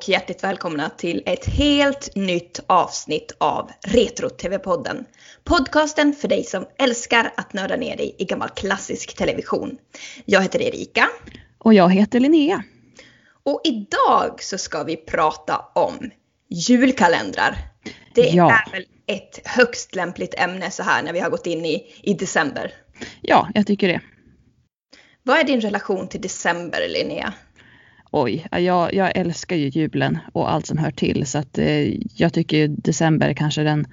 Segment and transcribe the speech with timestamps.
[0.00, 5.04] och hjärtligt välkomna till ett helt nytt avsnitt av Retro-TV-podden.
[5.44, 9.78] Podcasten för dig som älskar att nörda ner dig i gammal klassisk television.
[10.24, 11.08] Jag heter Erika.
[11.58, 12.64] Och jag heter Linnea.
[13.42, 16.10] Och idag så ska vi prata om
[16.48, 17.56] julkalendrar.
[18.14, 18.52] Det Ja.
[18.66, 22.14] är väl ett högst lämpligt ämne så här när vi har gått in i, i
[22.14, 22.72] december.
[23.22, 24.00] Ja, jag tycker det.
[25.22, 27.32] Vad är din relation till december Linnea?
[28.10, 32.32] Oj, jag, jag älskar ju julen och allt som hör till så att eh, jag
[32.32, 33.86] tycker ju december är kanske den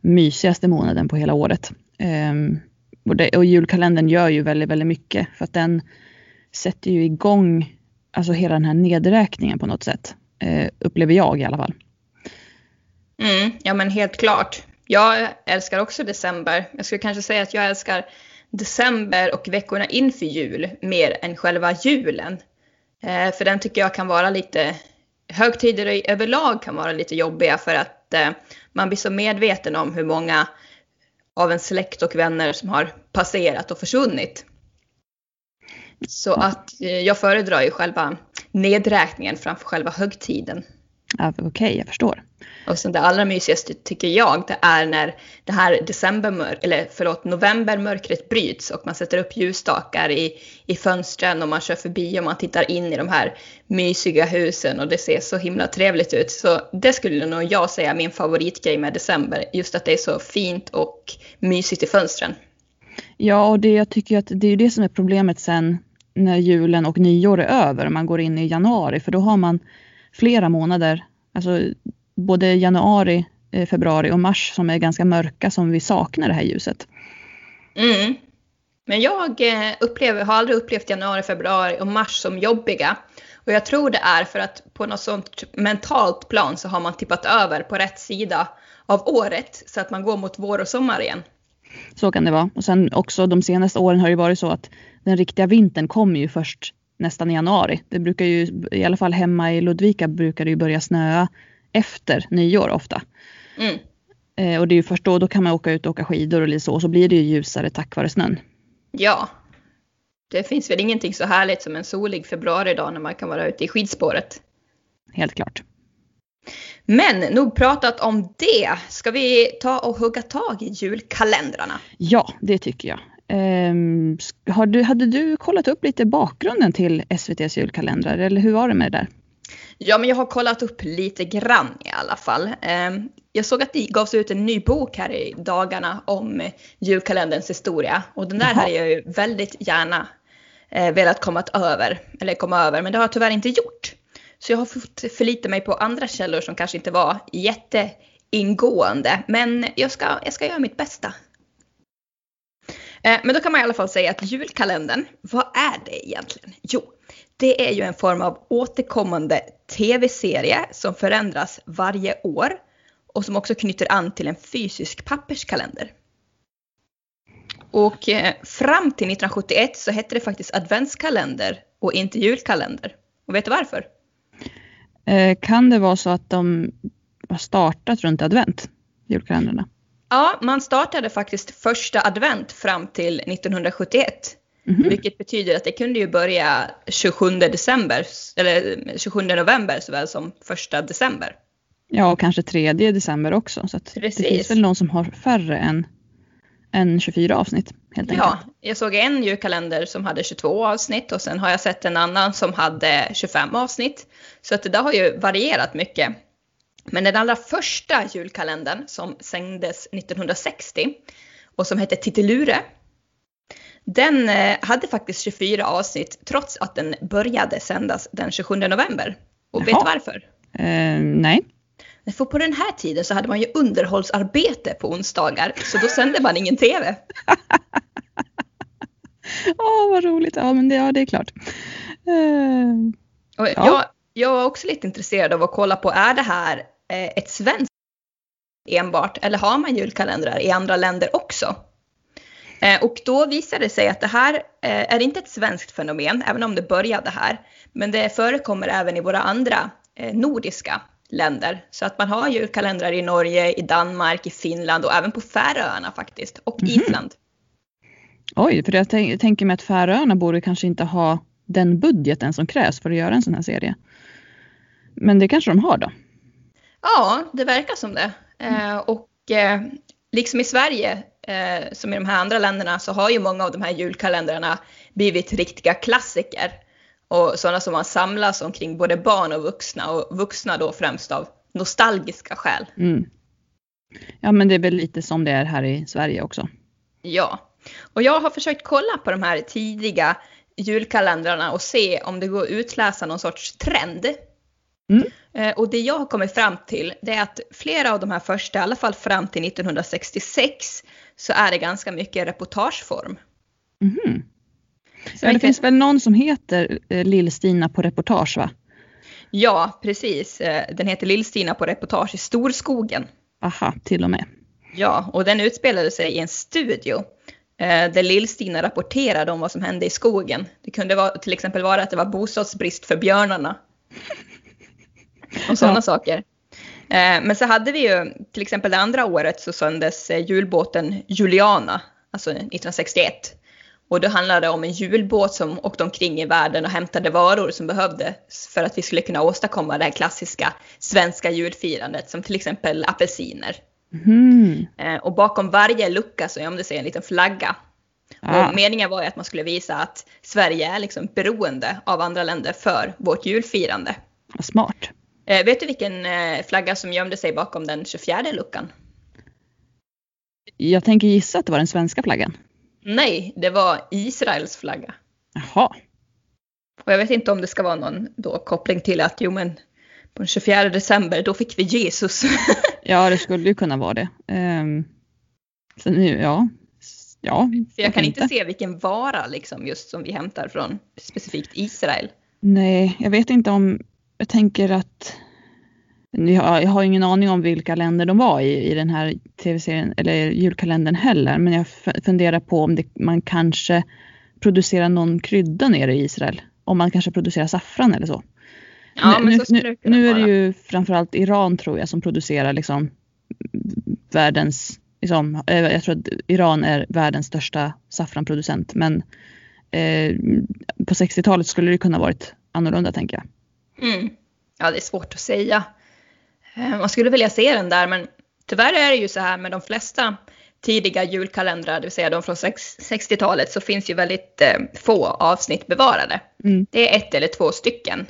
[0.00, 1.72] mysigaste månaden på hela året.
[1.98, 2.60] Ehm,
[3.04, 5.82] och, det, och julkalendern gör ju väldigt, väldigt mycket för att den
[6.52, 7.76] sätter ju igång
[8.12, 10.14] alltså hela den här nedräkningen på något sätt.
[10.38, 11.74] Eh, upplever jag i alla fall.
[13.22, 14.62] Mm, ja men helt klart.
[14.86, 16.68] Jag älskar också december.
[16.72, 18.04] Jag skulle kanske säga att jag älskar
[18.50, 22.38] december och veckorna inför jul mer än själva julen.
[23.02, 24.76] Eh, för den tycker jag kan vara lite,
[25.28, 28.30] högtider överlag kan vara lite jobbiga för att eh,
[28.72, 30.48] man blir så medveten om hur många
[31.34, 34.44] av en släkt och vänner som har passerat och försvunnit.
[36.08, 38.16] Så att eh, jag föredrar ju själva
[38.50, 40.62] nedräkningen framför själva högtiden.
[41.38, 42.22] Okej, jag förstår.
[42.66, 45.72] Och sen det allra mysigaste tycker jag, det är när det här
[46.62, 50.32] eller förlåt, novembermörkret bryts och man sätter upp ljusstakar i,
[50.66, 53.34] i fönstren och man kör förbi och man tittar in i de här
[53.66, 56.30] mysiga husen och det ser så himla trevligt ut.
[56.30, 59.96] Så det skulle nog jag säga är min favoritgrej med december, just att det är
[59.96, 61.04] så fint och
[61.38, 62.34] mysigt i fönstren.
[63.16, 65.78] Ja, och det, jag tycker att det är ju det som är problemet sen
[66.14, 69.36] när julen och nyår är över och man går in i januari för då har
[69.36, 69.58] man
[70.12, 71.04] flera månader,
[71.34, 71.60] alltså
[72.20, 76.42] både januari, eh, februari och mars som är ganska mörka som vi saknar det här
[76.42, 76.88] ljuset.
[77.74, 78.14] Mm.
[78.86, 82.96] Men jag eh, upplever, har aldrig upplevt januari, februari och mars som jobbiga.
[83.34, 86.96] Och jag tror det är för att på något sånt mentalt plan så har man
[86.96, 88.48] tippat över på rätt sida
[88.86, 91.22] av året så att man går mot vår och sommar igen.
[91.94, 92.50] Så kan det vara.
[92.54, 94.70] Och sen också de senaste åren har det varit så att
[95.04, 97.82] den riktiga vintern kommer ju först nästan i januari.
[97.88, 101.28] Det brukar ju, i alla fall hemma i Ludvika brukar det ju börja snöa
[101.72, 103.02] efter nyår ofta.
[103.58, 103.78] Mm.
[104.36, 106.54] Eh, och det är ju först då, då kan man åka ut och åka skidor
[106.54, 108.38] och så, och så blir det ju ljusare tack vare snön.
[108.90, 109.28] Ja,
[110.30, 113.64] det finns väl ingenting så härligt som en solig februaridag när man kan vara ute
[113.64, 114.42] i skidspåret.
[115.12, 115.62] Helt klart.
[116.86, 118.70] Men nog pratat om det.
[118.88, 121.80] Ska vi ta och hugga tag i julkalendrarna?
[121.98, 123.00] Ja, det tycker jag.
[123.30, 128.68] Sk- har du, hade du kollat upp lite bakgrunden till SVTs julkalendrar eller hur var
[128.68, 129.06] det med det där?
[129.82, 132.50] Ja, men jag har kollat upp lite grann i alla fall.
[132.62, 136.52] Ehm, Jag såg att det gavs ut en ny bok här i dagarna om eh,
[136.78, 138.54] julkalenderns historia och den där Jaha.
[138.54, 140.08] hade jag ju väldigt gärna
[140.68, 143.94] eh, velat komma över, eller komma över, men det har jag tyvärr inte gjort.
[144.38, 149.66] Så jag har fått förlita mig på andra källor som kanske inte var jätteingående, men
[149.76, 151.14] jag ska, jag ska göra mitt bästa.
[153.02, 156.52] Eh, Men då kan man i alla fall säga att julkalendern, vad är det egentligen?
[156.62, 156.82] Jo,
[157.40, 159.40] det är ju en form av återkommande
[159.76, 162.52] tv-serie som förändras varje år
[163.14, 165.92] och som också knyter an till en fysisk papperskalender.
[167.70, 172.96] Och eh, fram till 1971 så hette det faktiskt adventskalender och inte julkalender.
[173.26, 173.86] Och vet du varför?
[175.06, 176.72] Eh, kan det vara så att de
[177.28, 178.68] har startat runt advent,
[179.06, 179.68] julkalendrarna?
[180.08, 184.36] Ja, man startade faktiskt första advent fram till 1971.
[184.64, 184.88] Mhm.
[184.88, 188.06] Vilket betyder att det kunde ju börja 27 december,
[188.36, 191.36] eller 27 november såväl som första december.
[191.88, 193.68] Ja, och kanske 3 december också.
[193.68, 195.86] Så det finns väl någon som har färre än,
[196.72, 198.28] än 24 avsnitt helt enkelt.
[198.30, 201.96] Ja, jag såg en julkalender som hade 22 avsnitt och sen har jag sett en
[201.96, 204.06] annan som hade 25 avsnitt.
[204.42, 206.08] Så att det där har ju varierat mycket.
[206.84, 210.94] Men den allra första julkalendern som sändes 1960
[211.56, 212.56] och som hette Tittelure.
[213.84, 219.16] Den eh, hade faktiskt 24 avsnitt trots att den började sändas den 27 november.
[219.52, 219.84] Och vet du Jaha.
[219.84, 220.14] varför?
[220.58, 221.40] Eh, nej.
[222.16, 226.20] För på den här tiden så hade man ju underhållsarbete på onsdagar, så då sände
[226.22, 226.94] man ingen TV.
[229.58, 230.36] Åh, vad roligt.
[230.36, 231.32] Ja, men det, ja, det är klart.
[232.06, 232.74] Eh,
[233.38, 233.66] Och Ja.
[233.66, 237.70] jag, jag var också lite intresserad av att kolla på, är det här ett svenskt
[238.68, 241.56] enbart, eller har man julkalendrar i andra länder också?
[242.60, 246.22] Eh, och då visade det sig att det här eh, är inte ett svenskt fenomen,
[246.26, 247.40] även om det började här,
[247.72, 250.80] men det förekommer även i våra andra eh, nordiska
[251.10, 251.64] länder.
[251.70, 255.92] Så att man har julkalendrar i Norge, i Danmark, i Finland och även på Färöarna
[255.96, 256.70] faktiskt, och Mhm.
[256.70, 257.14] Island.
[258.36, 262.46] oj, för jag tän- tänker mig att Färöarna borde kanske inte ha den budgeten som
[262.46, 263.74] krävs för att göra en sån här serie.
[264.94, 265.92] Men det kanske de har då?
[266.82, 268.10] Ja, det verkar som det.
[268.38, 269.06] Eh, och
[270.12, 273.52] liksom i Sverige, eh, som i de här andra länderna, så har ju många av
[273.52, 274.58] de här julkalendrarna
[274.94, 276.52] blivit riktiga klassiker.
[277.08, 281.28] Och sådana som man samlas omkring både barn och vuxna, och vuxna då främst av
[281.54, 282.66] nostalgiska skäl.
[282.76, 283.04] Mm.
[284.20, 286.48] Ja, men det är väl lite som det är här i Sverige också.
[287.02, 287.38] Ja,
[287.92, 290.16] och jag har försökt kolla på de här tidiga
[290.56, 294.06] julkalendrarna och se om det går att utläsa någon sorts trend.
[294.90, 295.04] Mm.
[295.34, 298.20] Eh, Och det jag har kommit fram till det är att flera av de här
[298.20, 300.82] första, i alla fall fram till 1966,
[301.16, 303.18] så är det ganska mycket reportageform.
[305.20, 308.50] Så Ja, det finns väl någon som heter eh, Lill-Stina på reportage va?
[309.30, 310.40] Ja, precis.
[310.40, 313.06] Eh, Den heter Lill-Stina på reportage i Storskogen.
[313.42, 314.24] Aha, till och med.
[314.74, 317.04] Ja, och den utspelade sig i en studio
[317.92, 320.46] där Lill-Stina rapporterade om vad som hände i skogen.
[320.64, 323.56] Det kunde vara, till exempel vara att det var bostadsbrist för björnarna.
[325.50, 325.82] Och sådana Ja.
[325.82, 326.22] saker.
[326.90, 331.02] Eh, Men så hade vi ju, till exempel det andra året så sändes eh, julbåten
[331.08, 331.80] Juliana,
[332.10, 333.12] alltså 1961.
[333.90, 337.50] Och då handlade det om en julbåt som åkte omkring i världen och hämtade varor
[337.50, 342.34] som behövdes för att vi skulle kunna åstadkomma det här klassiska svenska julfirandet som till
[342.34, 343.56] exempel apelsiner.
[344.78, 347.56] Eh, Och bakom varje lucka så gömde sig en liten flagga.
[348.22, 352.00] Ah, Och meningen var ju att man skulle visa att Sverige är liksom beroende av
[352.00, 353.94] andra länder för vårt julfirande.
[354.40, 354.76] smart.
[355.26, 358.72] Eh, vet du vilken eh, flagga som gömde sig bakom den 24 luckan?
[360.56, 362.36] Jag tänker gissa att det var den svenska flaggan.
[362.84, 364.94] Nej, det var Israels flagga.
[365.34, 365.74] Jaha.
[366.84, 369.48] Och jag vet inte om det ska vara någon då koppling till att jo men
[370.14, 372.22] på den 24 december då fick vi Jesus.
[372.82, 374.08] Ja, det skulle ju kunna vara det.
[374.28, 374.84] Um,
[375.76, 376.48] så nu, ja.
[377.20, 381.50] Ja, För jag kan inte se vilken vara liksom just som vi hämtar från specifikt
[381.54, 382.08] Israel.
[382.40, 383.80] Nej, jag vet inte om,
[384.20, 385.16] jag tänker att
[386.10, 390.30] jag har, ingen aning om vilka länder de var i, i den här tv-serien eller
[390.30, 391.38] julkalendern heller.
[391.38, 391.66] Men jag
[392.04, 393.82] funderar på om det, man kanske
[394.40, 396.40] producerar någon krydda nere i Israel.
[396.64, 398.22] Om man kanske producerar saffran eller så.
[398.94, 402.52] Ja, nu, men så nu, nu är det ju framförallt Iran tror jag som producerar
[402.52, 402.90] liksom
[404.12, 408.74] världens, liksom, eh, jag tror att Iran är världens största saffranproducent.
[408.74, 409.02] Men
[409.70, 410.16] eh,
[410.86, 413.24] på 60-talet skulle det kunna varit annorlunda tänker jag.
[413.82, 414.10] Mm.
[414.58, 415.64] Ja, det är svårt att säga.
[416.56, 418.06] Eh, Man skulle vilja se den där, men
[418.46, 420.16] tyvärr är det ju så här med de flesta
[420.62, 425.06] tidiga julkalendrar, det vill säga de från sex- 60-talet, så finns ju väldigt eh, få
[425.06, 426.20] avsnitt bevarade.
[426.44, 426.66] Mm.
[426.70, 428.06] Det är ett eller två stycken.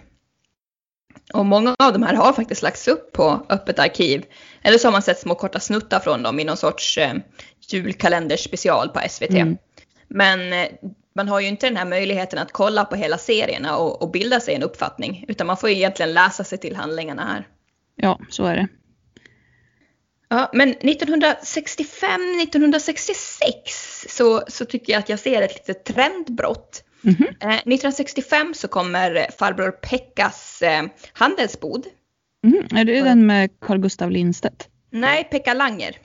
[1.33, 4.25] Och många av de här har faktiskt lagts upp på öppet arkiv.
[4.63, 7.13] Eller så har man sett små korta snuttar från dem i någon sorts eh,
[7.69, 9.31] julkalenderspecial på SVT.
[9.31, 9.57] Mm.
[10.09, 10.69] Men eh,
[11.15, 14.41] man har ju inte den här möjligheten att kolla på hela serierna och, och bilda
[14.41, 15.25] sig en uppfattning.
[15.29, 17.47] Utan man får ju egentligen läsa sig till handlingarna här.
[17.97, 18.69] Ja, så är det.
[20.29, 22.11] Ja, men 1965,
[22.43, 26.85] 1966 så, så tycker jag att jag ser ett litet trendbrott.
[27.03, 27.27] Mhm.
[27.41, 31.87] Eh, 1965 så kommer farbror Pekkas eh, handelsbod.
[32.43, 32.67] Mhm.
[32.79, 34.69] Är det den med Carl Gustav Lindstedt?
[34.91, 35.97] Nej, Pekka Langer.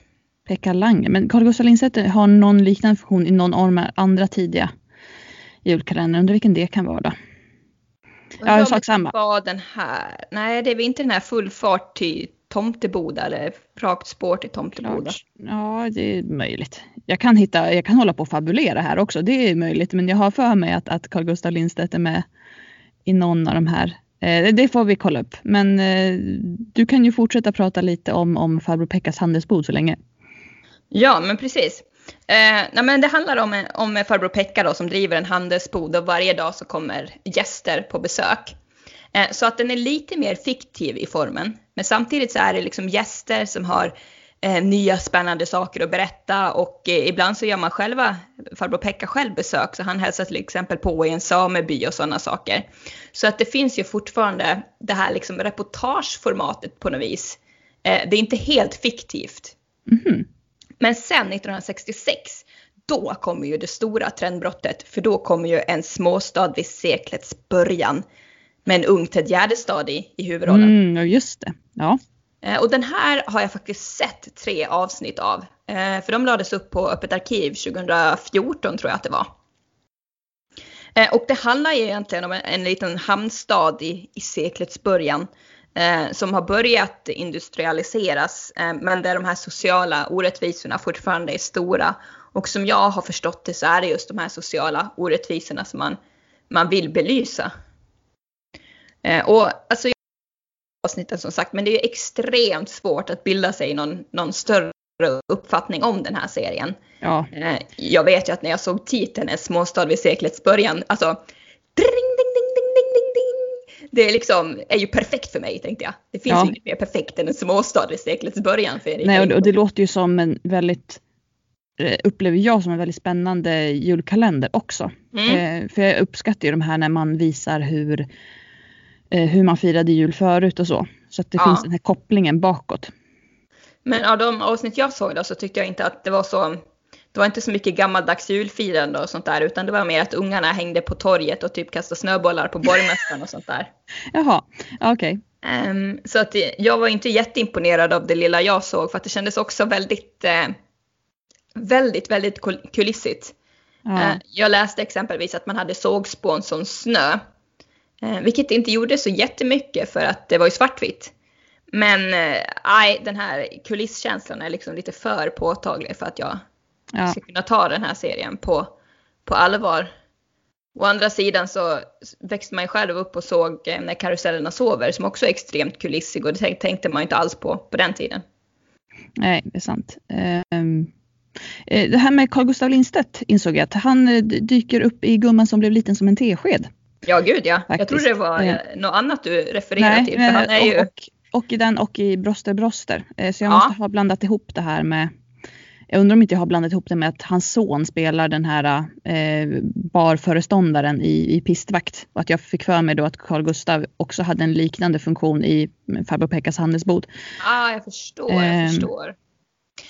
[0.48, 1.08] Pekka Lange.
[1.08, 4.70] Men Carl Gustav Lindstedt har någon liknande funktion i någon av de andra tidiga
[5.66, 6.20] julkalendrar.
[6.20, 7.12] Undrar vilken det kan vara då.
[8.40, 9.10] Undrar om sak samma.
[9.10, 10.24] var den här.
[10.30, 14.50] Nej, det är väl inte den här full fart till Tomteboda eller rakt spår till
[14.50, 15.10] Tomteboda.
[15.38, 16.80] Ja, det är möjligt.
[17.06, 19.22] Jag kan, hitta, jag kan hålla på och fabulera här också.
[19.22, 19.92] Det är möjligt.
[19.92, 22.22] Men jag har för mig att, att Carl Gustav Lindstedt är med
[23.04, 23.96] i någon av de här.
[24.20, 25.36] Eh, det får vi kolla upp.
[25.42, 26.18] Men eh,
[26.72, 29.96] du kan ju fortsätta prata lite om, om farbror Pekkas handelsbod så länge.
[30.88, 31.82] Ja, men precis.
[32.28, 36.06] Eh, nej, men det handlar om, om farbror Pekka då, som driver en handelsbod och
[36.06, 38.56] varje dag så kommer gäster på besök.
[39.12, 41.58] Eh, så att den är lite mer fiktiv i formen.
[41.74, 43.98] Men samtidigt så är det liksom gäster som har
[44.40, 48.16] eh, nya spännande saker att berätta och eh, ibland så gör man själva,
[48.56, 52.18] farbror Pekka själv besök, så han hälsar till exempel på i en sameby och sådana
[52.18, 52.68] saker.
[53.12, 57.38] Så att det finns ju fortfarande det här liksom reportageformatet på något vis.
[57.82, 59.56] Eh, det är inte helt fiktivt.
[59.90, 60.24] Mhm.
[60.78, 62.44] Men sen 1966,
[62.86, 64.82] då kommer ju det stora trendbrottet.
[64.82, 68.02] För då kommer ju en småstad vid seklets början
[68.64, 70.62] med en ung Ted Gärdestad i, i huvudrollen.
[70.62, 71.52] Mm, ja, just det.
[71.72, 71.98] Ja.
[72.42, 75.44] Eh, och den här har jag faktiskt sett tre avsnitt av.
[75.68, 79.26] Eh, för de lades upp på Öppet arkiv 2014 tror jag att det var.
[80.94, 85.26] Eh, och det handlar ju egentligen om en, en liten hamnstad i, i seklets början.
[85.76, 91.94] Eh, som har börjat industrialiseras eh, men där de här sociala orättvisorna fortfarande är stora.
[92.32, 95.78] Och som jag har förstått det så är det just de här sociala orättvisorna som
[95.78, 95.96] man,
[96.48, 97.52] man vill belysa.
[99.02, 99.88] Eh, och alltså
[100.86, 104.72] avsnitten som sagt, men det är ju extremt svårt att bilda sig någon, någon större
[105.32, 106.74] uppfattning om den här serien.
[107.00, 107.26] Ja.
[107.32, 111.16] Eh, jag vet ju att när jag såg titeln En småstad vid seklets början, alltså
[113.96, 115.94] Det är, liksom, är ju perfekt för mig tänkte jag.
[116.12, 116.44] Det finns Ja.
[116.46, 119.82] inget mer perfekt än en småstad vid seklets början för Nej, och, och det låter
[119.82, 121.00] ju som en väldigt,
[121.80, 124.90] eh, upplever jag som en väldigt spännande julkalender också.
[125.16, 125.62] Mm.
[125.64, 128.00] Eh, för jag uppskattar ju de här när man visar hur,
[129.10, 130.86] eh, hur man firade jul förut och så.
[131.10, 131.44] Så att det Ja.
[131.44, 132.90] finns den här kopplingen bakåt.
[133.82, 136.56] Men av de avsnitt jag såg då så tyckte jag inte att det var så
[137.16, 140.14] det var inte så mycket gammaldags julfirande och sånt där utan det var mer att
[140.14, 143.72] ungarna hängde på torget och typ kastade snöbollar på borgmästaren och sånt där.
[144.12, 144.42] Jaha,
[144.80, 145.20] ja, okej.
[145.46, 149.10] Ehm, så att jag var inte jätteimponerad av det lilla jag såg för att det
[149.10, 150.48] kändes också väldigt, eh,
[151.54, 153.32] väldigt, väldigt kul- kulissigt.
[153.82, 154.02] Ja.
[154.02, 157.18] Eh, jag läste exempelvis att man hade sågspån som snö,
[158.02, 161.12] eh, vilket inte gjorde så jättemycket för att det var ju svartvitt.
[161.72, 166.38] Men eh, nej, den här kulisskänslan är liksom lite för påtaglig för att jag
[166.92, 167.06] ja.
[167.08, 168.66] ska kunna ta den här serien på,
[169.24, 169.88] på allvar.
[170.78, 171.78] Å andra sidan så
[172.20, 175.78] växte man ju själv upp och såg eh, När karusellerna sover som också är extremt
[175.78, 178.20] kulissig och det tänk- tänkte man inte alls på på den tiden.
[179.16, 179.98] Nej, det är sant.
[180.08, 185.16] Eh, det här med Carl Gustaf Lindstedt insåg jag att han eh, dyker upp i
[185.16, 186.68] Gumman som blev liten som en tesked.
[187.06, 187.52] Ja, gud ja.
[187.54, 187.88] Jag Faktiskt.
[187.88, 190.14] trodde det var eh, något annat du refererade till.
[190.14, 190.74] För han är ju...
[190.80, 193.04] och, och, och i den och i Broster Broster.
[193.32, 193.54] Så jag Ja.
[193.54, 195.08] måste ha blandat ihop det här med
[195.88, 198.44] jag undrar om inte jag har blandat ihop det med att hans son spelar den
[198.44, 199.60] här eh,
[199.92, 202.06] barföreståndaren i, i Pistvakt.
[202.12, 205.44] Och att jag fick för mig då att Carl Gustav också hade en liknande funktion
[205.44, 205.70] i
[206.08, 207.06] Farbror Pekkas handelsbod.
[207.46, 209.14] ah, jag förstår, jag Ehm, förstår.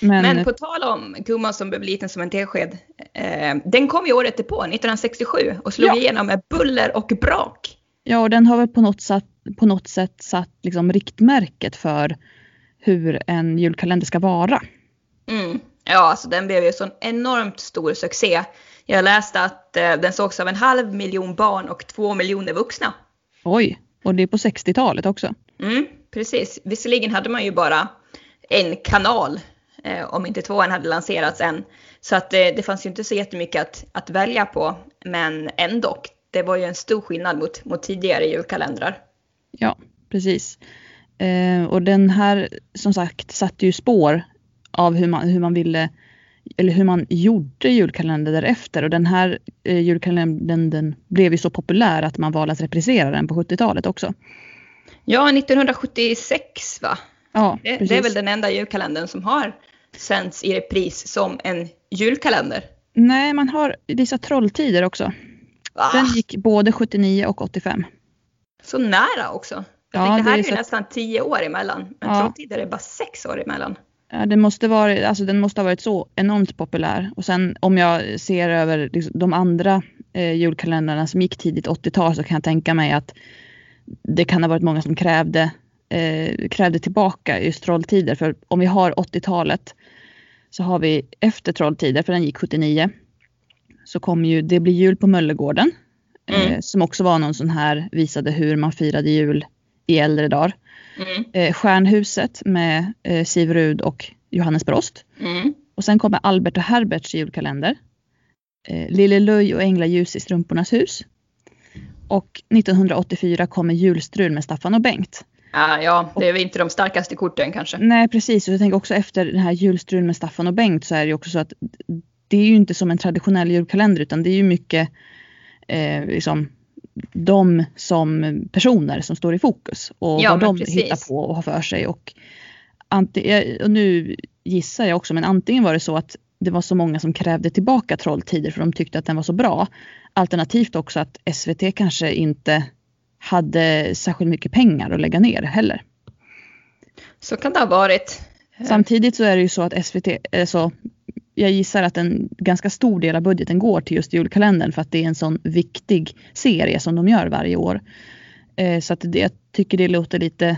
[0.01, 2.77] Men, Men på tal om Gumman som blev liten som en tesked.
[3.13, 5.95] Eh, den kom ju året på 1967 och slog Ja.
[5.95, 7.77] igenom med buller och brak.
[8.03, 9.25] ja, och den har väl på något, satt,
[9.57, 12.15] på något sätt satt liksom riktmärket för
[12.79, 14.61] hur en julkalender ska vara.
[15.31, 15.59] Mm.
[15.89, 18.43] Ja, alltså den blev ju sån enormt stor succé.
[18.85, 22.93] Jag läste att eh, den sågs av en halv miljon barn och två miljoner vuxna.
[23.43, 25.33] Oj, och det är på 60-talet också.
[25.59, 26.59] Mm, precis.
[26.63, 27.87] Visserligen hade man ju bara
[28.49, 29.39] en kanal,
[29.83, 31.63] eh, om inte tvåan hade lanserats än.
[32.01, 34.75] Så att eh, det fanns ju inte så jättemycket att, att välja på.
[35.05, 36.01] Men ändå,
[36.31, 38.97] det var ju en stor skillnad mot, mot tidigare julkalendrar.
[39.51, 39.77] Ja,
[40.09, 40.59] precis.
[41.17, 44.23] Eh, och den här som sagt satte ju spår
[44.77, 45.89] av hur man, hur man ville
[46.57, 52.01] eller hur man gjorde julkalender därefter och den här eh, julkalendern blev ju så populär
[52.03, 54.13] att man valde att reprisera den på 70-talet också.
[55.05, 56.97] Ja, 1976 va?
[57.31, 59.55] Ja, Det, det är väl den enda julkalendern som har
[59.97, 62.61] sänds i repris som en julkalender.
[62.93, 65.11] Nej, man har vissa trolltider också.
[65.73, 67.83] Ah, Den gick både 79 och 85.
[68.63, 69.63] så nära också.
[69.91, 71.81] Jag Ja, tänkte, det här är ju så nästan tio år emellan.
[72.01, 72.19] Men Ja.
[72.21, 73.75] Trolltider är bara sex år emellan.
[74.11, 77.11] Ja, det måste vara, alltså den måste ha varit så enormt populär.
[77.15, 79.81] Och sen om jag ser över liksom, de andra
[80.13, 83.13] eh, julkalendrarna som gick tidigt 80-tal så kan jag tänka mig att
[84.03, 85.51] det kan ha varit många som krävde,
[85.89, 88.15] eh, krävde tillbaka just Trolltider.
[88.15, 89.75] För om vi har 80-talet
[90.49, 92.89] så har vi efter Trolltider, för den gick 79,
[93.85, 95.71] så kom ju Det blir jul på Möllegården.
[96.29, 96.61] Eh, Mm.
[96.61, 99.45] som också var någon sån här, visade hur man firade jul
[99.87, 100.55] i äldre dagar.
[100.97, 101.23] Mm.
[101.33, 105.05] Eh, Stjärnhuset med eh, Siv Rud och Johannes Brost.
[105.19, 105.53] Mm.
[105.75, 107.75] Och sen kommer Albert och Herberts julkalender.
[108.67, 111.05] Eh, Lille Löj och Änglaljus i Strumpornas hus.
[112.07, 115.25] Och 1984 kommer Julstrul med Staffan och Bengt.
[115.53, 117.77] Ja, ja, det är väl inte de starkaste korten kanske.
[117.77, 120.95] Nej precis, och jag tänker också efter den här Julstrul med Staffan och Bengt så
[120.95, 121.53] är det ju också så att
[122.27, 124.89] det är ju inte som en traditionell julkalender utan det är ju mycket
[125.67, 126.49] eh, liksom
[127.13, 130.75] de som personer som står i fokus och Ja, vad de precis.
[130.75, 131.87] hittar på och har för sig.
[131.87, 132.13] Och,
[132.89, 136.75] anti- och nu gissar jag också, men antingen var det så att det var så
[136.75, 139.67] många som krävde tillbaka Trolltider för de tyckte att den var så bra.
[140.13, 142.63] Alternativt också att SVT kanske inte
[143.19, 145.81] hade särskilt mycket pengar att lägga ner heller.
[147.19, 148.21] Så kan det ha varit.
[148.67, 150.71] Samtidigt så är det ju så att SVT, alltså,
[151.39, 154.91] jag gissar att en ganska stor del av budgeten går till just julkalendern för att
[154.91, 157.81] det är en sån viktig serie som de gör varje år.
[158.55, 160.57] Eh, så att det, jag tycker det låter lite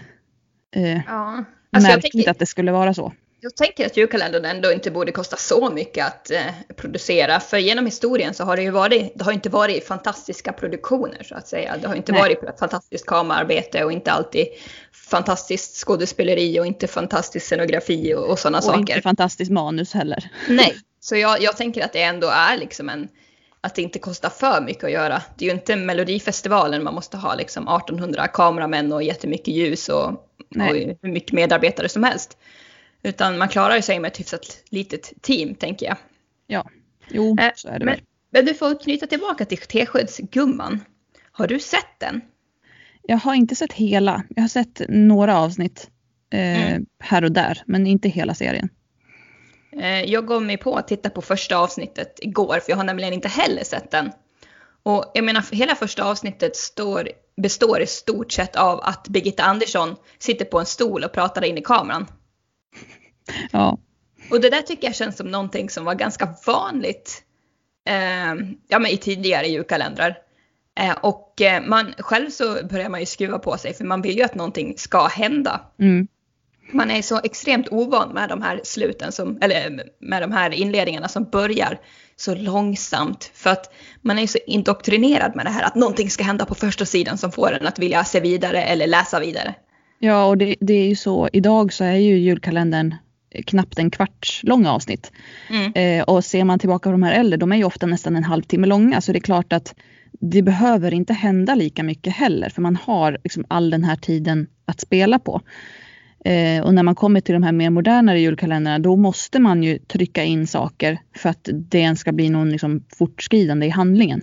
[0.76, 1.44] eh, Ja.
[1.72, 3.14] Alltså märkligt tänker, att det skulle vara så.
[3.40, 7.40] jag tänker att julkalendern ändå inte borde kosta så mycket att eh, producera.
[7.40, 11.36] För genom historien så har det ju varit, det har inte varit fantastiska produktioner så
[11.36, 11.78] att säga.
[11.82, 12.22] Det har inte Nej.
[12.22, 14.46] varit fantastiskt kameraarbete och inte alltid
[15.10, 18.80] fantastiskt skådespeleri och inte fantastisk scenografi och, och sådana Och saker.
[18.80, 20.32] inte fantastiskt manus heller.
[20.50, 23.08] Nej, så jag, jag tänker att det ändå är liksom en,
[23.62, 25.22] att det inte kostar för mycket att göra.
[25.38, 30.26] Det är ju inte Melodifestivalen man måste ha liksom 1800 kameramän och jättemycket ljus och
[30.56, 30.62] och
[31.02, 32.38] hur mycket medarbetare som helst.
[33.04, 35.98] Utan man klarar sig med ett hyfsat litet team tänker jag.
[36.48, 36.70] Ja,
[37.10, 38.04] jo eh, så är det men, väl.
[38.30, 40.84] Men du får knyta tillbaka till Teskedsgumman.
[41.32, 42.22] Har du sett den?
[43.10, 44.24] Jag har inte sett hela.
[44.30, 45.90] Jag har sett några avsnitt
[46.34, 46.86] eh, mm.
[47.00, 48.70] här och där, men inte hela serien.
[49.72, 53.14] Eh, jag gav mig på att titta på första avsnittet igår, för jag har nämligen
[53.14, 54.12] inte heller sett den.
[54.84, 57.10] Och jag menar, hela första avsnittet står,
[57.42, 61.58] består i stort sett av att Birgitta Andersson sitter på en stol och pratar in
[61.58, 62.08] i kameran.
[63.52, 63.78] Ja.
[64.32, 67.24] Och det där tycker jag känns som någonting som var ganska vanligt
[67.88, 68.36] eh,
[68.68, 70.29] ja, men i tidigare julkalendrar.
[70.80, 74.18] Eh, och eh, man, själv så börjar man ju skruva på sig för man vill
[74.18, 75.62] ju att någonting ska hända.
[75.80, 76.08] Mm.
[76.72, 81.08] Man är så extremt ovan med de här sluten som, eller med de här inledningarna
[81.08, 81.80] som börjar
[82.16, 83.32] så långsamt.
[83.34, 86.86] För att man är så indoktrinerad med det här att någonting ska hända på första
[86.86, 89.56] sidan som får en att vilja se vidare eller läsa vidare.
[90.00, 91.30] Ja, och det, det är ju så.
[91.34, 92.96] Idag så är ju julkalendern
[93.46, 95.12] knappt en kvarts långa avsnitt.
[95.50, 95.74] Mm.
[95.74, 98.24] Eh, och ser man tillbaka på de här äldre, de är ju ofta nästan en
[98.24, 99.02] halvtimme långa.
[99.02, 99.76] Så det är klart att
[100.12, 102.50] det behöver inte hända lika mycket heller.
[102.50, 105.42] För man har liksom all den här tiden att spela på.
[106.26, 109.78] Eh, och när man kommer till de här mer modernare julkalendrarna då måste man ju
[109.78, 114.22] trycka in saker för att det ska bli någon liksom fortskridande i handlingen.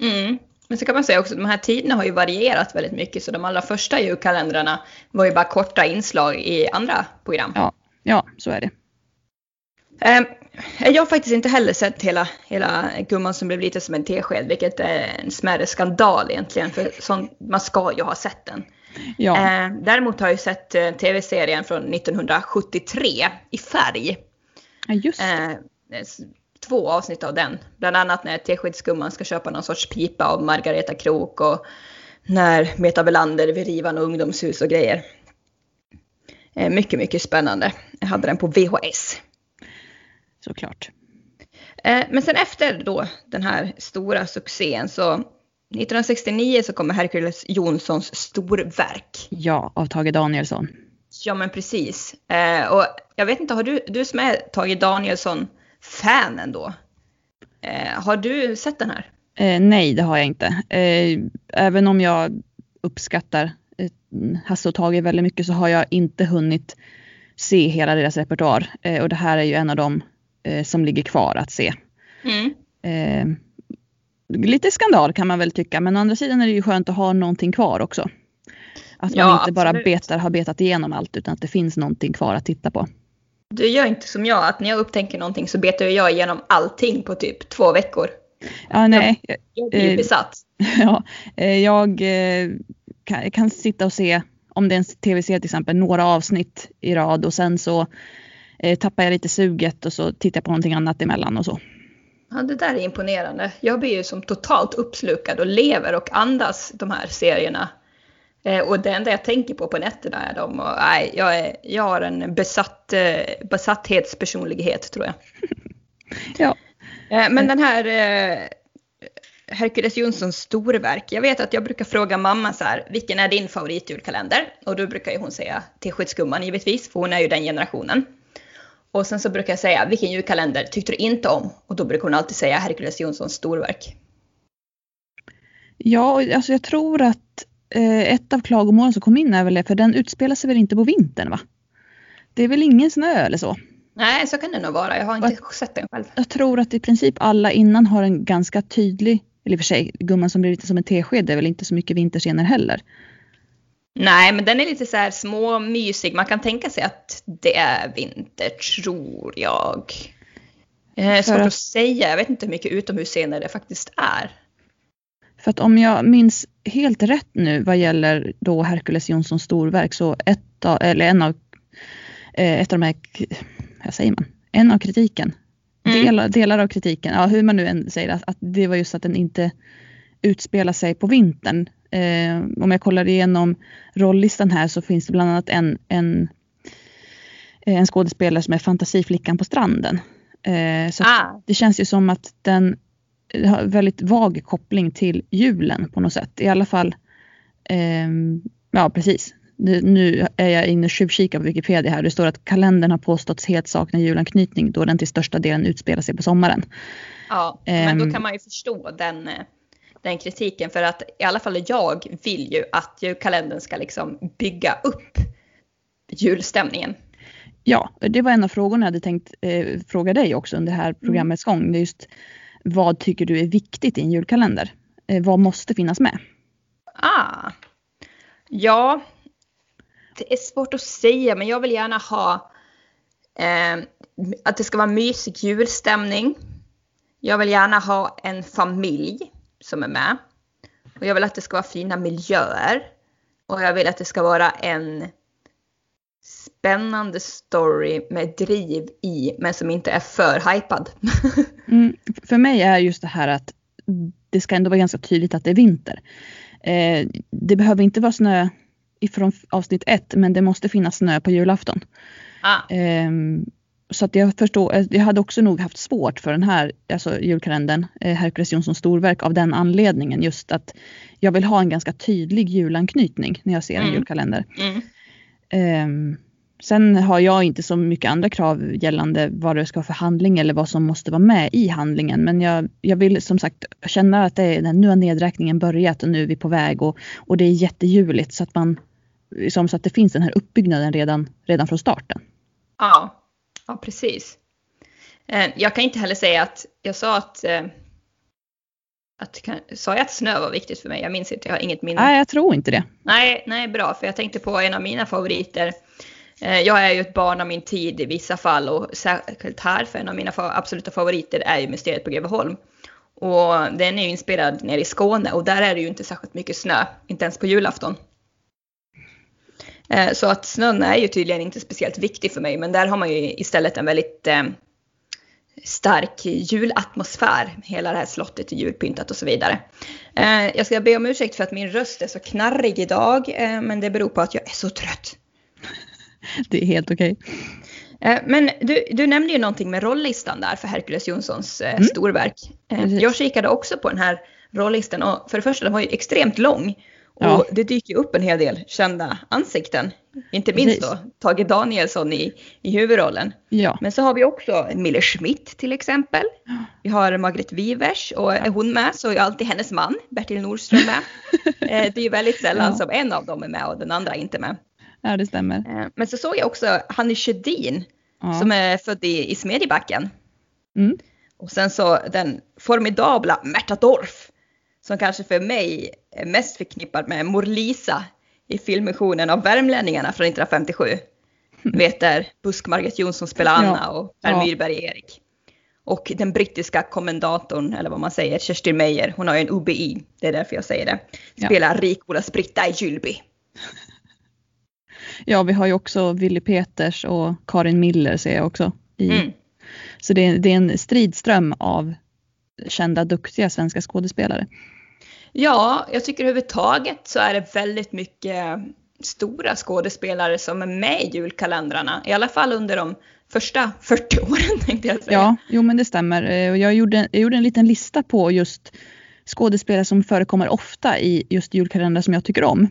[0.00, 0.38] Mm.
[0.68, 3.22] Men så kan man säga också att de här tiderna har ju varierat väldigt mycket
[3.22, 7.52] så de allra första julkalendrarna var ju bara korta inslag i andra program.
[7.54, 7.72] Ja,
[8.02, 8.70] ja så är det.
[10.00, 10.20] Eh,
[10.78, 14.48] jag har faktiskt inte heller sett hela, hela Gumman som blev lite som en tesked,
[14.48, 18.64] vilket är en smärre skandal egentligen, för sånt, man ska ju ha sett den.
[19.16, 19.36] Ja.
[19.36, 24.16] Eh, däremot har jag sett eh, tv-serien från 1973 i färg.
[24.86, 25.50] Ja, just eh,
[26.68, 27.58] två avsnitt av den.
[27.76, 31.66] Bland annat när Teskedsgumman ska köpa någon sorts pipa av Margareta Krok och
[32.26, 35.02] när Meta Belander vill riva något ungdomshus och grejer.
[36.70, 37.72] Mycket, mycket spännande.
[38.00, 39.20] Jag hade den på VHS.
[40.44, 40.90] Såklart.
[41.84, 48.14] Eh, men sen efter då den här stora succén så 1969 så kommer Hercules Jonssons
[48.14, 49.28] storverk.
[49.30, 50.68] Ja, av Tage Danielsson.
[51.24, 52.14] Ja men precis.
[52.28, 52.84] Eh, och
[53.16, 56.72] jag vet inte, har du, du som är Tage Danielsson-fan ändå.
[57.60, 59.10] Eh, har du sett den här?
[59.38, 60.46] Eh, nej, det har jag inte.
[60.68, 62.42] Eh, även om jag
[62.80, 63.90] uppskattar eh,
[64.46, 66.76] Hasse och Tage väldigt mycket så har jag inte hunnit
[67.36, 68.70] se hela deras repertoar.
[69.02, 69.76] Och det här är ju en av
[70.56, 71.72] dem som ligger kvar att se.
[72.24, 72.54] Mm
[74.28, 76.96] lite skandal kan man väl tycka, men å andra sidan är det ju skönt att
[76.96, 78.08] ha någonting kvar också.
[78.98, 82.12] Att man ja, inte bara betar, har betat igenom allt utan att det finns någonting
[82.12, 82.88] kvar att titta på.
[83.54, 87.02] Du gör inte som jag, att när jag upptänker någonting så betar jag igenom allting
[87.02, 88.08] på typ två veckor.
[88.70, 89.20] Ja, nej.
[89.22, 90.34] Jag, jag blir eh, besatt.
[90.78, 91.02] Ja,
[91.36, 92.50] eh, jag eh,
[93.04, 96.94] kan, kan, sitta och se, om det är en tv-serie till exempel, några avsnitt i
[96.94, 97.86] rad och sen så
[98.58, 101.60] eh, tappar jag lite suget och så tittar jag på någonting annat emellan och så.
[102.30, 103.52] Ja, det där är imponerande.
[103.60, 107.68] Jag blir ju som totalt uppslukad och lever och andas de här serierna.
[108.42, 110.60] Eh, och det enda jag tänker på på nätterna är dem.
[110.60, 115.14] Och, nej, jag, är, jag har en besatt, eh, besatthetspersonlighet tror jag.
[116.38, 116.56] ja.
[117.10, 118.38] Eh, men den här eh,
[119.46, 121.12] Hercules Jonssons storverk.
[121.12, 124.54] Jag vet att jag brukar fråga mamma så här, vilken är din favoritjulkalender?
[124.66, 128.06] Och då brukar ju hon säga Teskedsgumman givetvis, för hon är ju den generationen.
[128.98, 131.50] Och sen så brukar jag säga, vilken julkalender tyckte du inte om?
[131.66, 133.96] Och då brukar hon alltid säga Herkules Jonssons storverk.
[135.76, 139.64] Ja, alltså jag tror att eh, ett av klagomålen som kom in är väl det,
[139.64, 141.40] för den utspelar sig väl inte på vintern va?
[142.34, 143.56] Det är väl ingen snö eller så?
[143.94, 144.98] Nej, så kan det nog vara.
[144.98, 146.04] Jag har inte jag, sett den själv.
[146.14, 149.64] Jag tror att i princip alla innan har en ganska tydlig, eller i och för
[149.64, 152.44] sig, gumman som blir lite som en tesked det är väl inte så mycket vinterscener
[152.44, 152.82] heller.
[153.94, 156.14] Nej, men den är lite så här småmysig.
[156.14, 159.92] Man kan tänka sig att det är vinter, tror jag.
[160.96, 162.10] Eh, svårt att säga.
[162.10, 164.30] Jag vet inte hur mycket utomhusscener det faktiskt är.
[165.40, 170.16] För att om jag minns helt rätt nu vad gäller då Herkules Jonssons storverk så
[170.26, 171.34] ett av, eller en av,
[172.34, 172.94] eh, ett av de här,
[173.84, 175.32] vad säger man, en av kritiken,
[175.86, 176.04] mm.
[176.04, 178.94] delar, delar av kritiken, ja hur man nu än säger att, att det var just
[178.94, 179.50] att den inte
[180.22, 183.54] utspelar sig på vintern eh, om jag kollar igenom
[183.94, 186.28] rolllistan här så finns det bland annat en, en,
[187.60, 190.00] en skådespelare som är fantasiflickan på stranden.
[190.42, 191.42] Eh, så ah.
[191.46, 192.76] Det känns ju som att den
[193.46, 196.40] har väldigt vag koppling till julen på något sätt.
[196.40, 196.94] I alla fall,
[197.64, 198.08] eh,
[198.70, 199.34] ja precis.
[199.82, 202.02] Nu är jag inne och tjuvkikar på Wikipedia här.
[202.02, 206.02] Det står att kalendern har påståtts helt sakna julanknytning då den till största delen utspelar
[206.02, 206.62] sig på sommaren.
[207.28, 208.12] Ja, men då ehm.
[208.12, 209.34] kan man ju förstå den eh,
[210.02, 214.78] den kritiken för att i alla fall jag vill ju att julkalendern ska liksom bygga
[214.84, 215.18] upp
[216.10, 216.94] julstämningen.
[217.64, 220.76] Ja, det var en av frågorna jag hade tänkt eh, fråga dig också under det
[220.76, 221.00] här mm.
[221.00, 221.72] programmets gång.
[221.72, 222.08] Det är just
[222.64, 224.72] vad tycker du är viktigt i en julkalender?
[225.06, 226.18] Eh, vad måste finnas med?
[226.94, 227.50] Ah,
[228.48, 229.00] ja,
[230.18, 232.50] det är svårt att säga men jag vill gärna ha
[233.38, 233.84] eh,
[234.44, 236.34] att det ska vara mysig julstämning.
[237.20, 240.16] Jag vill gärna ha en familj som är med.
[241.00, 242.82] Och jag vill att det ska vara fina miljöer.
[243.46, 245.04] Och jag vill att det ska vara en
[246.22, 250.90] spännande story med driv i men som inte är för hypad.
[251.68, 253.54] mm, för mig är just det här att
[254.30, 256.00] det ska ändå vara ganska tydligt att det är vinter.
[256.62, 258.48] Eh, det behöver inte vara snö
[259.00, 261.80] ifrån avsnitt ett men det måste finnas snö på julafton.
[262.42, 262.74] Ah.
[262.74, 263.10] Eh,
[263.90, 267.20] så att jag förstår, eh, jag hade också nog haft svårt för den här alltså
[267.20, 270.22] julkalendern, eh, Herkules Jonssons storverk, av den anledningen.
[270.22, 270.74] Just att
[271.20, 273.94] jag vill ha en ganska tydlig julanknytning när jag ser en mm.
[273.94, 274.44] julkalender.
[274.58, 274.82] Mm.
[275.84, 276.16] Um,
[276.62, 280.38] sen har jag inte så mycket andra krav gällande vad det ska vara för handling
[280.38, 282.24] eller vad som måste vara med i handlingen.
[282.24, 286.08] Men jag, jag vill som sagt känna att det är, nu har nedräkningen börjat och
[286.08, 288.80] nu är vi på väg och, och det är jättejuligt så att man
[289.36, 292.20] liksom, så att det finns den här uppbyggnaden redan, redan från starten.
[292.78, 293.17] Ja,
[293.68, 294.38] Ja, precis.
[295.26, 297.62] Eh, jag kan inte heller säga att jag sa att, eh,
[299.20, 301.02] att sa jag att snö var viktigt för mig?
[301.02, 302.00] Jag minns inte, jag har inget minne.
[302.00, 302.84] Nej, jag tror inte det.
[303.02, 305.72] Nej, nej, bra, för jag tänkte på en av mina favoriter.
[306.40, 309.84] Eh, jag är ju ett barn av min tid i vissa fall och särskilt här,
[309.84, 312.56] för en av mina absoluta favoriter är ju Mysteriet på Greveholm.
[313.14, 316.34] Och den är ju inspelad nere i Skåne och där är det ju inte särskilt
[316.34, 317.96] mycket snö, inte ens på julafton.
[319.90, 322.96] Eh, så att snön är ju tydligen inte speciellt viktig för mig, men där har
[322.96, 324.42] man ju istället en väldigt eh,
[325.64, 327.56] stark julatmosfär.
[327.64, 329.58] Hela det här slottet är julpyntat och så vidare.
[330.16, 333.80] Eh, jag ska be om ursäkt för att min röst är så knarrig idag, men
[333.80, 335.16] det beror på att jag är så trött.
[336.50, 337.16] Det är helt okej.
[338.00, 338.18] Okay.
[338.26, 341.84] Men du, du nämnde ju någonting med rollistan där för Herkules Jonssons mm.
[341.84, 342.34] storverk.
[343.00, 344.20] Jag kikade också på den här
[344.54, 346.74] rollistan och för det första den var ju extremt lång.
[347.20, 347.36] Ja.
[347.36, 349.90] Och det dyker upp en hel del kända ansikten.
[350.32, 350.98] Inte minst Precis.
[351.02, 353.32] då Tage Danielsson i, i huvudrollen.
[353.48, 353.78] Ja.
[353.80, 356.22] Men så har vi också Mille Schmidt till exempel.
[356.82, 360.86] Vi har Margret Wivers och är hon med så är alltid hennes man Bertil Nordström
[360.86, 361.00] med.
[361.60, 362.76] Eh, det är ju väldigt sällan ja.
[362.76, 364.56] som en av dem är med och den andra inte med.
[365.00, 365.56] Ja det stämmer.
[365.56, 367.84] Eh, men så såg jag också Hanni Sjödin
[368.22, 368.34] ja.
[368.40, 370.10] som är född i, i Smedjebacken.
[370.76, 370.98] Mm.
[371.38, 374.30] Och sen så den formidabla Märta Dorf
[374.80, 378.04] som kanske för mig är mest förknippad med Mor-Lisa
[378.48, 380.84] i filmmissionen av Värmlänningarna från 1957.
[381.62, 383.90] Vet där Busk-Margit Jonsson spelar Anna ja.
[383.90, 384.44] och Per ja.
[384.44, 385.20] Myrberg Erik.
[385.84, 390.02] Och den brittiska kommendatorn, eller vad man säger, Kerstin Meyer, hon har ju en UBI,
[390.20, 390.98] det är därför jag säger det,
[391.46, 391.80] spelar ja.
[391.80, 393.16] Rikolas Britta i Julby.
[395.26, 398.72] Ja, vi har ju också Willy Peters och Karin Miller ser jag också.
[398.96, 399.10] I.
[399.10, 399.32] Mm.
[400.00, 401.94] Så det är, det är en stridström av
[402.66, 404.46] kända, duktiga svenska skådespelare.
[405.32, 408.58] Ja, jag tycker överhuvudtaget så är det väldigt mycket
[409.02, 412.02] stora skådespelare som är med i julkalendrarna.
[412.06, 412.94] I alla fall under de
[413.32, 415.18] första 40 åren tänkte jag säga.
[415.18, 416.22] Ja, jo men det stämmer.
[416.22, 418.72] Eh, jag gjorde, jag gjorde en liten lista på just
[419.26, 422.68] skådespelare som förekommer ofta i just julkalendrar som jag tycker om.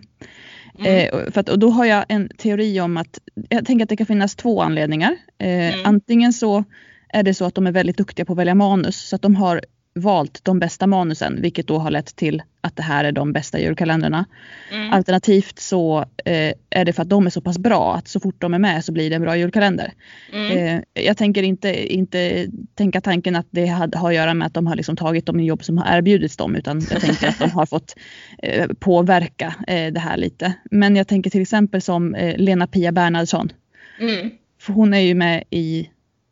[0.79, 1.09] Mm.
[1.25, 3.97] Eh, för att, och då har jag en teori om att, jag tänker att det
[3.97, 5.17] kan finnas två anledningar.
[5.37, 5.85] Eh, mm.
[5.85, 6.63] Antingen så
[7.09, 9.35] är det så att de är väldigt duktiga på att välja manus så att de
[9.35, 9.61] har
[9.99, 13.59] valt de bästa manusen, vilket då har lett till att det här är de bästa
[13.59, 14.25] julkalendrarna.
[14.71, 14.93] Mm.
[14.93, 18.41] Alternativt så eh, är det för att de är så pass bra att så fort
[18.41, 19.93] de är med så blir det en bra julkalender.
[20.33, 20.57] Mm.
[20.57, 24.53] Eh, jag tänker inte, inte tänka tanken att det har, har att göra med att
[24.53, 27.51] de har liksom tagit de jobb som har erbjudits dem utan jag tänker att de
[27.51, 27.95] har fått
[28.43, 30.53] eh, påverka eh, det här lite.
[30.71, 33.51] Men jag tänker till exempel som eh, Lena-Pia Bernhardsson.
[33.99, 34.29] Mm.
[34.61, 35.89] För hon är ju med i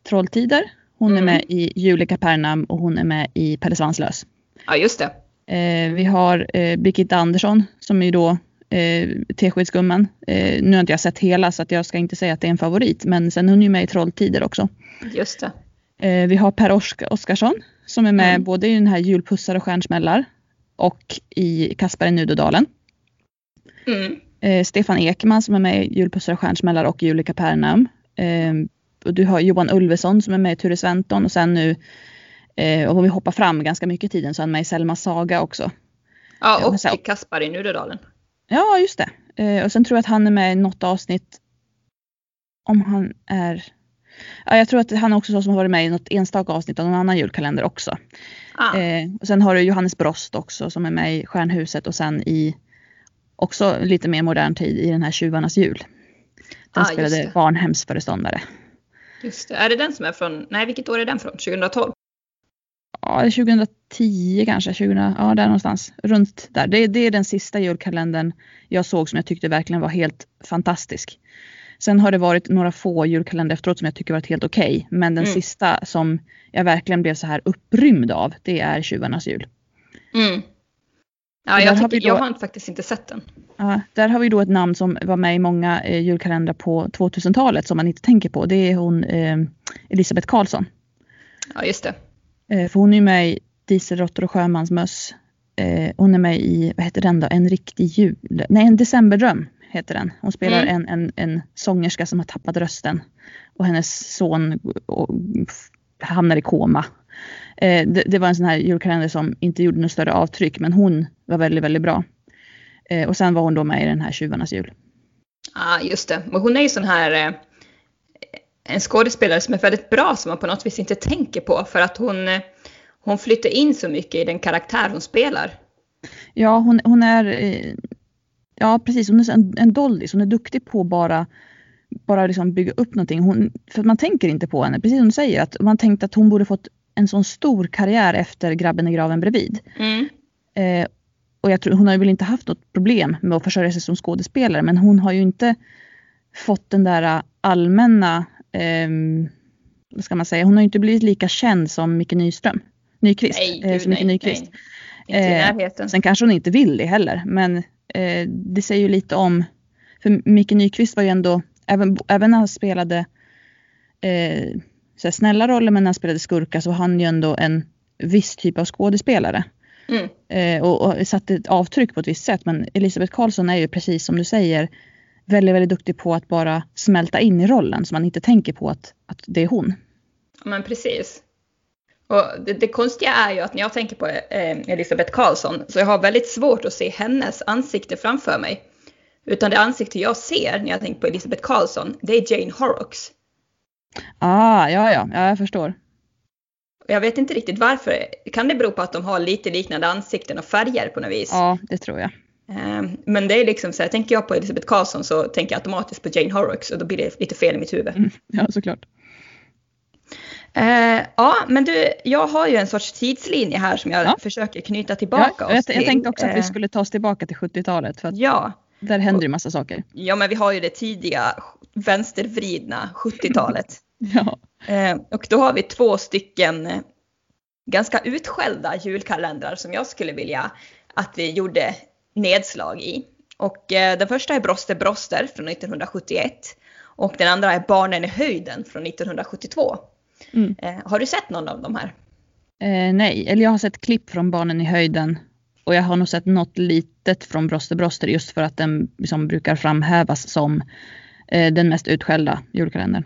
[0.09, 0.63] Trolltider
[0.97, 1.23] hon mm.
[1.23, 4.25] är med i Julika Pernam och hon är med i Pelle Svanslös.
[4.67, 5.11] Ja, just det.
[5.55, 8.37] Eh, vi har eh, Birgitta Andersson som är då
[8.69, 10.07] eh, Teskedsgumman.
[10.27, 12.47] Eh, nu har inte jag sett hela så att jag ska inte säga att det
[12.47, 14.67] är en favorit men sen hon är med i Trolltider också.
[15.13, 15.51] Just det.
[16.07, 16.71] Eh, vi har Per
[17.09, 17.53] Oskarsson
[17.85, 18.43] som är med mm.
[18.43, 20.25] både i den här Julpussar och stjärnsmällar
[20.75, 22.65] och i Kasper i Nudodalen.
[23.87, 24.15] Mm.
[24.41, 27.87] Eh, Stefan Ekman som är med i Julpussar och stjärnsmällar och Julika Pernam.
[29.05, 31.75] Och du har Johan Ulveson som är med i Ture Sventon och sen nu
[32.57, 34.65] eh, och om vi hoppar fram ganska mycket i tiden så är han med i
[34.65, 35.71] Selma Saga också.
[36.39, 37.97] Ja och i Kaspar i Nudedalen.
[38.47, 39.09] Ja just det.
[39.43, 41.37] Eh, och sen tror jag att han är med i något avsnitt
[42.63, 43.63] om han är
[44.45, 46.53] Ja, jag tror att han är också så som har varit med i något enstaka
[46.53, 47.97] avsnitt av någon annan julkalender också.
[48.55, 48.77] Ah.
[48.77, 52.21] Eh, och sen har du Johannes Brost också som är med i Stjärnhuset och sen
[52.21, 52.55] i
[53.35, 55.83] också lite mer modern tid i den här Tjuvarnas jul.
[56.73, 58.41] Den Ah, spelade barnhemsföreståndare.
[59.25, 59.55] Just det.
[59.55, 61.31] Är det den som är från, nej vilket år är den från?
[61.31, 61.91] 2012?
[63.01, 65.93] Ja, 2010 kanske, 2000, ja där någonstans.
[66.03, 66.67] Runt där.
[66.67, 68.31] Det, det är den sista julkalendern
[68.69, 71.19] jag såg som jag tyckte verkligen var helt fantastisk.
[71.79, 74.87] Sen har det varit några få julkalendrar efteråt som jag tycker varit helt okej.
[74.91, 75.33] Men den Mm.
[75.33, 76.19] sista som
[76.51, 79.47] jag verkligen blev så här upprymd av, det är Tjuvarnas jul.
[80.13, 80.41] Mm.
[81.45, 83.21] Ja, jag, har tycker, vi då- jag har faktiskt inte sett den.
[83.57, 86.87] Ja, där har vi då ett namn som var med i många eh, julkalendrar på
[86.87, 88.45] 2000-talet som man inte tänker på.
[88.45, 89.37] Det är hon eh,
[89.89, 90.65] Elisabeth Karlsson.
[91.55, 91.93] Ja, just det.
[92.55, 95.13] Eh, för hon är med i Dieselråttor och sjömansmöss.
[95.97, 98.15] Hon är med i, vad heter den då, En riktig jul?
[98.49, 100.11] Nej, En decemberdröm heter den.
[100.21, 100.75] Hon spelar Mm.
[100.75, 103.01] en, en, en sångerska som har tappat rösten.
[103.57, 105.09] Och hennes son och,
[105.99, 106.85] hamnar i koma.
[107.59, 111.05] Det, det var en sån här julkalender som inte gjorde något större avtryck men hon
[111.25, 112.03] var väldigt, väldigt bra.
[112.89, 114.71] Eh, och sen var hon då med i den här Tjuvarnas jul.
[115.55, 116.23] Ja, just det.
[116.31, 117.33] Men hon är ju sån här eh,
[118.63, 121.81] en skådespelare som är väldigt bra som man på något vis inte tänker på för
[121.81, 122.41] att hon, eh,
[122.99, 125.51] hon flyttar in så mycket i den karaktär hon spelar.
[126.33, 127.73] Ja, hon, hon är eh,
[128.55, 129.09] Ja, precis.
[129.09, 130.11] Hon är en, en doldis.
[130.11, 131.25] Hon är duktig på bara
[131.89, 133.19] bara liksom bygga upp någonting.
[133.19, 134.79] Hon, för man tänker inte på henne.
[134.79, 138.13] Precis som du säger, att man tänkte att hon borde fått en sån stor karriär
[138.13, 139.59] efter Grabben i graven bredvid.
[139.77, 140.09] Mm.
[140.55, 140.87] Eh,
[141.45, 143.81] och jag tror, hon har ju väl inte haft något problem med att försörja sig
[143.81, 145.55] som skådespelare, men hon har ju inte
[146.35, 149.29] fått den där allmänna, ehm,
[149.95, 152.59] vad ska man säga, hon har ju inte blivit lika känd som Micke Nyström.
[152.99, 153.39] Nyqvist.
[153.39, 154.41] Nej, eh, gud, som Micke nej, Nyqvist.
[154.41, 154.51] nej.
[155.07, 155.89] Inte i Eh, närheten.
[155.89, 157.57] Sen kanske hon inte vill det heller, men
[157.93, 159.43] eh, det säger ju lite om,
[160.03, 163.05] för Micke Nyqvist var ju ändå, även, även när han spelade
[164.01, 164.61] eh,
[164.97, 167.65] så snälla roller, men när han spelade skurkar så var han ju ändå en
[167.97, 169.43] viss typ av skådespelare.
[169.87, 170.09] Mm.
[170.29, 172.45] Eh, och, och satte ett avtryck på ett visst sätt.
[172.45, 174.69] Men Elisabeth Karlsson är ju precis som du säger
[175.25, 178.69] väldigt, väldigt duktig på att bara smälta in i rollen så man inte tänker på
[178.69, 179.73] att, att det är hon.
[180.43, 181.21] Men precis.
[182.07, 185.79] Och det, det konstiga är ju att när jag tänker på eh, Elisabeth Karlsson så
[185.79, 188.63] jag har väldigt svårt att se hennes ansikte framför mig.
[189.25, 193.11] Utan det ansikte jag ser när jag tänker på Elisabeth Karlsson, det är Jane Horrocks.
[194.19, 195.73] Ah, ja, ja, ja, jag förstår.
[196.87, 197.93] Jag vet inte riktigt varför.
[198.33, 201.29] Kan det bero på att de har lite liknande ansikten och färger på något vis?
[201.33, 202.09] Ja, det tror jag.
[202.49, 205.59] Eh, Men det är liksom så här, tänker jag på Elisabeth Karlsson så tänker jag
[205.59, 207.87] automatiskt på Jane Horrocks och då blir det lite fel i mitt huvud.
[207.97, 208.85] Mm, ja, såklart.
[210.53, 214.15] Eh, ja, men du, jag har ju en sorts tidslinje här som jag Ja.
[214.21, 215.75] försöker knyta tillbaka Ja, oss jag, till.
[215.75, 218.51] jag tänkte också att vi Eh, skulle ta oss tillbaka till 70-talet för att Ja,
[218.79, 219.83] där händer ju massa saker.
[219.93, 221.21] ja, men vi har ju det tidiga
[221.73, 223.77] vänstervridna 70-talet.
[223.97, 224.37] Ja.
[224.67, 226.81] Eh, och då har vi två stycken eh,
[227.71, 230.51] ganska utskällda julkalendrar som jag skulle vilja
[230.93, 231.75] att vi gjorde
[232.15, 233.05] nedslag i.
[233.37, 236.33] Och eh, den första är Broster Broster från 1971
[236.81, 239.77] och den andra är Barnen i höjden från 1972.
[240.33, 240.55] Mm.
[240.85, 241.93] Har du sett någon av de här?
[242.59, 245.19] Eh, nej, eller jag har sett klipp från Barnen i höjden
[245.63, 249.27] och jag har nog sett något litet från Broster Broster just för att den liksom
[249.27, 250.63] brukar framhävas som
[251.27, 253.03] eh, den mest utskällda julkalendern.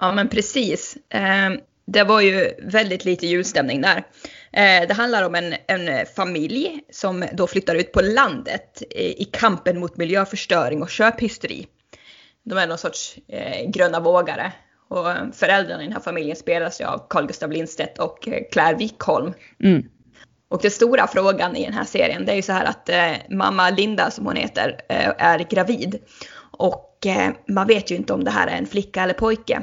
[0.00, 0.96] Ja men precis.
[1.08, 1.50] Eh,
[1.86, 3.96] det var ju väldigt lite julstämning där.
[4.52, 9.80] Eh, det handlar om en, en familj som då flyttar ut på landet i, kampen
[9.80, 11.66] mot miljöförstöring och köphysteri.
[12.42, 14.52] De är någon sorts eh, gröna vågare.
[14.88, 18.76] Och föräldrarna i den här familjen spelas ju av Carl Gustaf Lindstedt och eh, Claire
[18.76, 19.32] Wikholm.
[19.64, 19.82] Mm.
[20.48, 23.36] Och den stora frågan i den här serien det är ju så här att eh,
[23.36, 25.98] mamma Linda som hon heter eh, är gravid.
[26.50, 29.62] Och eh, man vet ju inte om det här är en flicka eller pojke.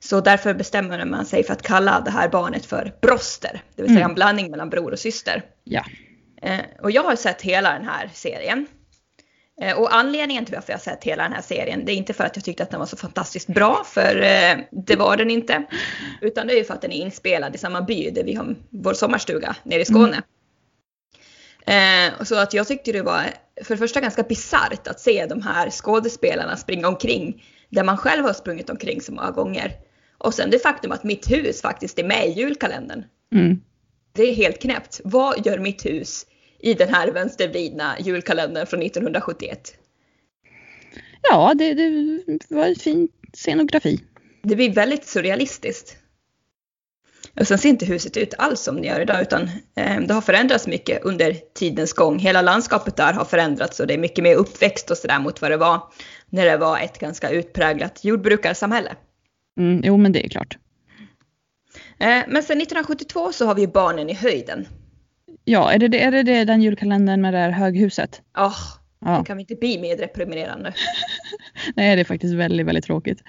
[0.00, 3.62] Så därför bestämmer man sig för att kalla det här barnet för Broster.
[3.76, 4.10] Det vill säga Mm.
[4.10, 5.42] en blandning mellan bror och syster.
[5.64, 5.84] Ja.
[6.42, 8.66] Eh, och jag har sett hela den här serien.
[9.62, 12.12] Eh, och anledningen till varför jag har sett hela den här serien, det är inte
[12.12, 14.56] för att jag tyckte att den var så fantastiskt bra, för eh,
[14.86, 15.64] det var den inte.
[16.20, 18.94] Utan det är för att den är inspelad i samma by där vi har vår
[18.94, 20.22] sommarstuga nere i Skåne.
[21.66, 23.22] Eh, och så att jag tyckte det var
[23.64, 28.24] för det första ganska bisarrt att se de här skådespelarna springa omkring där man själv
[28.24, 29.72] har sprungit omkring så många gånger.
[30.18, 33.04] Och sen det faktum att mitt hus faktiskt är med i julkalendern.
[33.32, 33.60] Mm.
[34.12, 35.00] Det är helt knäppt.
[35.04, 36.26] Vad gör mitt hus
[36.58, 39.74] i den här vänstervridna julkalendern från 1971?
[41.22, 44.00] Ja, det, det var en fin scenografi.
[44.42, 45.96] Det blir väldigt surrealistiskt.
[47.40, 49.42] Och sen ser inte huset ut alls som det gör idag utan
[49.76, 52.18] eh, det har förändrats mycket under tidens gång.
[52.18, 55.50] Hela landskapet där har förändrats och det är mycket mer uppväxt och sådär mot vad
[55.50, 55.80] det var
[56.30, 58.96] när det var ett ganska utpräglat jordbrukarsamhälle.
[59.56, 60.58] Mm, jo, men det är klart.
[61.98, 64.68] Eh, men sen 1972 så har vi ju Barnen i höjden.
[65.44, 68.22] Ja, är det, det- är det, det den julkalendern med det här höghuset?
[68.38, 68.56] Oh,
[69.00, 69.18] Ja.
[69.18, 70.74] Det kan vi inte bli mer deprimerande.
[71.76, 73.22] Nej, det är faktiskt väldigt, väldigt tråkigt.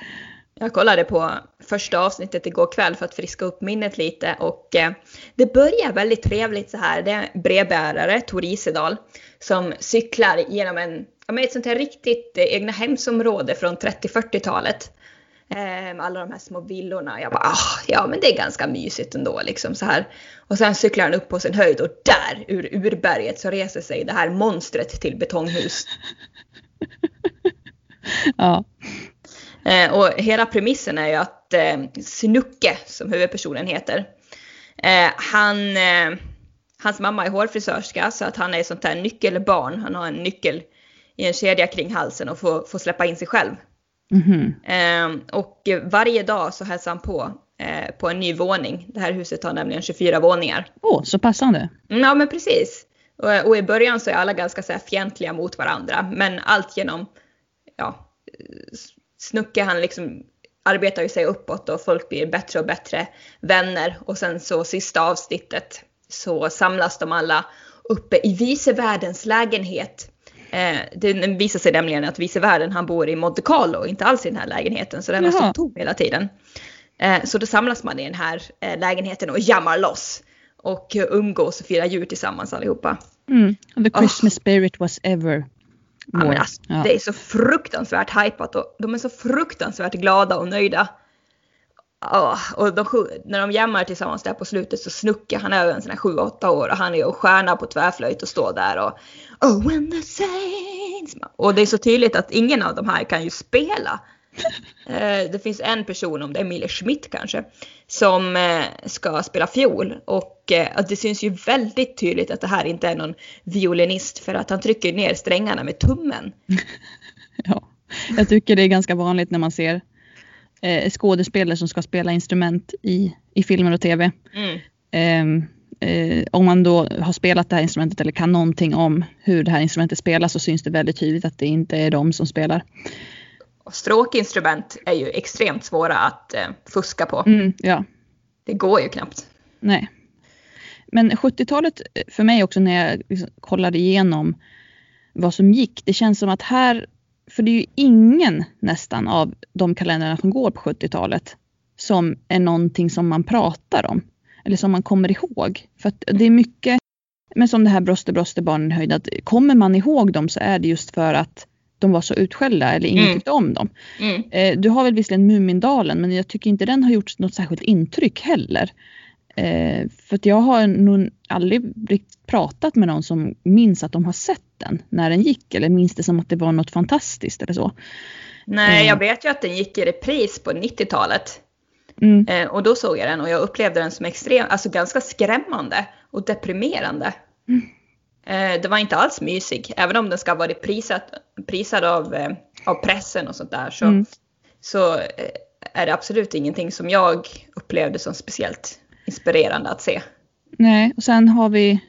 [0.59, 1.31] Jag kollade på
[1.63, 4.91] första avsnittet igår kväll för att friska upp minnet lite och eh,
[5.35, 7.01] det börjar väldigt trevligt så här.
[7.01, 8.95] Det är brevbärare, Tor Isedal,
[9.39, 11.05] som cyklar genom en,
[11.39, 14.91] ett sånt här riktigt eh, egna hemsområde från 30-40-talet.
[15.49, 17.21] Eh, med alla de här små villorna.
[17.21, 20.07] Jag bara, ah, ja men det är ganska mysigt ändå liksom så här.
[20.38, 24.03] Och sen cyklar han upp på sin höjd och där ur urberget så reser sig
[24.03, 25.86] det här monstret till betonghus.
[28.38, 28.63] Ja,
[29.67, 34.05] Eh, och hela premissen är ju att eh, Snucke, som huvudpersonen heter,
[34.83, 36.17] eh, han, eh,
[36.83, 39.79] hans mamma är hårfrisörska så att han är ett sånt här nyckelbarn.
[39.79, 40.62] Han har en nyckel
[41.15, 43.51] i en kedja kring halsen och får, får släppa in sig själv.
[44.12, 44.56] Mhm.
[44.63, 48.86] Eh, och varje dag så hälsar han på eh, på en ny våning.
[48.93, 50.67] Det här huset har nämligen 24 våningar.
[50.82, 51.70] Åh, så passande.
[51.89, 52.86] Mm, Ja men precis.
[53.17, 56.12] Och, och i början så är alla ganska så här fientliga mot varandra.
[56.13, 57.06] Men allt genom,
[57.76, 58.13] ja,
[59.17, 60.24] Snucke han liksom
[60.65, 63.08] arbetar ju sig uppåt och folk blir bättre och bättre
[63.41, 63.98] vänner.
[64.06, 67.46] Och sen så sista avsnittet så samlas de alla
[67.84, 70.12] uppe i vice värdens lägenhet.
[70.49, 74.25] Eh, det visar sig nämligen att vice värden han bor i Monte Carlo, inte alls
[74.25, 75.03] i den här lägenheten.
[75.03, 76.29] Så den har stått tom hela tiden.
[76.99, 80.23] Eh, så då samlas man i den här eh, lägenheten och jammar loss.
[80.63, 82.97] Och umgås och firar jul tillsammans allihopa.
[83.29, 83.55] Mm.
[83.83, 85.45] The Christmas spirit was ever
[86.13, 86.38] Ja, more.
[86.38, 86.81] alltså, Ja.
[86.83, 90.88] Det är så fruktansvärt hypat och de är så fruktansvärt glada och nöjda.
[92.01, 95.81] Ja, och de, när de jammar tillsammans där på slutet så snuckar han över en
[95.81, 98.99] sån här 7-8 år och han är ju stjärna på tvärflöjt och står där och
[99.41, 103.23] Oh when the saints Och det är så tydligt att ingen av de här kan
[103.23, 103.99] ju spela.
[104.89, 107.43] Eh, det finns en person, om det är Mille Schmidt kanske,
[107.88, 112.65] som eh, ska spela fiol och eh, det syns ju väldigt tydligt att det här
[112.65, 116.31] inte är någon violinist för att han trycker ner strängarna med tummen.
[117.43, 117.63] Ja.
[118.17, 119.81] Jag tycker det är ganska vanligt när man ser
[120.62, 124.12] eh, skådespelare som ska spela instrument i, i filmer och tv.
[124.34, 124.60] Mm.
[124.91, 125.46] Ehm,
[125.80, 129.52] eh, om man då har spelat det här instrumentet eller kan någonting om hur det
[129.52, 132.63] här instrumentet spelas så syns det väldigt tydligt att det inte är de som spelar.
[133.63, 136.39] Och stråkinstrument är ju extremt svåra att eh,
[136.74, 137.24] fuska på.
[137.26, 137.84] Mm, ja,
[138.46, 139.28] Det går ju knappt.
[139.60, 139.88] nej.
[140.91, 144.36] Men 70-talet eh, för mig också när jag liksom kollade igenom
[145.13, 145.82] vad som gick.
[145.86, 146.86] Det känns som att här,
[147.31, 151.35] för det är ju ingen nästan av de kalendrarna som går på 70-talet
[151.77, 154.01] som är någonting som man pratar om.
[154.45, 155.67] Eller som man kommer ihåg.
[155.81, 156.79] För att det är mycket,
[157.35, 160.59] men som det här Broste Broste barnen höjd, att kommer man ihåg dem så är
[160.59, 161.47] det just för att
[161.79, 163.15] de var så utskällda eller ingen Mm.
[163.15, 163.69] tyckte om dem.
[163.99, 164.23] Mm.
[164.31, 167.61] Eh, du har väl visserligen Mumindalen men jag tycker inte den har gjort något särskilt
[167.61, 168.71] intryck heller.
[169.38, 174.06] Eh, för att jag har nog aldrig riktigt pratat med någon som minns att de
[174.06, 177.41] har sett den när den gick eller minns det som att det var något fantastiskt
[177.43, 177.71] eller så.
[178.45, 178.88] Nej, Mm.
[178.88, 181.41] jag vet ju att den gick i repris på 90-talet.
[182.02, 185.02] Mm, Eh, och då såg jag den och jag upplevde den som extrem, alltså ganska
[185.02, 187.13] skrämmande och deprimerande.
[187.47, 187.62] Mm.
[188.26, 191.02] Eh, det var inte alls mysig, även om den ska vara prisad,
[191.47, 192.30] prisad av, eh,
[192.65, 194.06] av pressen och sånt där så, Mm.
[194.62, 195.06] så eh,
[195.73, 200.02] är det absolut ingenting som jag upplevde som speciellt inspirerande att se.
[200.58, 201.80] nej, och sen har vi,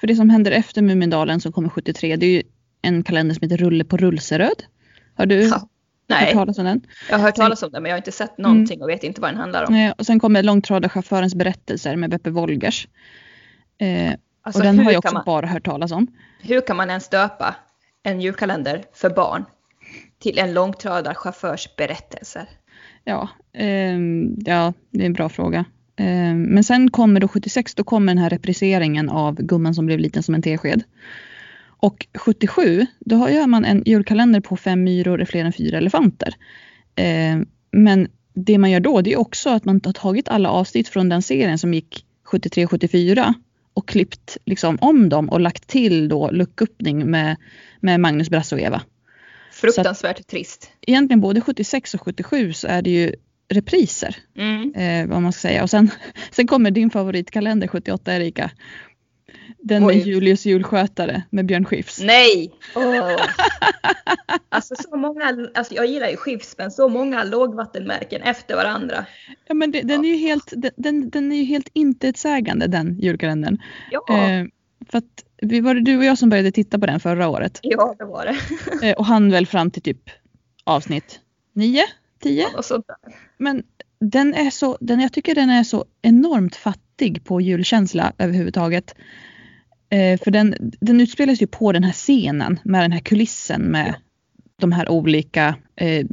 [0.00, 2.42] för det som händer efter Mumindalen som kommer 73, det är ju
[2.82, 4.62] en kalender som heter Rulle på Rullseröd.
[5.14, 5.54] Har du Ja.
[5.54, 5.68] hört
[6.10, 6.80] Nej, talas om den?
[7.10, 9.20] jag har hört talas om det men jag har inte sett någonting och vet inte
[9.20, 9.74] vad den handlar om.
[9.74, 12.88] Eh, och sen kommer Långtradarchaufförens berättelser med Beppe Wolgers.
[13.80, 16.06] Eh, Alltså, och den har jag också man- bara hört talas om.
[16.40, 17.54] Hur kan man ens döpa
[18.02, 19.44] en julkalender för barn
[20.18, 22.48] till en långtradarchaufförs berättelser?
[23.04, 25.64] Ja, ehm, ja, det är en bra fråga.
[25.98, 29.98] Ehm, men sen kommer då 76, då kommer den här repriseringen av Gumman som blev
[29.98, 30.82] liten som en tesked.
[31.80, 36.34] Och 77, då gör man en julkalender på fem myror är fler än fyra elefanter.
[36.94, 40.88] Ehm, men det man gör då, det är också att man har tagit alla avsnitt
[40.88, 43.34] från den serien som gick 73 74
[43.74, 47.36] och klippt liksom om dem och lagt till då lucköppning med,
[47.80, 48.82] med Magnus, Brasse och Eva
[49.52, 50.70] Fruktansvärt trist.
[50.80, 53.14] egentligen både 76 och 77 så är det ju
[53.48, 54.16] repriser.
[54.36, 54.74] Mm.
[54.74, 55.62] Eh, vad man ska säga.
[55.62, 55.90] Och sen,
[56.30, 58.50] sen kommer din favoritkalender 78 Erika.
[59.58, 60.08] Den med Oj.
[60.08, 62.00] Julius julskötare med Björn Skifs.
[62.00, 62.52] Nej!
[62.74, 63.16] Åh.
[64.50, 69.04] Alltså så många, alltså jag gillar ju Skifs men så många lågvattenmärken efter varandra.
[69.48, 72.98] Ja, men det, den, är ju helt, den- den, den är ju helt intetsägande den
[73.00, 73.58] julkalendern.
[73.90, 74.44] Ja, Eh,
[74.90, 77.58] för att vi var det du och jag som började titta på den förra året.
[77.62, 78.36] ja det var det.
[78.88, 80.10] Eh, och han väl fram till typ
[80.64, 81.20] avsnitt
[81.54, 81.82] 9,
[82.20, 82.46] 10.
[82.56, 83.14] Och sånt där.
[83.38, 83.62] Men
[84.00, 88.94] den är så, den, jag tycker den är så enormt fattig på julkänsla överhuvudtaget.
[89.90, 93.94] Eh, för den, den utspelas ju på den här scenen med den här kulissen med
[94.60, 96.06] de här olika eh,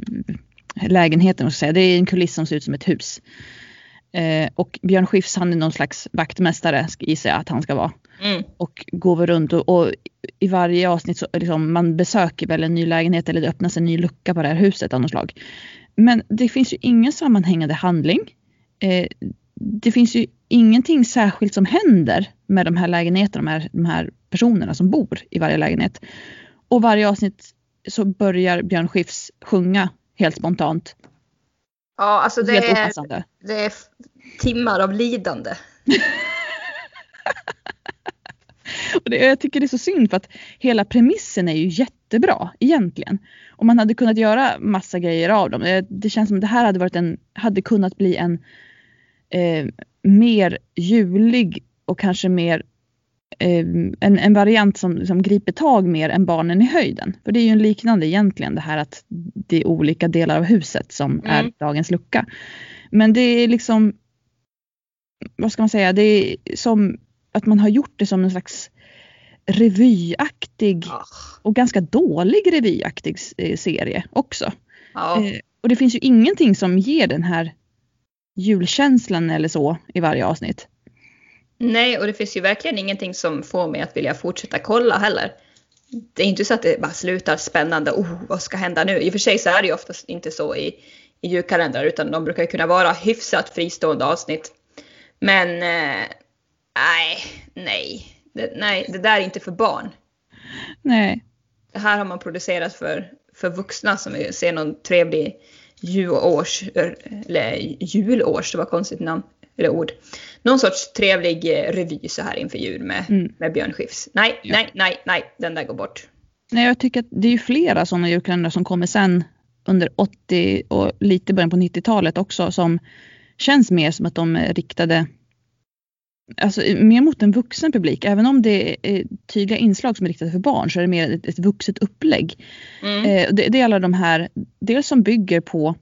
[0.82, 1.50] lägenheterna.
[1.50, 1.72] Säga.
[1.72, 3.20] Det är en kuliss som ser ut som ett hus.
[4.12, 7.92] Eh, och Björn Skifs han är någon slags vaktmästare gissar jag att han ska vara.
[8.22, 8.42] Mm.
[8.56, 9.92] Och går runt och, och,
[10.38, 13.84] i varje avsnitt så liksom, man besöker väl en ny lägenhet eller det öppnas en
[13.84, 15.32] ny lucka på det här huset av något slag.
[15.96, 18.34] Men det finns ju ingen sammanhängande handling.
[18.78, 19.06] Eh,
[19.60, 24.10] det finns ju ingenting särskilt som händer med de här lägenheterna, de här, de här
[24.30, 26.00] personerna som bor i varje lägenhet.
[26.68, 27.50] Och varje avsnitt
[27.88, 30.96] så börjar Björn Skifs sjunga helt spontant.
[31.96, 33.24] Ja, alltså det helt är, opassande.
[33.40, 33.72] det är
[34.40, 35.50] timmar av lidande.
[39.04, 40.28] Och det, jag tycker det är så synd för att
[40.58, 43.18] hela premissen är ju jättebra egentligen.
[43.50, 45.60] Och man hade kunnat göra massa grejer av dem.
[45.60, 48.38] Det, det känns som att det här hade, varit en, hade kunnat bli en
[49.30, 49.66] eh,
[50.02, 52.62] mer julig och kanske mer
[53.38, 53.58] eh,
[54.00, 57.16] en, en variant som, som griper tag mer än barnen i höjden.
[57.24, 60.44] För det är ju en liknande egentligen det här att det är olika delar av
[60.44, 61.24] huset som Mm.
[61.26, 62.26] är dagens lucka.
[62.90, 63.92] Men det är liksom,
[65.36, 66.98] vad ska man säga, det är som
[67.32, 68.70] att man har gjort det som en slags
[69.46, 71.04] revyaktig Ah,
[71.42, 74.52] och ganska dålig revyaktig eh, serie också.
[74.94, 75.24] Ja.
[75.24, 77.54] Eh, och det finns ju ingenting som ger den här
[78.36, 80.68] julkänslan eller så i varje avsnitt.
[81.58, 85.32] Nej, och det finns ju verkligen ingenting som får mig att vilja fortsätta kolla heller.
[86.14, 87.90] Det är inte så att det bara slutar spännande.
[87.90, 89.00] Oh, vad ska hända nu?
[89.00, 90.74] I och för sig så är det ju oftast inte så i,
[91.20, 94.52] i julkalendrar utan de brukar ju kunna vara hyfsat fristående avsnitt.
[95.20, 96.06] Men eh,
[96.74, 97.18] nej,
[97.54, 98.15] nej.
[98.36, 99.88] Det, nej, det där är inte för barn.
[100.82, 101.24] Nej,
[101.72, 105.36] Det här har man producerat för, för vuxna som vill se någon trevlig
[105.80, 106.62] julårs,
[107.26, 109.22] eller julårs, det var konstigt namn,
[109.58, 109.92] eller ord.
[110.42, 113.32] Någon sorts trevlig eh, revy så här inför jul med, Mm.
[113.38, 114.08] med Björn Skifs.
[114.12, 114.52] Nej, Ja.
[114.56, 116.08] nej, nej, nej, den där går bort.
[116.52, 119.24] Nej, jag tycker att det är ju flera sådana julkalendrar som kommer sen
[119.68, 122.78] under 80 och lite början på 90-talet också som
[123.38, 125.06] känns mer som att de är riktade
[126.40, 128.04] Alltså mer mot en vuxen publik.
[128.04, 131.10] Även om det är tydliga inslag som är riktade för barn så är det mer
[131.10, 132.44] ett, ett vuxet upplägg.
[132.82, 133.04] Mm.
[133.04, 134.28] Eh, det, det är alla de här,
[134.60, 135.74] dels som bygger på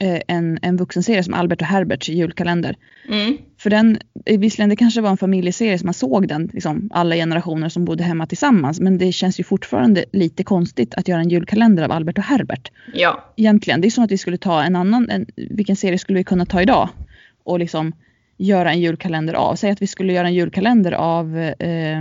[0.00, 2.76] eh, en, en vuxenserie som Albert och Herberts julkalender.
[3.08, 3.38] Mm.
[3.58, 7.14] För den, eh, visserligen det kanske var en familjeserie som man såg den, liksom, alla
[7.14, 8.80] generationer som bodde hemma tillsammans.
[8.80, 12.70] Men det känns ju fortfarande lite konstigt att göra en julkalender av Albert och Herbert.
[12.94, 16.18] Ja, Egentligen, det är som att vi skulle ta en annan, en, vilken serie skulle
[16.18, 16.88] vi kunna ta idag?
[17.44, 17.92] Och liksom
[18.38, 19.54] göra en julkalender av.
[19.56, 22.00] Säg att vi skulle göra en julkalender av eh,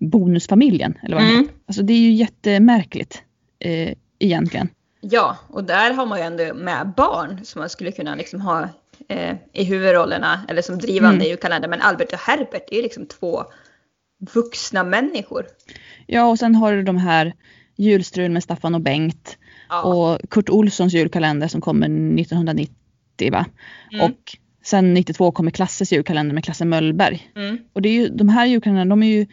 [0.00, 0.98] Bonusfamiljen.
[1.02, 1.48] Eller vad Mm.
[1.66, 3.22] Alltså det är ju jättemärkligt
[3.58, 4.68] eh, egentligen.
[5.00, 8.68] ja, och där har man ju ändå med barn som man skulle kunna liksom ha
[9.08, 11.26] eh, i huvudrollerna eller som drivande Mm.
[11.26, 11.70] i julkalendern.
[11.70, 13.44] Men Albert och Herbert är ju liksom två
[14.34, 15.46] vuxna människor.
[16.06, 17.32] Ja och sen har du de här
[17.76, 19.38] julstrul med Staffan och Bengt.
[19.68, 19.82] Ja.
[19.82, 23.46] Och Kurt Olssons julkalender som kommer 1990 va.
[23.92, 24.04] Mm.
[24.04, 27.32] Och sen 92 kommer Klasses julkalender med Klasse Möllberg.
[27.36, 27.58] Mm.
[27.72, 29.26] Och det är ju, de här julkalendrarna, de är ju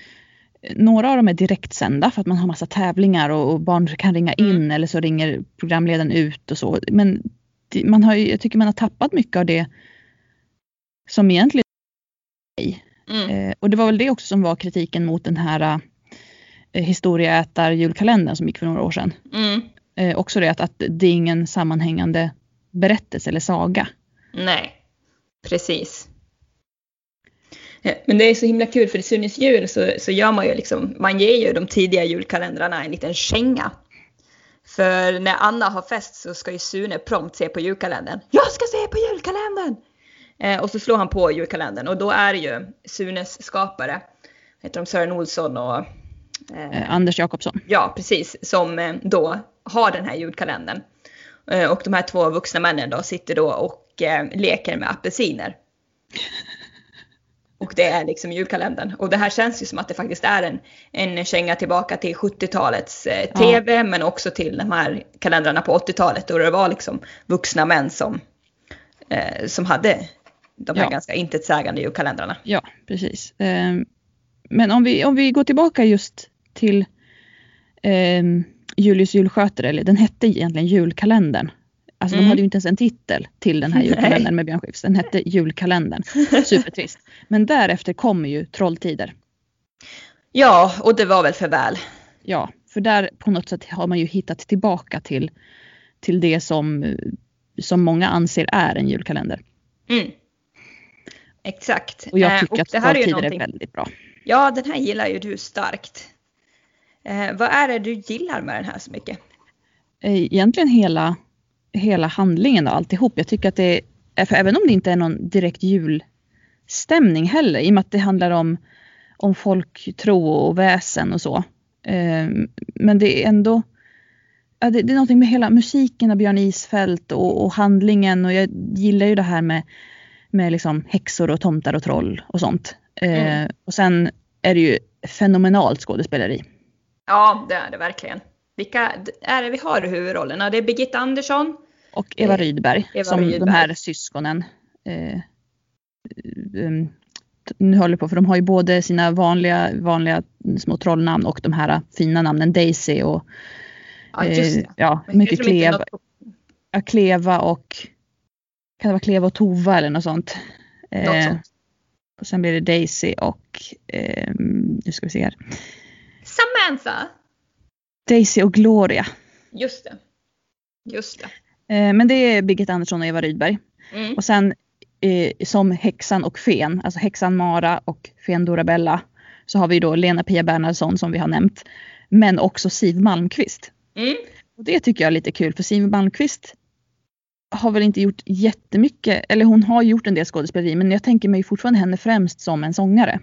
[0.76, 4.14] några av dem är direktsända för att man har massa tävlingar och, och barn kan
[4.14, 4.72] ringa in Mm.
[4.72, 6.80] eller så ringer programledaren ut och så.
[6.92, 7.24] Men
[7.70, 9.66] det, man har ju, jag tycker man har tappat mycket av det
[11.10, 11.64] som egentligen
[13.10, 13.30] Mm.
[13.30, 15.80] Eh, och det var väl det också som var kritiken mot den här
[16.72, 19.14] eh, historieätar-julkalendern som gick för några år sedan.
[19.34, 19.62] Mm.
[19.96, 22.32] Eh, också det att, att det är ingen sammanhängande
[22.72, 23.88] berättelse eller saga.
[24.34, 24.79] Nej,
[25.48, 26.08] precis.
[28.06, 30.54] Men det är så himla kul för i Sunes jul så, så gör man ju
[30.56, 33.72] liksom, man ger ju de tidiga julkalendrarna en liten känga.
[34.68, 38.20] För när Anna har fest så ska ju Sune prompt se på julkalendern.
[38.32, 39.76] Jag ska se på julkalendern!
[40.40, 44.02] Eh, och så slår han på julkalendern och då är det ju Sunes skapare,
[44.62, 45.86] heter de Sören Olsson och eh,
[46.56, 47.60] Eh, Anders Jakobsson.
[47.68, 48.36] Ja, precis.
[48.42, 50.82] Som eh, då har den här julkalendern.
[51.52, 53.86] Eh, Och de här två vuxna männen då sitter då och
[54.36, 55.56] leker med apelsiner.
[57.58, 58.94] Och det är liksom julkalendern.
[59.00, 60.60] Och det här känns ju som att det faktiskt är en,
[60.92, 63.40] en känga tillbaka till 70-talets eh, Ja.
[63.40, 67.90] TV men också till de här kalendrarna på 80-talet då det var liksom vuxna män
[67.90, 68.20] som,
[69.10, 70.00] eh, som hade
[70.56, 70.90] de här Ja.
[70.90, 72.36] ganska intetsägande julkalendrarna.
[72.44, 73.40] Ja, precis.
[73.40, 73.74] Eh,
[74.50, 76.86] men om vi, om vi går tillbaka just till
[77.84, 78.24] eh,
[78.78, 81.52] Julius julskötare, eller den hette egentligen julkalendern.
[82.02, 82.26] Alltså Mm.
[82.26, 83.88] de hade ju inte ens en titel till den här Nej.
[83.90, 84.82] julkalendern med Björn Skifs.
[84.82, 86.04] Den hette julkalendern.
[86.46, 87.00] Supertrist.
[87.28, 89.14] Men därefter kommer ju Trolltider.
[90.32, 91.76] Ja, och det var väl för väl.
[92.24, 95.32] Ja, för där på något sätt har man ju hittat tillbaka till,
[96.00, 96.96] till det som eh,
[97.62, 99.42] som många anser är en julkalender.
[99.90, 100.12] Mm.
[101.44, 102.08] Exakt.
[102.12, 103.88] Och jag Eh, tycker och att det här är är väldigt bra.
[104.24, 106.10] Ja, den här gillar ju du starkt.
[107.04, 109.20] Eh, vad är det du gillar med den här så mycket?
[110.04, 111.16] Eh, Egentligen hela,
[111.74, 113.14] hela handlingen och alltihop.
[113.16, 113.82] Jag tycker att det
[114.16, 117.92] är, för även om det inte är någon direkt julstämning heller, i och med att
[117.92, 118.58] det handlar om,
[119.18, 121.38] om folktro och väsen och så.
[121.86, 122.28] Eh,
[122.76, 123.62] Men det är ändå,
[124.60, 128.34] ja, det, det är någonting med hela musiken av Björn Isfält och, och handlingen och
[128.34, 129.64] jag gillar ju det här med,
[130.30, 132.76] med liksom häxor och tomtar och troll och sånt.
[133.02, 133.52] Eh, Mm.
[133.66, 134.10] Och sen
[134.42, 136.44] är det ju fenomenalt skådespeleri.
[137.08, 138.20] Ja, det är det verkligen.
[138.60, 138.92] Vilka
[139.22, 140.50] är det vi har i huvudrollerna?
[140.50, 141.58] Det är Birgitta Andersson.
[141.94, 143.50] Och Eva Eh, Rydberg Eva som de Rydberg.
[143.50, 144.44] här syskonen.
[144.86, 145.20] Eh,
[146.54, 146.88] um,
[147.48, 150.24] t- nu håller på, för de har ju både sina vanliga, vanliga
[150.60, 153.26] små trollnamn och de här fina namnen Daisy och
[154.14, 156.02] Ja, just eh, ja, mycket de Kleva, något-
[156.72, 157.76] ja, Kleva och
[158.80, 160.38] kan det vara Kleva och Tova eller något sånt.
[160.92, 161.42] Något Eh, sånt.
[162.22, 164.32] och sen blir det Daisy och eh,
[164.86, 165.36] nu ska vi se här.
[166.24, 167.08] Samantha!
[168.10, 169.06] Daisy och Gloria.
[169.52, 169.98] Just det.
[170.96, 171.76] Just det.
[171.76, 173.58] Eh, men det är Birgitta Andersson och Eva Rydberg.
[173.94, 174.14] Mm.
[174.14, 174.54] Och sen
[175.02, 179.02] eh, som häxan och fen, alltså häxan Mara och fen Dorabella,
[179.46, 181.64] så har vi då Lena-Pia Bernhardsson som vi har nämnt.
[182.10, 183.72] Men också Siv Malmqvist.
[183.96, 184.16] Mm.
[184.58, 186.56] Och det tycker jag är lite kul för Siv Malmqvist
[187.52, 191.30] har väl inte gjort jättemycket, eller hon har gjort en del skådespeleri men jag tänker
[191.30, 193.20] mig fortfarande henne främst som en sångare.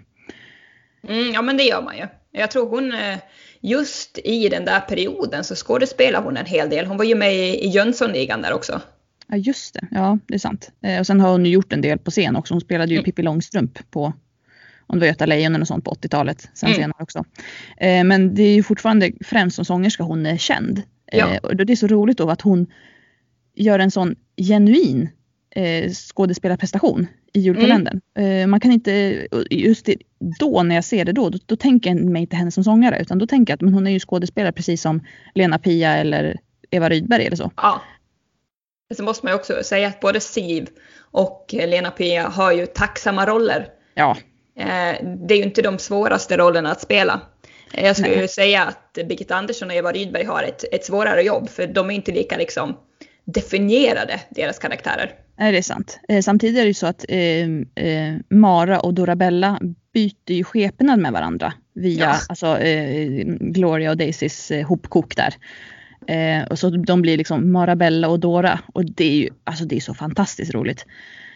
[1.07, 2.07] Mm, ja men det gör man ju.
[2.31, 3.17] Jag tror hon, eh,
[3.61, 6.85] just i den där perioden så skådespelar hon en hel del.
[6.85, 8.81] Hon var ju med i Jönssonligan där också.
[9.27, 10.71] Ja just det, ja det är sant.
[10.83, 12.53] Eh, och sen har hon ju gjort en del på scen också.
[12.53, 13.05] Hon spelade ju Mm.
[13.05, 14.13] Pippi Långstrump på
[14.87, 16.49] om det var Göta Lejon och sånt på 80-talet.
[16.53, 16.81] Sen Mm.
[16.81, 17.23] senare också.
[17.77, 20.81] Eh, men det är ju fortfarande främst som sångerska hon är känd.
[21.11, 21.33] Ja.
[21.33, 22.67] Eh, och det är så roligt då att hon
[23.55, 25.09] gör en sån genuin
[25.57, 28.01] eh, skådespelarprestation i julkalendern.
[28.15, 28.41] Mm.
[28.41, 29.95] Eh, man kan inte, just det,
[30.39, 32.99] då när jag ser det då, då, då tänker jag mig inte henne som sångare
[33.01, 35.05] utan då tänker jag att men hon är ju skådespelare precis som
[35.35, 36.39] Lena Pia eller
[36.71, 37.51] Eva Rydberg eller så.
[37.55, 37.81] Ja.
[38.95, 40.67] Så måste man ju också säga att både Siv
[41.11, 43.67] och eh, Lena Pia har ju tacksamma roller.
[43.93, 44.17] Ja,
[44.59, 44.95] Eh,
[45.27, 47.21] Det är ju inte de svåraste rollerna att spela.
[47.73, 48.27] Eh, Jag skulle Nej.
[48.27, 51.95] säga att Birgitta Andersson och Eva Rydberg har ett, ett svårare jobb för de är
[51.95, 52.77] inte lika liksom
[53.25, 55.11] definierade, deras karaktärer.
[55.39, 55.99] Nej, det är sant.
[56.09, 57.47] Eh, samtidigt är det ju så att eh,
[57.85, 59.59] eh, Mara och Dorabella
[59.93, 62.15] byter ju skepnad med varandra via Ja.
[62.29, 65.33] alltså, eh, Gloria och Daisys eh, hopkok där.
[66.07, 69.75] Eh, och så de blir liksom Marabella och Dora och det är ju alltså det
[69.75, 70.85] är så fantastiskt roligt.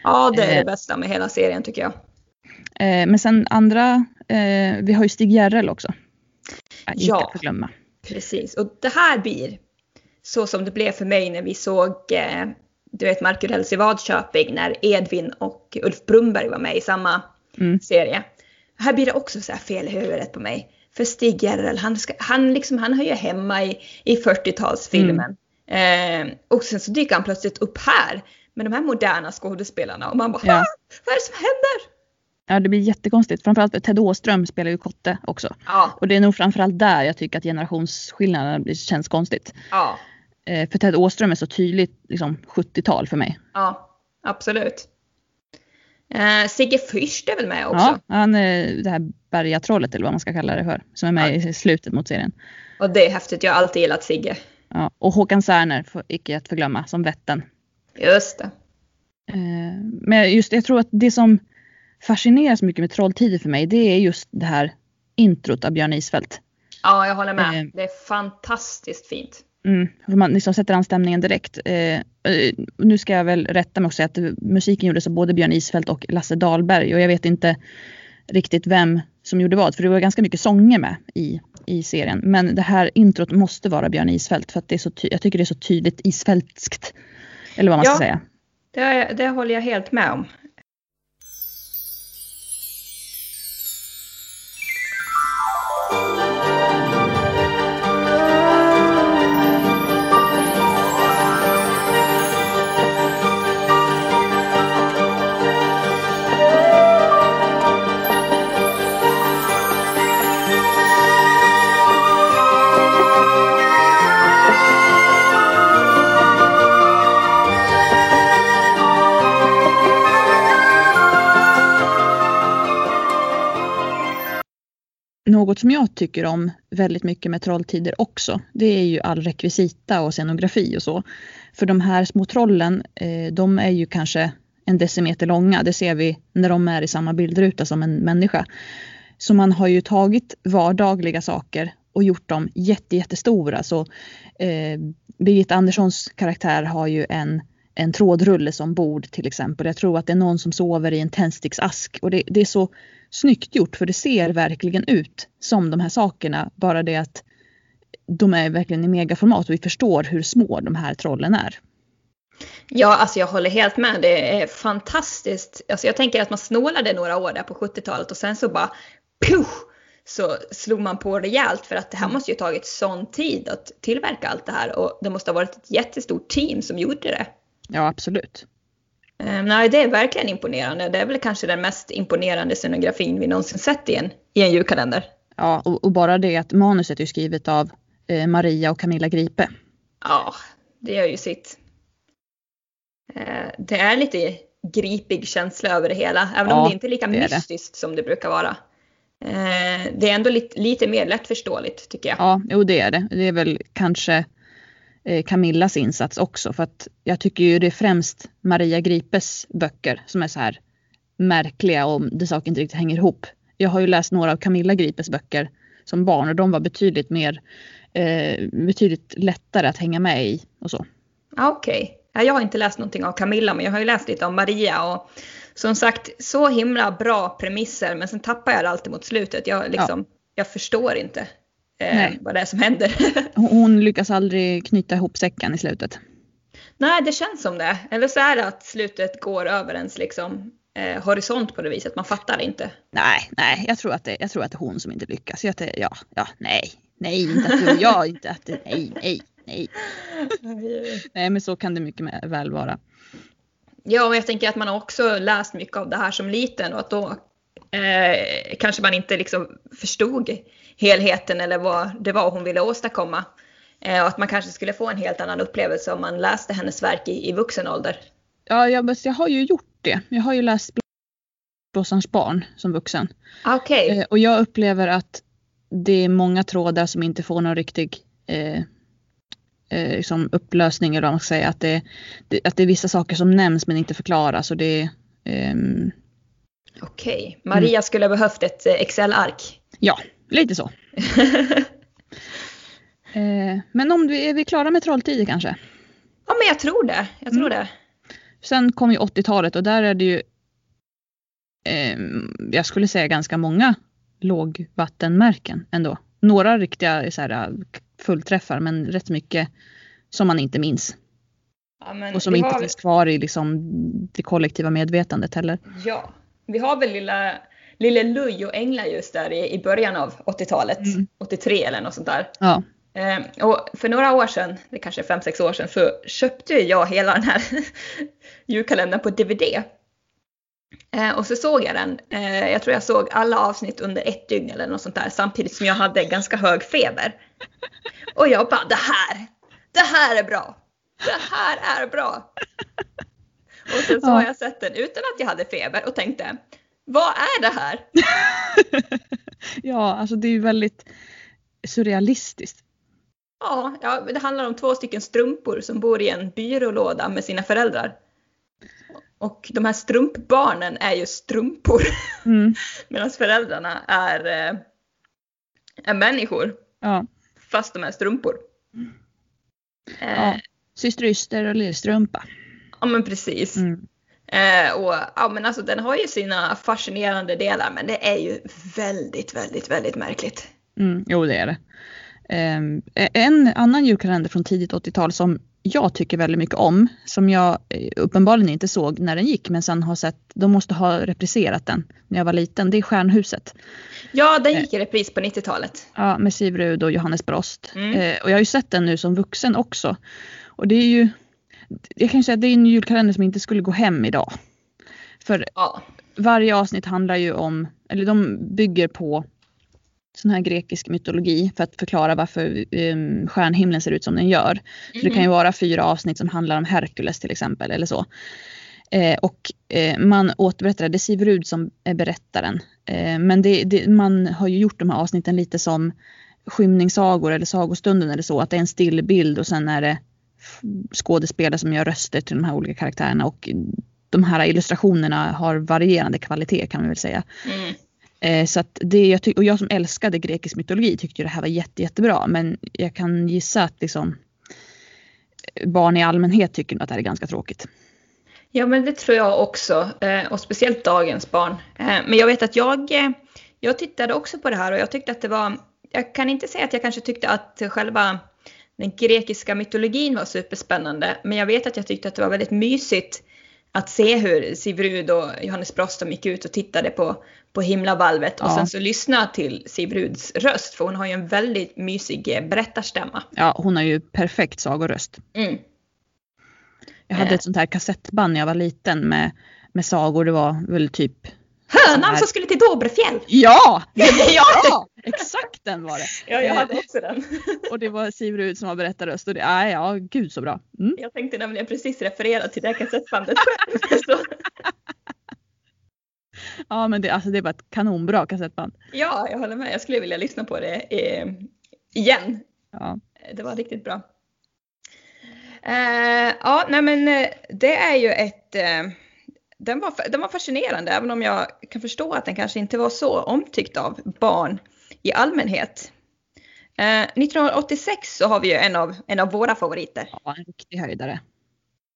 [0.04, 0.66] Ja, det är det Eh.
[0.66, 1.93] bästa med hela serien tycker jag.
[3.08, 4.06] Men sen andra,
[4.82, 5.93] vi har ju Stig Järrel också.
[6.86, 6.93] Ja.
[6.93, 7.26] Inte Ja.
[7.26, 7.70] att förglömma.
[8.08, 9.58] Precis, och det här blir
[10.22, 11.95] så som det blev för mig när vi såg
[12.92, 17.22] du vet Mark Urells i Vadköping när Edvin och Ulf Brumberg var med i samma
[17.58, 17.80] Mm.
[17.80, 18.24] serie.
[18.80, 20.72] Här blir det också så här fel i huvudet på mig.
[20.98, 25.36] För Stig Järrel, han, ska, han, liksom, han hör ju hemma i, i 40-talsfilmen.
[25.68, 28.22] Eh, och sen så dyker han plötsligt upp här
[28.54, 30.54] med de här moderna skådespelarna och man bara Ja.
[30.62, 30.66] "Ah,
[31.06, 31.92] vad är det som händer?
[32.48, 33.44] Ja, det blir jättekonstigt.
[33.44, 35.56] Framförallt för Ted Åström spelar ju Kotte också.
[35.66, 39.54] Ja, Och det är nog framförallt där jag tycker att generationsskillnaden blir- känns konstigt.
[39.72, 40.00] ja,
[40.46, 43.39] för Ted Åström är så tydligt liksom 70-tal för mig.
[43.54, 43.89] ja,
[44.24, 44.88] absolut.
[46.14, 48.00] Eh, Sigge Fürst är väl med också?
[48.08, 50.84] Ja, han är det här bergatrollet eller vad man ska kalla det för.
[50.94, 52.32] Som är med i slutet mot serien.
[52.80, 54.38] Och det är häftigt, jag har alltid gillat Sigge.
[54.70, 57.44] Ja, och Håkan Särner, för, icke att förglömma, som Vätten.
[57.98, 58.52] Just det.
[59.34, 61.39] Eh, men just jag tror att det som
[62.08, 64.74] fascinerar så mycket med Trolltider för mig, det är just det här
[65.16, 66.42] introt av Björn Isfält.
[66.84, 67.62] Ja, jag håller med.
[67.62, 67.70] Eh.
[67.74, 69.42] Det är fantastiskt fint.
[69.66, 71.59] Mm, man liksom sätter an stämningen direkt.
[71.66, 72.01] Eh, eh,
[72.78, 75.89] nu ska jag väl rätta mig och säga att musiken gjordes av både Björn Isfält
[75.89, 77.55] och Lasse Dahlberg och jag vet inte
[78.28, 82.20] riktigt vem som gjorde vad, för det var ganska mycket sånger med i, i serien.
[82.24, 85.39] Men det här introt måste vara Björn Isfält för att det är så jag tycker
[85.39, 86.93] det är så tydligt isfältskt.
[87.55, 87.91] Eller vad man Ja.
[87.91, 88.20] ska säga.
[88.74, 90.26] Det, det håller jag helt med om.
[125.42, 130.02] Något som jag tycker om väldigt mycket med Trolltider också, det är ju all rekvisita
[130.02, 131.04] och scenografi och så.
[131.54, 134.32] För de här små trollen, eh, de är ju kanske
[134.66, 135.64] en decimeter långa.
[135.64, 138.46] Det ser vi när de är i samma bildruta som en människa.
[139.18, 143.64] Så man har ju tagit vardagliga saker och gjort dem jätte, jättestora.
[143.64, 143.80] Så
[144.39, 144.80] eh,
[145.18, 147.42] Birgitta Anderssons karaktär har ju en,
[147.76, 149.68] en trådrulle som bord till exempel.
[149.68, 152.46] Jag tror att det är någon som sover i en tändsticksask och det, det är
[152.46, 152.70] så
[153.12, 156.49] snyggt gjort för det ser verkligen ut som de här sakerna.
[156.55, 157.24] Bara det att
[158.07, 161.59] de är verkligen i megaformat och vi förstår hur små de här trollen är.
[162.70, 164.01] Ja, alltså jag håller helt med.
[164.01, 165.62] Det är fantastiskt.
[165.70, 168.72] Alltså jag tänker att man snålade några år där på 70-talet och sen så bara
[169.28, 169.49] push,
[170.05, 173.72] så slog man på rejält för att det här måste ju tagit sån tid att
[173.82, 177.28] tillverka allt det här och det måste ha varit ett jättestort team som gjorde det.
[177.70, 178.45] Ja, absolut.
[179.24, 180.90] Um, nej, det är verkligen imponerande.
[180.90, 184.52] Det är väl kanske den mest imponerande scenografin vi någonsin sett i en, i en
[184.52, 185.04] julkalender.
[185.36, 187.72] Ja, och, och bara det att manuset är skrivet av
[188.08, 189.48] eh, Maria och Camilla Gripe.
[190.04, 190.34] Ja,
[190.80, 191.58] det gör ju sitt.
[193.16, 194.34] Eh, det är lite
[194.74, 197.80] gripig känsla över det hela, även ja, om det inte är lika mystiskt det.
[197.80, 198.58] som det brukar vara.
[199.26, 202.20] Eh, det är ändå lite, lite mer lättförståeligt tycker jag.
[202.20, 203.08] Ja, jo det är det.
[203.12, 204.26] Det är väl kanske
[205.26, 210.24] Camillas insats också för att jag tycker ju det är främst Maria Gripes böcker som
[210.24, 210.60] är så här
[211.18, 213.26] märkliga och det saker inte riktigt hänger ihop.
[213.58, 215.49] Jag har ju läst några av Camilla Gripes böcker
[215.86, 217.41] som barn och de var betydligt mer
[217.93, 220.86] eh, betydligt lättare att hänga med i och så.
[221.38, 221.97] Okej.
[222.14, 222.26] Okay.
[222.26, 224.93] Jag har inte läst någonting av Camilla men jag har ju läst lite om Maria
[224.93, 225.10] och
[225.54, 229.47] som sagt så himla bra premisser men sen tappar jag det alltid mot slutet.
[229.47, 230.16] Jag, liksom, ja.
[230.36, 231.28] jag förstår inte
[231.82, 232.92] eh, vad det är som händer.
[233.36, 236.00] Hon lyckas aldrig knyta ihop säcken i slutet.
[236.78, 237.78] Nej, det känns som det.
[237.92, 241.96] Eller så är det att slutet går över ens liksom, eh, horisont på det viset.
[241.96, 242.72] Man fattar inte.
[242.92, 245.44] Nej, nej, jag tror att det, jag tror att det är hon som inte lyckas.
[245.44, 249.68] Jag, ja, ja, nej, nej, inte att du, jag, inte att det, nej, nej, nej.
[251.14, 252.80] nej, men så kan det mycket väl vara.
[253.84, 256.74] Ja, och jag tänker att man har också läst mycket av det här som liten
[256.74, 257.16] och att då
[257.72, 259.48] eh, kanske man inte liksom
[259.80, 260.30] förstod
[260.78, 263.26] helheten eller vad det var hon ville åstadkomma.
[263.82, 266.84] Eh, och att man kanske skulle få en helt annan upplevelse om man läste hennes
[266.84, 267.98] verk i, i vuxen ålder.
[268.46, 270.00] Ja, jag, jag har ju gjort det.
[270.10, 270.72] Jag har ju läst
[271.74, 273.08] Blåsarens barn som vuxen.
[273.46, 273.88] Okay.
[273.90, 275.22] Eh, och jag upplever att
[275.86, 277.98] det är många trådar som inte får någon riktig
[278.28, 278.60] eh,
[279.70, 281.48] eh, liksom upplösning eller vad man ska säga.
[281.48, 281.82] Att det,
[282.28, 284.52] det, att det är vissa saker som nämns men inte förklaras.
[284.52, 284.90] Och det,
[285.24, 285.92] ehm...
[286.82, 287.52] Okej, okay.
[287.52, 287.82] Maria mm.
[287.82, 289.62] skulle ha behövt ett eh, Excel-ark.
[289.80, 290.00] Ja,
[290.32, 290.72] lite så.
[293.14, 295.56] eh, men om du, är vi klara med Trolltider kanske?
[296.28, 297.08] Ja men jag tror det.
[297.20, 297.60] Jag tror mm.
[297.60, 297.68] det.
[298.42, 300.22] Sen kom ju 80-talet och där är det ju
[301.66, 302.00] eh,
[302.52, 303.76] jag skulle säga ganska många
[304.20, 305.98] lågvattenmärken ändå.
[306.20, 307.54] Några riktiga så här,
[308.02, 309.50] fullträffar men rätt mycket
[310.10, 310.98] som man inte minns.
[311.86, 312.60] Ja, och som inte har...
[312.60, 313.60] finns kvar i liksom
[314.12, 315.60] det kollektiva medvetandet heller.
[315.86, 316.14] Ja,
[316.46, 317.38] vi har väl lilla
[317.82, 321.08] Lille Luj och Änglar just där i, i början av 80-talet, mm.
[321.20, 322.30] 83 eller något sånt där.
[322.40, 322.64] Ja.
[322.94, 326.86] Eh, och för några år sedan, det kanske är 5-6 år sedan, så köpte jag
[326.86, 327.42] hela den här
[328.46, 329.64] julkalendern på DVD.
[330.96, 332.00] Eh, och så såg jag den.
[332.10, 335.56] Eh, jag tror jag såg alla avsnitt under ett dygn eller något sånt där samtidigt
[335.56, 337.16] som jag hade ganska hög feber.
[338.16, 339.28] Och jag bara det här,
[339.72, 340.58] det här är bra.
[341.06, 342.34] Det här är bra.
[343.64, 346.38] Och sen så har jag sett den utan att jag hade feber och tänkte
[346.92, 347.80] vad är det här?
[349.64, 350.86] ja, alltså det är ju väldigt
[351.68, 352.64] surrealistiskt.
[353.39, 357.44] Ja, ja, det handlar om två stycken strumpor som bor i en byrålåda med sina
[357.44, 357.96] föräldrar.
[359.18, 361.82] Och de här strumpbarnen är ju strumpor.
[362.26, 362.54] Mm.
[362.89, 364.60] Medan föräldrarna är, eh,
[365.84, 366.56] är människor.
[366.80, 367.06] Ja.
[367.52, 368.36] Fast de är strumpor.
[370.00, 370.08] Ja.
[370.08, 370.36] Eh,
[370.76, 372.24] Syster Yster och Lillstrumpa.
[372.82, 373.58] Ja men precis.
[373.58, 373.88] Mm.
[374.32, 378.40] Eh, och ja men alltså den har ju sina fascinerande delar men det är ju
[378.76, 380.48] väldigt, väldigt, väldigt märkligt.
[380.80, 381.58] Mm, jo det är det.
[382.30, 387.58] Eh, en annan julkalender från tidigt 80-tal som jag tycker väldigt mycket om, som jag
[387.70, 391.66] eh, uppenbarligen inte såg när den gick, men sen har sett, de måste ha repriserat
[391.66, 393.56] den när jag var liten, det är Stjärnhuset.
[394.12, 395.88] Ja, den gick i repris på 90-talet.
[395.96, 397.72] Ja, med Siv Rud och Johannes Brost.
[397.76, 397.94] Mm.
[397.94, 399.98] Eh, och jag har ju sett den nu som vuxen också.
[400.46, 401.10] Och det är ju,
[401.96, 404.34] jag kan säga att det är en julkalender som inte skulle gå hem idag.
[405.26, 405.82] För ja.
[406.18, 409.26] varje avsnitt handlar ju om, eller de bygger på
[410.18, 414.52] sån här grekisk mytologi för att förklara varför um, stjärnhimlen ser ut som den gör.
[414.52, 414.64] Mm.
[414.94, 415.38] Så det kan ju mhm.
[415.38, 418.06] vara fyra avsnitt som handlar om Herkules till exempel eller så.
[418.92, 422.60] Eh, och eh, man återberättar, det är Siverud som är berättaren.
[422.86, 425.92] Eh, men det, det, man har ju gjort de här avsnitten lite som
[426.46, 428.42] skymningssagor eller sagostunden eller så.
[428.42, 429.98] Att det är en stillbild och sen är det
[430.93, 433.26] skådespelare som gör röster till de här olika karaktärerna.
[433.26, 433.49] Och
[434.09, 437.24] de här illustrationerna har varierande kvalitet kan man väl säga.
[437.45, 437.74] Mm.
[438.20, 441.47] Eh, så att det, jag och jag som älskade grekisk mytologi tyckte det här var
[441.47, 442.28] jätte, jättebra.
[442.28, 444.18] Men jag kan gissa att liksom,
[445.66, 447.68] barn i allmänhet tycker att det här är ganska tråkigt.
[448.51, 449.89] Ja men det tror jag också.
[450.01, 451.51] Eh, och speciellt dagens barn.
[451.76, 452.89] Eh, men jag vet att jag,
[453.59, 455.57] jag tittade också på det här och jag tyckte att det var,
[455.91, 458.20] jag kan inte säga att jag kanske tyckte att själva
[458.82, 461.18] den grekiska mytologin var superspännande.
[461.24, 463.24] Men jag vet att jag tyckte att det var väldigt mysigt
[463.72, 467.24] att se hur Sivrud och Johannes Broström gick ut och tittade på,
[467.54, 468.56] på himlavalvet och ja.
[468.56, 473.24] sen så lyssna till Sivruds röst för hon har ju en väldigt mysig eh, berättarstämma.
[473.32, 475.18] Ja, hon har ju perfekt sagoröst.
[475.34, 475.58] Mm.
[477.08, 477.36] Jag hade eh.
[477.36, 479.32] ett sånt här kassettband när jag var liten med,
[479.74, 480.26] med sagor.
[480.26, 481.28] Det var väl typ
[481.72, 483.20] Hönan som skulle till Dobrefjäll!
[483.28, 483.84] Ja!
[484.30, 484.88] ja!
[485.04, 486.08] Exakt den var det.
[486.28, 487.24] Ja, jag hade också den.
[487.72, 490.60] och det var Sivrud som var berättarröst och det, är ja, gud så bra.
[490.80, 490.96] Mm.
[490.98, 493.38] Jag tänkte nämligen precis referera till det kassettbandet
[496.70, 498.74] Ja men det, alltså det bara ett kanonbra kassettband.
[498.94, 499.74] Ja, jag håller med.
[499.74, 501.28] Jag skulle vilja lyssna på det eh,
[501.96, 502.40] igen.
[502.72, 503.00] Ja.
[503.34, 504.02] Det var riktigt bra.
[505.64, 508.84] Eh, ja, nej men eh, det är ju ett eh,
[509.66, 512.89] den var, den var fascinerande, även om jag kan förstå att den kanske inte var
[512.89, 514.59] så omtyckt av barn
[515.01, 515.91] i allmänhet.
[516.78, 520.09] Eh, 1986 så har vi ju en av, en av våra favoriter.
[520.24, 521.20] Ja, en riktig höjdare.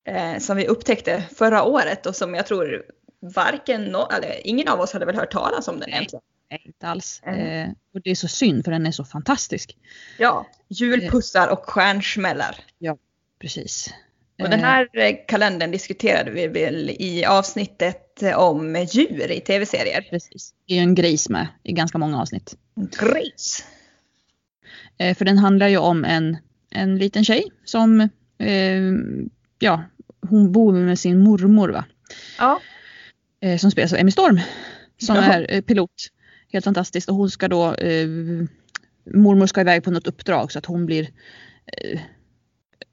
[0.07, 2.84] Eh, som vi upptäckte förra året och som jag tror
[3.20, 5.97] varken, no, eller ingen av oss hade väl hört talas om den Nej.
[5.97, 6.24] egentligen.
[6.49, 7.22] Nej, inte alls.
[7.26, 7.39] Mm.
[7.39, 9.78] Eh, och det är så synd för den är så fantastisk.
[10.18, 12.55] Ja, julpussar och stjärnsmällar.
[12.78, 12.97] Ja,
[13.39, 13.93] precis.
[14.44, 20.02] Och den här eh, kalendern diskuterade vi väl i avsnittet om djur i tv-serier.
[20.10, 20.54] Precis.
[20.68, 22.58] Det är ju en gris med i ganska många avsnitt.
[23.00, 23.66] Gris!
[24.98, 26.38] Eh, för den handlar ju om en,
[26.72, 28.02] en liten tjej som,
[28.40, 28.82] eh,
[29.60, 29.84] ja,
[30.30, 31.86] hon bor med sin mormor va?
[32.38, 32.62] Ja.
[33.42, 34.40] Eh, som spelas av Emmy Storm.
[34.98, 35.22] Som ja.
[35.22, 36.08] är eh, pilot.
[36.54, 37.10] Helt fantastiskt.
[37.10, 38.08] Och hon ska då, eh,
[39.14, 41.10] mormor ska iväg på något uppdrag så att hon blir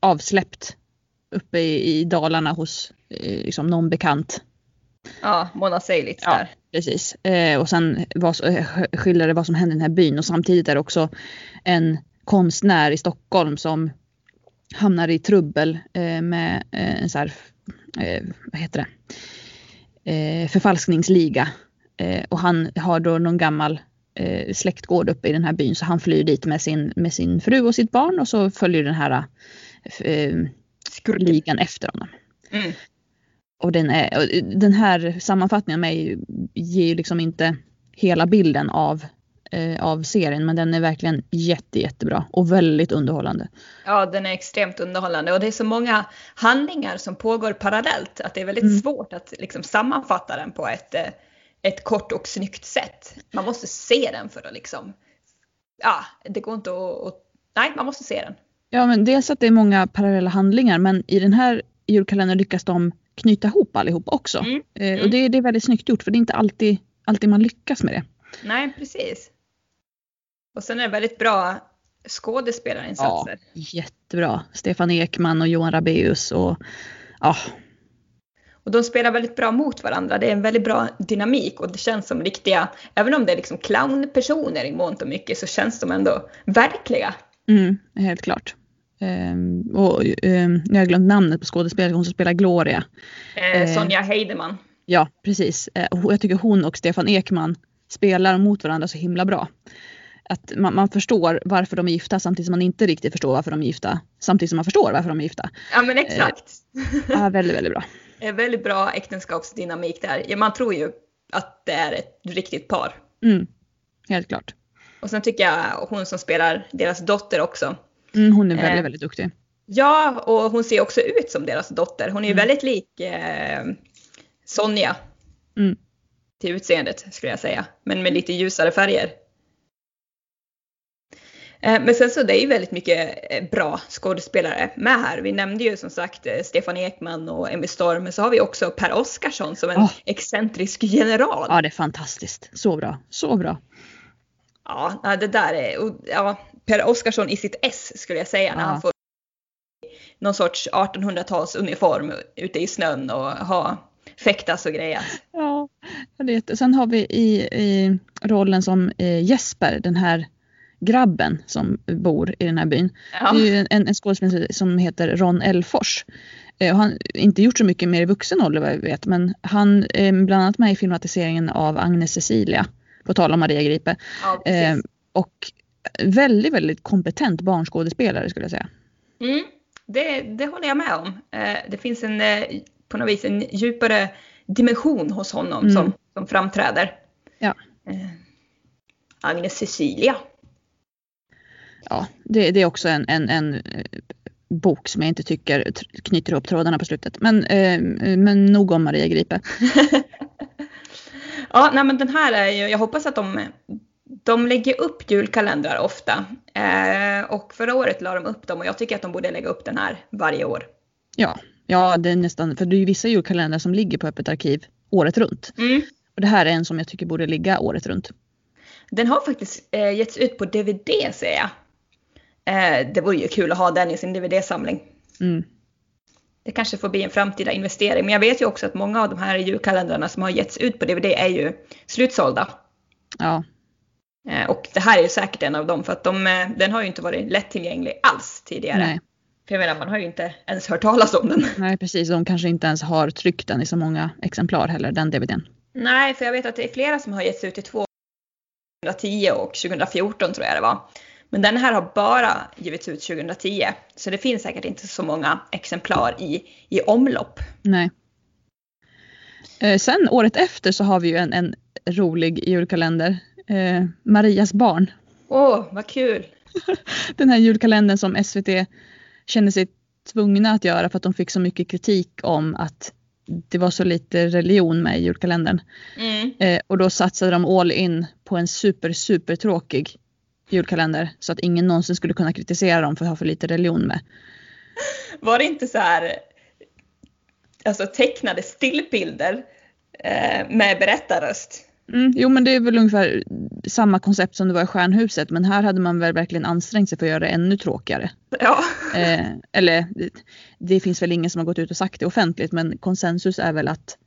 [0.00, 0.76] avsläppt
[1.32, 4.42] uppe i, i Dalarna hos eh, liksom någon bekant.
[5.22, 6.48] Ja, Mona Seilitz ja, där.
[6.72, 7.14] Precis.
[7.14, 10.24] Eh, och sen vad, eh, skildrar det vad som händer i den här byn och
[10.24, 11.08] samtidigt är det också
[11.64, 13.90] en konstnär i Stockholm som
[14.74, 17.32] hamnar i trubbel eh, med eh, en så här,
[18.00, 18.22] eh,
[18.52, 21.48] vad heter det, förfalskningsliga.
[22.28, 23.80] och han har då någon gammal
[24.52, 27.60] släktgård uppe i den här byn så han flyr dit med sin, med sin fru
[27.60, 29.24] och sitt barn och så följer den här
[31.18, 32.08] ligan efter honom.
[32.50, 32.72] Mm.
[33.62, 36.18] Och den, är, den här sammanfattningen av mig
[36.54, 37.56] ger ju liksom inte
[37.92, 39.04] hela bilden av,
[39.50, 43.48] eh, av serien men den är verkligen jätte, jättebra och väldigt underhållande.
[43.86, 48.34] Ja, den är extremt underhållande och det är så många handlingar som pågår parallellt att
[48.34, 48.78] det är väldigt mm.
[48.78, 51.08] svårt att liksom sammanfatta den på ett, eh,
[51.62, 53.14] ett kort och snyggt sätt.
[53.32, 54.92] Man måste se den för att liksom,
[55.82, 57.18] ja, det går inte att, att
[57.56, 58.34] nej, man måste se den.
[58.74, 62.64] Ja, men dels att det är många parallella handlingar men i den här julkalendern lyckas
[62.64, 64.38] de knyta ihop allihop också.
[64.38, 64.62] Mm.
[64.74, 65.00] Mm.
[65.00, 67.82] och det, det, är väldigt snyggt gjort för det är inte alltid, alltid man lyckas
[67.82, 68.04] med det.
[68.44, 69.30] Nej, precis.
[70.54, 71.68] Och sen är det väldigt bra
[72.08, 73.38] skådespelarinsatser.
[73.52, 74.42] Ja, jättebra.
[74.52, 76.56] Stefan Ekman och Johan Rabeus och
[77.20, 77.36] ja.
[78.52, 80.18] Och de spelar väldigt bra mot varandra.
[80.18, 83.36] Det är en väldigt bra dynamik och det känns som riktiga, även om det är
[83.36, 87.14] liksom clownpersoner i mångt och mycket så känns de ändå verkliga.
[87.48, 88.54] Mm, helt klart.
[89.02, 92.84] Um, och um, jag har glömt namnet på skådespelaren, hon som spelar Gloria.
[93.36, 94.58] Eh, Sonja Heideman.
[94.86, 95.68] Ja, precis.
[95.74, 97.56] Eh, jag tycker hon och Stefan Ekman
[97.90, 99.48] spelar mot varandra så himla bra.
[100.28, 103.50] Att man, man, förstår varför de är gifta samtidigt som man inte riktigt förstår varför
[103.50, 104.00] de är gifta.
[104.20, 105.50] Samtidigt som man förstår varför de är gifta.
[105.72, 106.52] Ja men exakt.
[106.76, 107.84] Eh, ja, väldigt, väldigt bra.
[108.32, 110.36] väldigt bra äktenskapsdynamik där.
[110.36, 110.90] Man tror ju
[111.32, 112.94] att det är ett riktigt par.
[113.24, 113.46] Mm,
[114.08, 114.54] helt klart.
[115.00, 117.76] Och sen tycker jag hon som spelar deras dotter också.
[118.14, 119.30] Mm, hon är väldigt, eh, väldigt duktig.
[119.66, 122.10] Ja, och hon ser också ut som deras dotter.
[122.10, 122.46] Hon är ju mm.
[122.46, 123.64] väldigt lik eh,
[124.44, 124.96] Sonja.
[125.56, 125.76] Mm.
[126.40, 127.64] Till utseendet skulle jag säga.
[127.84, 129.10] Men med lite ljusare färger.
[131.62, 135.18] Eh, men sen så det är ju väldigt mycket eh, bra skådespelare med här.
[135.18, 138.02] Vi nämnde ju som sagt eh, Stefan Ekman och Emmy Storm.
[138.02, 139.92] Men så har vi också Per Oscarsson som en oh.
[140.04, 141.46] excentrisk general.
[141.48, 142.50] Ja, det är fantastiskt.
[142.52, 142.98] Så bra.
[143.10, 143.58] Så bra.
[144.64, 146.36] Ja, det där är, ja,
[146.66, 148.66] Per Oscarsson i sitt S skulle jag säga när ja.
[148.66, 148.92] han får
[150.18, 153.88] någon sorts 1800-tals uniform ute i snön och ha
[154.24, 155.04] fäktas och grejas.
[155.32, 155.68] Ja,
[156.18, 156.58] det.
[156.58, 160.26] Sen har vi i, i rollen som eh, Jesper, den här
[160.80, 162.90] grabben som bor i den här byn.
[163.20, 163.32] Ja.
[163.32, 166.04] Det är ju en, en skådespelare som heter Ron Elfors.
[166.58, 169.34] Eh, han har inte gjort så mycket mer i vuxen ålder vad jag vet men
[169.40, 172.66] han är bland annat med i filmatiseringen av Agnes Cecilia.
[173.04, 173.96] På tal om Maria Gripe.
[174.22, 174.76] Ja, eh,
[175.12, 175.52] och
[176.02, 178.68] väldigt, väldigt kompetent barnskådespelare skulle jag säga.
[179.20, 179.44] Mm,
[179.86, 181.06] det, det håller jag med om.
[181.30, 182.44] Eh, det finns en, eh,
[182.88, 184.08] på något vis en djupare
[184.46, 185.74] dimension hos honom mm.
[185.74, 186.94] som, som framträder.
[187.38, 187.54] Ja.
[187.86, 188.06] Eh,
[189.20, 190.16] Agnes Cecilia.
[191.90, 193.84] Ja, det, det är också en, en, en eh,
[194.48, 195.72] bok som jag inte tycker
[196.02, 197.20] knyter ihop trådarna på slutet.
[197.20, 197.80] Men, eh,
[198.16, 199.40] men nog om Maria Gripe.
[201.52, 203.40] ja, nej men den här är ju, jag hoppas att de,
[204.04, 206.24] de lägger upp julkalendrar ofta.
[206.54, 209.48] Eh, och förra året la de upp dem och jag tycker att de borde lägga
[209.48, 210.66] upp den här varje år.
[211.16, 214.28] Ja, ja det är nästan, för det är ju vissa julkalendrar som ligger på Öppet
[214.28, 215.52] arkiv året runt.
[215.58, 215.82] Mm.
[216.14, 218.10] Och det här är en som jag tycker borde ligga året runt.
[218.90, 221.48] Den har faktiskt eh, getts ut på DVD ser jag.
[222.44, 224.82] Eh, det vore ju kul att ha den i sin DVD-samling.
[225.20, 225.44] Mm.
[226.44, 228.04] Det kanske får bli en framtida investering.
[228.04, 230.78] Men jag vet ju också att många av de här julkalendrarna som har getts ut
[230.78, 231.52] på DVD är ju
[231.86, 232.48] slutsålda.
[233.18, 233.44] Ja.
[234.28, 236.72] Eh, och det här är ju säkert en av dem för att de, eh, den
[236.72, 238.78] har ju inte varit lättillgänglig alls tidigare.
[238.78, 239.00] Nej.
[239.48, 241.46] För jag menar, man har ju inte ens hört talas om den.
[241.56, 242.08] Nej, precis.
[242.08, 245.40] De kanske inte ens har tryckt den i så många exemplar heller, den DVDn.
[245.74, 247.84] Nej, för jag vet att det är flera som har getts ut i två
[248.86, 250.78] 2010 och 2014 tror jag det var.
[251.32, 253.64] Men den här har bara givits ut 2010.
[253.96, 257.40] Så det finns säkert inte så många exemplar i, i omlopp.
[257.62, 257.90] Nej.
[259.60, 261.54] Eh, sen året efter så har vi ju en, en
[261.86, 263.18] rolig julkalender.
[263.46, 264.90] Eh, Marias barn.
[265.28, 266.26] Åh, oh, vad kul!
[267.16, 268.48] den här julkalendern som SVT
[269.26, 269.68] kände sig
[270.12, 272.92] tvungna att göra för att de fick så mycket kritik om att
[273.26, 275.60] det var så lite religion med i julkalendern.
[275.96, 276.32] Mm.
[276.38, 279.96] Eh, och då satsade de all in på en super, super tråkig
[280.52, 283.82] julkalender så att ingen någonsin skulle kunna kritisera dem för att ha för lite religion
[283.82, 284.00] med.
[285.20, 286.12] Var det inte så här
[287.64, 289.44] alltså tecknade stillbilder
[289.98, 291.68] eh, med berättarröst?
[291.92, 293.24] Mm, jo men det är väl ungefär
[293.68, 296.98] samma koncept som det var i Stjärnhuset men här hade man väl verkligen ansträngt sig
[296.98, 298.10] för att göra det ännu tråkigare.
[298.40, 298.58] Ja.
[298.94, 300.10] Eh, eller det,
[300.58, 303.52] det, finns väl ingen som har gått ut och sagt det offentligt men konsensus är
[303.52, 303.98] väl att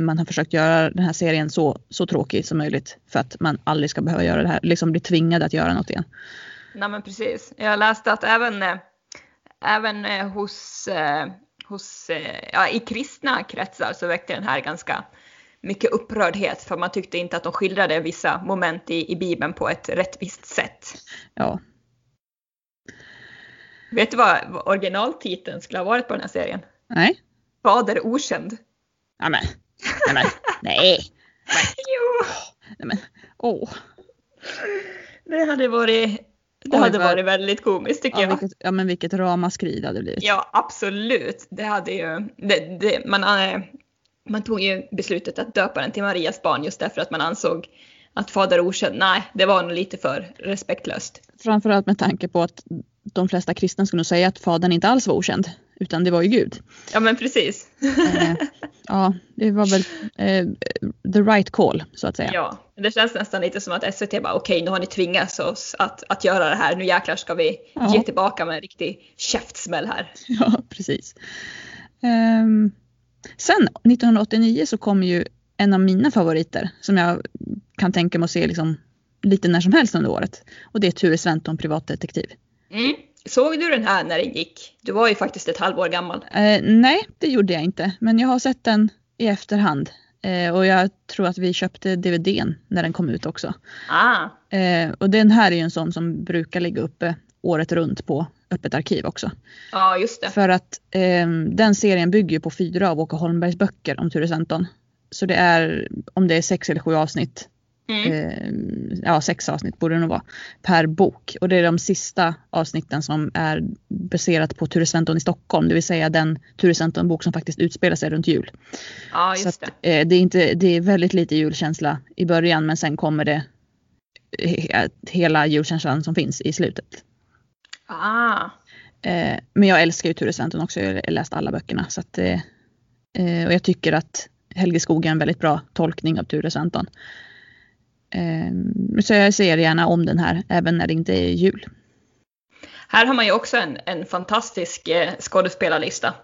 [0.00, 3.60] man har försökt göra den här serien så, så tråkig som möjligt för att man
[3.64, 6.04] aldrig ska behöva göra det här, liksom bli tvingad att göra något igen.
[6.74, 7.52] Nej men precis.
[7.56, 8.76] Jag läste att även, eh,
[9.64, 11.26] även eh, hos, eh,
[11.64, 12.10] hos
[12.52, 15.04] ja, i kristna kretsar så väckte den här ganska
[15.60, 19.68] mycket upprördhet för man tyckte inte att de skildrade vissa moment i, i Bibeln på
[19.68, 20.94] ett rättvist sätt.
[21.34, 21.60] Ja.
[23.92, 26.60] Vet du vad originaltiteln skulle ha varit på den här serien?
[26.88, 27.20] Nej.
[27.62, 28.56] Fader okänd.
[29.18, 29.40] Ja, men.
[30.06, 30.26] Nej, men.
[30.62, 30.98] Nej.
[31.76, 32.26] Jo.
[32.78, 32.98] Nej, men.
[33.38, 33.70] Åh.
[35.24, 36.20] Det hade varit
[36.64, 38.30] det hade varit väldigt komiskt tycker ja, jag.
[38.30, 40.24] Vilket, ja men vilket ramaskri det hade blivit.
[40.24, 41.46] Ja absolut.
[41.50, 43.60] Det hade ju, det, det, man, äh,
[44.28, 47.66] man tog ju beslutet att döpa den till Marias barn just därför att man ansåg
[48.14, 51.20] att fader okänd, nej det var nog lite för respektlöst.
[51.42, 52.64] Framförallt med tanke på att
[53.04, 55.50] de flesta kristna skulle nog säga att fadern inte alls var okänd
[55.82, 56.60] utan det var ju Gud.
[56.92, 57.66] Ja men precis.
[57.82, 58.34] eh,
[58.88, 59.84] ja, det var väl
[60.16, 60.46] eh,
[61.12, 62.30] the right call så att säga.
[62.34, 65.38] Ja, det känns nästan lite som att SVT bara okej okay, nu har ni tvingat
[65.38, 67.94] oss att, att göra det här, nu jäklar ska vi ja.
[67.94, 70.12] ge tillbaka med en riktig käftsmäll här.
[70.28, 71.14] Ja, precis.
[72.02, 72.72] Um,
[73.36, 75.24] sen 1989 så kom ju
[75.56, 77.26] en av mina favoriter som jag
[77.76, 78.76] kan tänka mig att se liksom
[79.22, 80.44] lite när som helst under året.
[80.62, 82.26] Och det är Ture Sventon privatdetektiv.
[82.70, 82.92] Mm.
[83.26, 84.78] Såg du den här när den gick?
[84.82, 86.24] Du var ju faktiskt ett halvår gammal.
[86.30, 87.92] Eh, nej, det gjorde jag inte.
[88.00, 89.90] Men jag har sett den i efterhand.
[90.22, 93.54] Eh, och jag tror att vi köpte DVDn när den kom ut också.
[93.88, 94.56] Ah.
[94.56, 98.26] Eh, och den här är ju en sån som brukar ligga uppe året runt på
[98.50, 99.30] Öppet arkiv också.
[99.72, 100.30] Ja, just det.
[100.30, 104.66] För att eh, den serien bygger på fyra av Åke Holmbergs böcker om Ture Sventon.
[105.10, 107.48] Så det är, om det är sex eller sju avsnitt,
[107.92, 108.12] Mm.
[108.12, 110.22] Eh, ja, sex avsnitt borde det nog vara
[110.62, 111.36] per bok.
[111.40, 115.74] Och det är de sista avsnitten som är baserat på Ture Sventon i Stockholm, det
[115.74, 118.50] vill säga den Ture Sventon-bok som faktiskt utspelar sig runt jul.
[119.12, 120.14] Ja, just Så att, eh, det.
[120.14, 123.42] är inte, det är väldigt lite julkänsla i början men sen kommer det
[125.08, 127.04] hela julkänslan som finns i slutet.
[127.86, 128.50] Ah.
[129.02, 131.86] Eh, men jag älskar ju Ture Sventon också, jag har läst alla böckerna.
[131.88, 136.24] Så att, eh, och jag tycker att Helge Skog är en väldigt bra tolkning av
[136.24, 136.86] Ture Sventon.
[138.12, 141.66] Ehm, så jag ser gärna om den här även när det inte är jul.
[142.88, 146.14] Här har man ju också en, en fantastisk eh, skådespelarlista.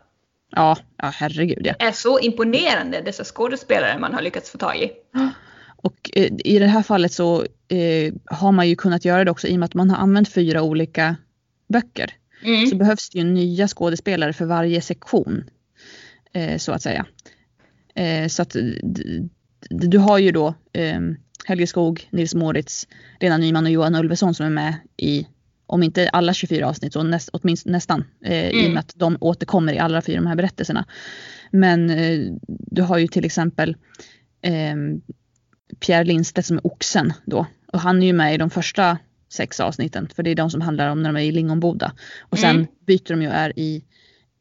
[0.50, 1.74] Ja, ja herregud ja.
[1.78, 4.90] Det är så imponerande dessa skådespelare man har lyckats få tag i.
[5.76, 9.46] Och eh, i det här fallet så eh, har man ju kunnat göra det också
[9.46, 11.16] i och med att man har använt fyra olika
[11.68, 12.14] böcker.
[12.42, 12.66] Mm.
[12.66, 15.44] Så behövs det ju nya skådespelare för varje sektion.
[16.32, 17.06] Eh, så att säga.
[17.94, 18.56] Eh, så att
[19.70, 21.00] du har ju då eh,
[21.48, 22.88] Helge Skog, Nils Moritz,
[23.20, 25.26] Lena Nyman och Johan Ulveson som är med i,
[25.66, 28.04] om inte alla 24 avsnitt, så näst, åtminstone nästan.
[28.24, 28.72] Eh, I och Mm.
[28.72, 30.84] med att de återkommer i alla fyra de här berättelserna.
[31.50, 33.76] Men eh, du har ju till exempel
[34.42, 34.76] eh,
[35.80, 37.46] Pierre Lindstedt som är oxen då.
[37.72, 38.98] Och han är ju med i de första
[39.32, 40.08] sex avsnitten.
[40.14, 41.92] För det är de som handlar om när de är i Lingonboda.
[42.20, 42.66] Och sen Mm.
[42.86, 43.84] byter de ju och är i,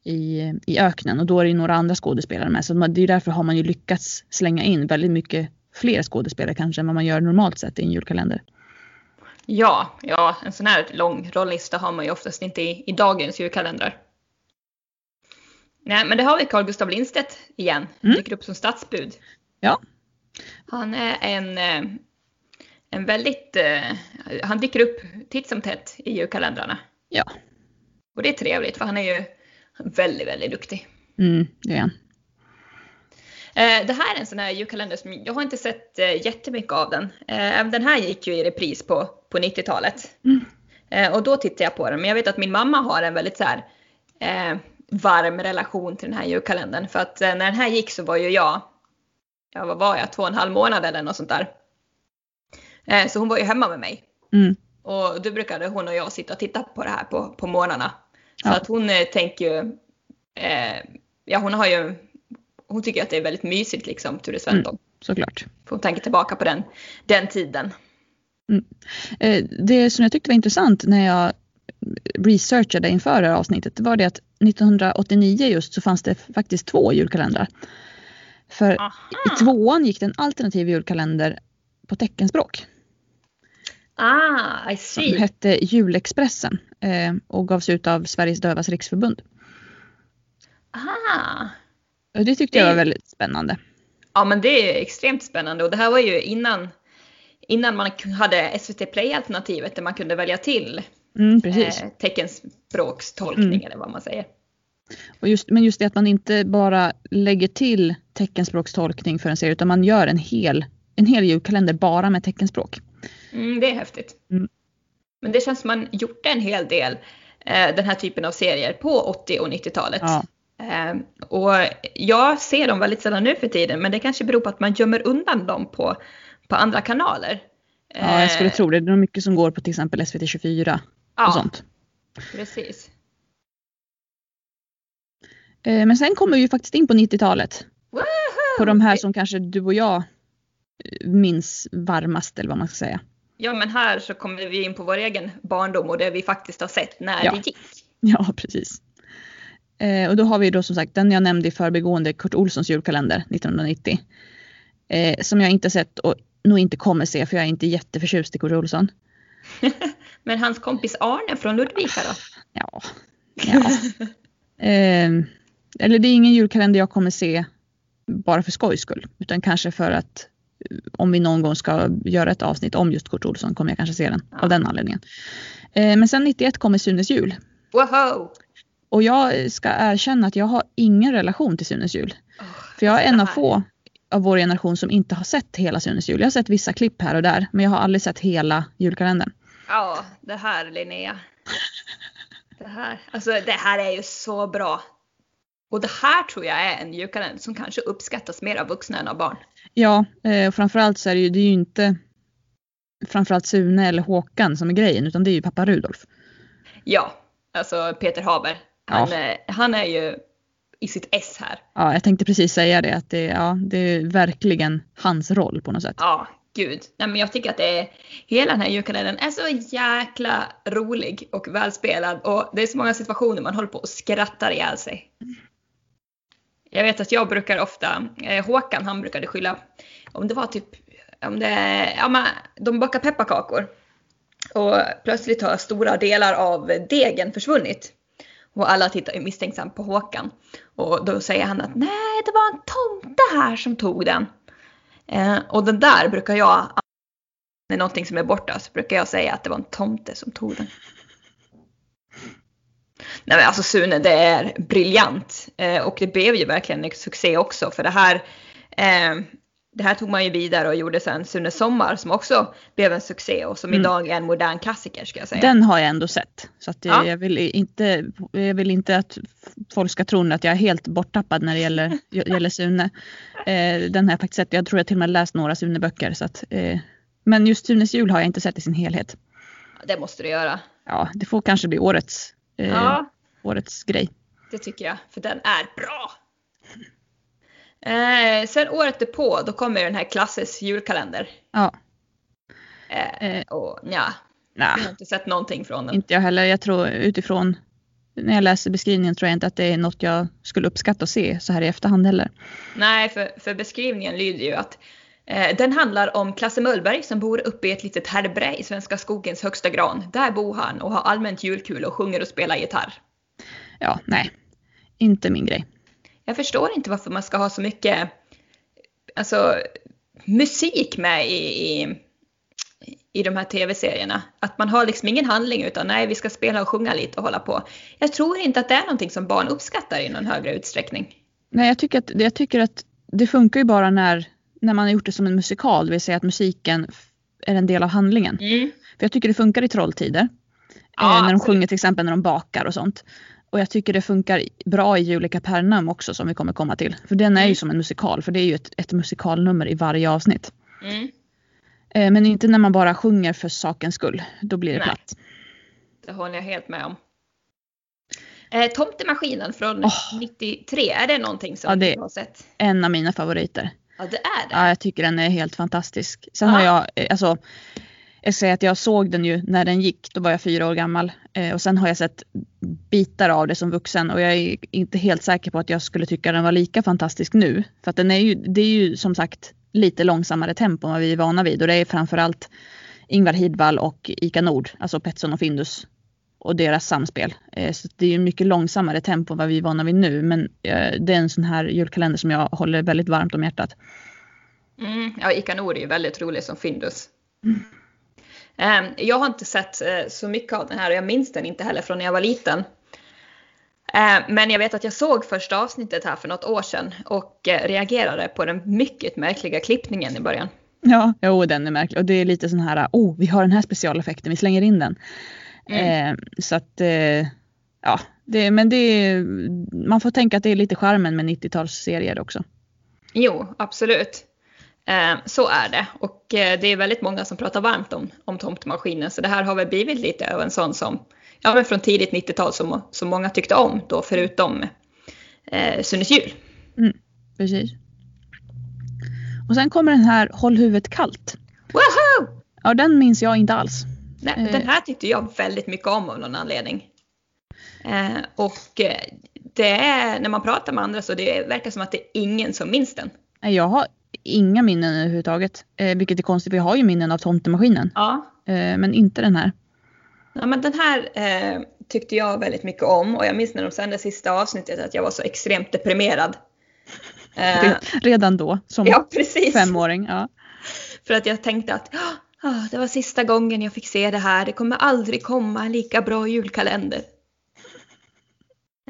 [0.03, 1.19] i, i öknen.
[1.19, 2.65] Och då är det ju några andra skådespelare med.
[2.65, 6.81] Så det är därför har man ju lyckats slänga in väldigt mycket fler skådespelare kanske
[6.81, 8.43] än vad man gör normalt sett i en julkalender.
[9.45, 13.39] Ja, ja, en sån här lång rollista har man ju oftast inte i, i dagens
[13.39, 13.97] julkalendrar.
[15.85, 17.87] Nej, men det har vi Carl Gustav Lindstedt igen.
[18.01, 18.15] Mm.
[18.15, 19.13] Dyker upp som stadsbud.
[19.59, 19.81] Ja.
[20.67, 21.91] Han är en, eh,
[22.89, 23.55] en väldigt...
[23.55, 23.97] eh,
[24.43, 24.97] Han dyker upp
[25.29, 26.77] titt som tätt i julkalendrarna.
[27.09, 27.23] Ja.
[28.15, 29.23] Och det är trevligt för han är ju
[29.95, 30.87] väldigt, väldigt duktig.
[31.19, 31.91] Mm, det är han.
[33.57, 36.71] Eh, Det här är en sån här julkalender som jag har inte sett eh, jättemycket
[36.71, 37.03] av den.
[37.03, 40.11] Eh, Även den här gick ju i repris på, på 90-talet.
[40.25, 40.45] Mm.
[40.89, 41.99] Eh, Och då tittade jag på den.
[42.01, 43.65] Men jag vet att min mamma har en väldigt så här,
[44.19, 44.57] eh,
[44.91, 46.87] varm relation till den här julkalendern.
[46.87, 48.61] För att eh, när den här gick så var ju jag,
[49.53, 51.51] ja vad var jag, två och en halv månad eller något sånt där.
[52.87, 54.03] Eh, Så hon var ju hemma med mig.
[54.33, 54.55] Mm.
[54.83, 57.91] Och då brukade hon och jag sitta och titta på det här på, på morgnarna.
[58.43, 58.55] Så Ja.
[58.55, 59.71] att hon eh, tänker ju,
[60.35, 60.77] eh,
[61.25, 61.93] ja hon har ju,
[62.67, 64.77] hon tycker att det är väldigt mysigt liksom, Ture Sventon.
[65.01, 65.45] Såklart.
[65.65, 66.63] För hon tänker tillbaka på den,
[67.05, 67.71] den tiden.
[69.19, 71.33] Eh, det som jag tyckte var intressant när jag
[72.13, 76.67] researchade inför det här avsnittet det var det att 1989 just så fanns det faktiskt
[76.67, 77.47] två julkalendrar.
[78.49, 78.91] För Aha.
[79.25, 81.39] i tvåan gick det en alternativ julkalender
[81.87, 82.65] på teckenspråk.
[83.95, 85.17] Ah, I Som see.
[85.17, 89.21] hette Julexpressen eh, och gavs ut av Sveriges Dövas Riksförbund.
[90.71, 91.47] Ah.
[92.17, 93.57] Och det tyckte jag Det- var väldigt spännande.
[94.13, 96.67] Ja men det är extremt spännande och det här var ju innan,
[97.47, 100.81] innan man hade SVT Play-alternativet där man kunde välja till
[101.19, 101.81] Mm, precis.
[101.81, 103.65] eh, teckenspråkstolkning Mm.
[103.65, 104.25] eller vad man säger.
[105.19, 109.51] Och just, men just det att man inte bara lägger till teckenspråkstolkning för en serie
[109.53, 110.65] utan man gör en hel,
[110.95, 112.77] en hel julkalender bara med teckenspråk.
[113.33, 114.13] Mm, det är häftigt.
[114.31, 114.47] Mm.
[115.21, 116.93] Men det känns som man gjorde en hel del
[117.45, 120.01] eh, den här typen av serier på 80 och 90-talet.
[120.03, 120.23] Ja.
[120.59, 120.95] Eh,
[121.29, 121.51] och
[121.95, 124.73] jag ser dem väldigt sällan nu för tiden men det kanske beror på att man
[124.73, 125.95] gömmer undan dem på,
[126.47, 127.43] på andra kanaler.
[127.95, 128.79] Ja, jag skulle Eh, tro det.
[128.79, 130.79] Det är nog mycket som går på till exempel SVT24
[131.17, 131.63] ja, och sånt.
[132.31, 132.89] precis.
[135.63, 137.65] Eh, Men sen kommer vi ju faktiskt in på 90-talet.
[137.91, 138.03] Woho!
[138.57, 140.03] På de här som kanske du och jag
[141.05, 142.99] minns varmast eller vad man ska säga.
[143.37, 146.61] Ja men här så kommer vi in på vår egen barndom och det vi faktiskt
[146.61, 147.31] har sett när Ja.
[147.31, 147.57] det gick.
[147.99, 148.81] Ja, precis.
[149.79, 152.69] Eh, och då har vi då som sagt den jag nämnde i förbigående, Kurt Olssons
[152.69, 153.99] julkalender 1990.
[154.89, 158.35] Eh, som jag inte sett och nog inte kommer se för jag är inte jätteförtjust
[158.35, 158.91] i Kurt Olsson.
[160.23, 162.15] Men hans kompis Arne från Ludvika då?
[162.53, 162.81] Ja.
[163.35, 163.59] ja.
[164.65, 165.11] eh,
[165.79, 167.45] eller det är ingen julkalender jag kommer se
[168.07, 169.05] bara för skojs skull.
[169.19, 170.27] Utan kanske för att
[170.69, 173.77] eh, om vi någon gång ska göra ett avsnitt om just Kurt Olsson kommer jag
[173.77, 174.37] kanske se den Ja.
[174.39, 174.99] av den anledningen.
[175.73, 177.35] Eh, men sen 91 kommer Sunes jul.
[177.73, 178.29] Woho!
[178.89, 182.13] Och jag ska erkänna att jag har ingen relation till Sunes jul.
[182.39, 182.45] Åh,
[182.79, 183.63] För jag är en av få
[184.11, 186.19] av vår generation som inte har sett hela Sunes jul.
[186.19, 189.31] Jag har sett vissa klipp här och där, men jag har aldrig sett hela julkalendern.
[189.67, 191.19] Ja, det här Linnea.
[192.59, 194.81] Det här, alltså det här är ju så bra.
[195.71, 199.07] Och det här tror jag är en julkalender som kanske uppskattas mer av vuxna än
[199.07, 199.37] av barn.
[199.73, 201.95] Ja, eh, och framförallt så är det ju, det är ju inte
[203.07, 206.05] framförallt Sune eller Håkan som är grejen, utan det är ju pappa Rudolf.
[206.83, 207.13] Ja,
[207.53, 208.57] alltså Peter Haber.
[208.87, 210.15] Han, är, han är ju
[210.79, 211.59] i sitt S här.
[211.75, 215.71] Ja, jag tänkte precis säga det, att det, ja, det är verkligen hans roll på
[215.71, 215.95] något sätt.
[215.99, 216.81] Ja, gud.
[216.97, 217.91] Nej, men jag tycker att det är,
[218.27, 222.93] hela den här julkalendern är så jäkla rolig och välspelad och det är så många
[222.93, 225.11] situationer man håller på och skrattar ihjäl sig.
[226.69, 229.57] Jag vet att jag brukar ofta, eh, Håkan han brukade skylla,
[230.11, 230.65] om det var typ,
[231.25, 232.25] om det, ja men
[232.55, 233.67] de bakar pepparkakor
[234.53, 237.93] och plötsligt har stora delar av degen försvunnit.
[238.57, 240.31] Och alla tittar ju misstänksamt på Håkan.
[240.75, 244.25] Och då säger han att nej, det var en tomte här som tog den.
[245.07, 246.71] Eh, och den där brukar jag,
[247.69, 250.31] när någonting som är borta, så brukar jag säga att det var en tomte som
[250.31, 250.67] tog den.
[253.23, 255.49] Nej men alltså Sune, det är briljant.
[255.57, 258.23] Eh, och det blev ju verkligen en succé också för det här
[258.77, 259.23] eh,
[259.77, 263.01] det här tog man ju vidare och gjorde sen Sune Sommar som också blev en
[263.01, 263.81] succé och som mm.
[263.81, 265.41] idag är en modern klassiker ska jag säga.
[265.41, 266.49] Den har jag ändå sett.
[266.59, 267.05] Så att ja.
[267.05, 269.17] jag, vill inte, jag vill inte att
[269.73, 272.89] folk ska tro att jag är helt borttappad när det gäller, gäller Sune.
[273.45, 274.53] Eh, den har jag faktiskt sett.
[274.53, 276.13] Jag tror jag till och med läst några Sune-böcker.
[276.13, 276.79] Så att, eh,
[277.23, 279.17] men just Sunes jul har jag inte sett i sin helhet.
[279.87, 280.59] Det måste du göra.
[280.85, 283.11] Ja, det får kanske bli årets, eh, ja.
[283.43, 284.09] årets grej.
[284.51, 286.11] Det tycker jag, för den är bra.
[287.81, 291.29] Eh, sen året därpå, då kommer den här klassisk julkalender.
[291.53, 291.73] Ja.
[292.89, 293.43] Eh, eh.
[293.47, 294.13] och ja,
[294.55, 294.77] nah.
[294.77, 295.95] jag har inte sett någonting från den.
[295.95, 296.45] Inte jag heller.
[296.45, 297.55] Jag tror utifrån
[298.15, 301.09] när jag läser beskrivningen tror jag inte att det är något jag skulle uppskatta att
[301.09, 302.31] se så här i efterhand heller.
[302.75, 304.77] Nej, för, för beskrivningen lyder ju att
[305.25, 308.97] eh, den handlar om Klasse Möllberg som bor uppe i ett litet härbre i Svenska
[308.97, 310.03] skogens högsta gran.
[310.13, 312.93] Där bor han och har allmänt julkul och sjunger och spelar gitarr.
[313.79, 314.31] Ja, nej.
[314.97, 315.65] Inte min grej.
[316.27, 318.09] Jag förstår inte varför man ska ha så mycket
[319.15, 319.55] alltså,
[320.25, 321.95] musik med i, i,
[323.13, 324.21] i de här tv-serierna.
[324.39, 327.23] Att man har liksom ingen handling utan nej, vi ska spela och sjunga lite och
[327.23, 327.67] hålla på.
[327.99, 331.15] Jag tror inte att det är någonting som barn uppskattar i någon högre utsträckning.
[331.49, 334.27] Nej, jag tycker att, jag tycker att det funkar ju bara när,
[334.61, 336.87] när man har gjort det som en musikal, det vill säga att musiken
[337.41, 338.37] är en del av handlingen.
[338.41, 338.71] Mm.
[338.97, 340.27] För jag tycker det funkar i Trolltider.
[340.97, 343.03] Ja, eh, när de sjunger till exempel när de bakar och sånt.
[343.49, 346.95] Och jag tycker det funkar bra i Julika Pernam också som vi kommer komma till.
[347.07, 347.55] För den är ju mm.
[347.55, 350.51] som en musikal, för det är ju ett, ett musikalnummer i varje avsnitt.
[350.83, 351.11] Mm.
[351.89, 354.23] Eh, men inte när man bara sjunger för sakens skull.
[354.41, 354.85] Då blir det Nej.
[354.85, 355.17] platt.
[356.05, 356.95] Det håller jag helt med om.
[358.51, 360.19] Eh, Tomtemaskinen från oh.
[360.19, 362.47] 93, är det någonting som ja, det du har sett?
[362.57, 363.69] En av mina favoriter.
[363.97, 364.55] Ja det är det.
[364.55, 366.29] Ja jag tycker den är helt fantastisk.
[366.33, 366.53] Sen ja.
[366.53, 367.37] har jag, eh, alltså
[368.27, 370.75] jag säger att jag såg den ju när den gick, då var jag fyra år
[370.75, 371.11] gammal.
[371.33, 372.23] Eh, och sen har jag sett
[372.89, 376.05] bitar av det som vuxen och jag är inte helt säker på att jag skulle
[376.05, 377.63] tycka den var lika fantastisk nu.
[377.83, 381.01] För att den är ju, det är ju som sagt lite långsammare tempo än vad
[381.01, 382.49] vi är vana vid och det är framförallt
[383.07, 385.87] Ingvar Hidvall och Ika Nord, alltså Petson och Findus
[386.39, 387.33] och deras samspel.
[387.51, 390.21] Eh, så det är ju mycket långsammare tempo än vad vi är vana vid nu
[390.21, 393.75] men eh, det är en sån här julkalender som jag håller väldigt varmt om hjärtat.
[394.81, 397.09] Mm, ja, Ika Nord är ju väldigt rolig som Findus.
[397.45, 397.59] Mm.
[398.57, 401.45] Ehm, jag har inte sett eh, så mycket av den här och jag minns den
[401.45, 402.63] inte heller från när jag var liten.
[403.93, 407.47] Ehm, men jag vet att jag såg första avsnittet här för något år sedan och
[407.47, 410.47] eh, reagerade på den mycket märkliga klippningen i början.
[410.81, 413.51] Ja, jo den är märklig och det är lite sån här, oh vi har den
[413.51, 414.95] här specialeffekten, vi slänger in den.
[415.69, 416.07] Mm.
[416.07, 417.27] Eh, så att, eh,
[417.81, 419.23] ja, det, men det är,
[419.87, 422.43] man får tänka att det är lite charmen med 90-talsserier också.
[423.13, 424.23] Jo, absolut.
[424.87, 428.37] Eh, så är det och eh, det är väldigt många som pratar varmt om, om
[428.37, 430.99] tomtemaskinen så det här har väl blivit lite av en sån som,
[431.39, 434.63] ja men från tidigt 90-tal som, som många tyckte om då förutom
[435.45, 436.33] eh, Sunes jul.
[436.77, 436.93] Mm,
[437.37, 437.71] precis.
[439.49, 441.35] Och sen kommer den här Håll huvudet kallt.
[441.73, 442.41] Woho!
[442.63, 443.83] Ja den minns jag inte alls.
[444.21, 444.51] Nej, eh.
[444.51, 446.85] den här tyckte jag väldigt mycket om av någon anledning.
[447.83, 449.01] Eh, och eh,
[449.53, 452.53] det är, när man pratar med andra så det verkar som att det är ingen
[452.53, 453.09] som minns den.
[453.41, 453.87] Jag har
[454.27, 455.65] inga minnen överhuvudtaget.
[455.77, 457.91] Eh, vilket är konstigt jag har ju minnen av tomtemaskinen.
[457.95, 458.25] Ja.
[458.45, 459.51] Eh, men inte den här.
[460.33, 463.71] Ja men den här eh, tyckte jag väldigt mycket om och jag minns när de
[463.71, 466.37] sände sista avsnittet att jag var så extremt deprimerad.
[467.35, 469.07] Eh, Redan då som ja,
[469.53, 470.05] femåring.
[470.09, 470.27] Ja.
[471.07, 471.95] För att jag tänkte att
[472.43, 474.45] oh, det var sista gången jag fick se det här.
[474.45, 477.01] Det kommer aldrig komma en lika bra julkalender.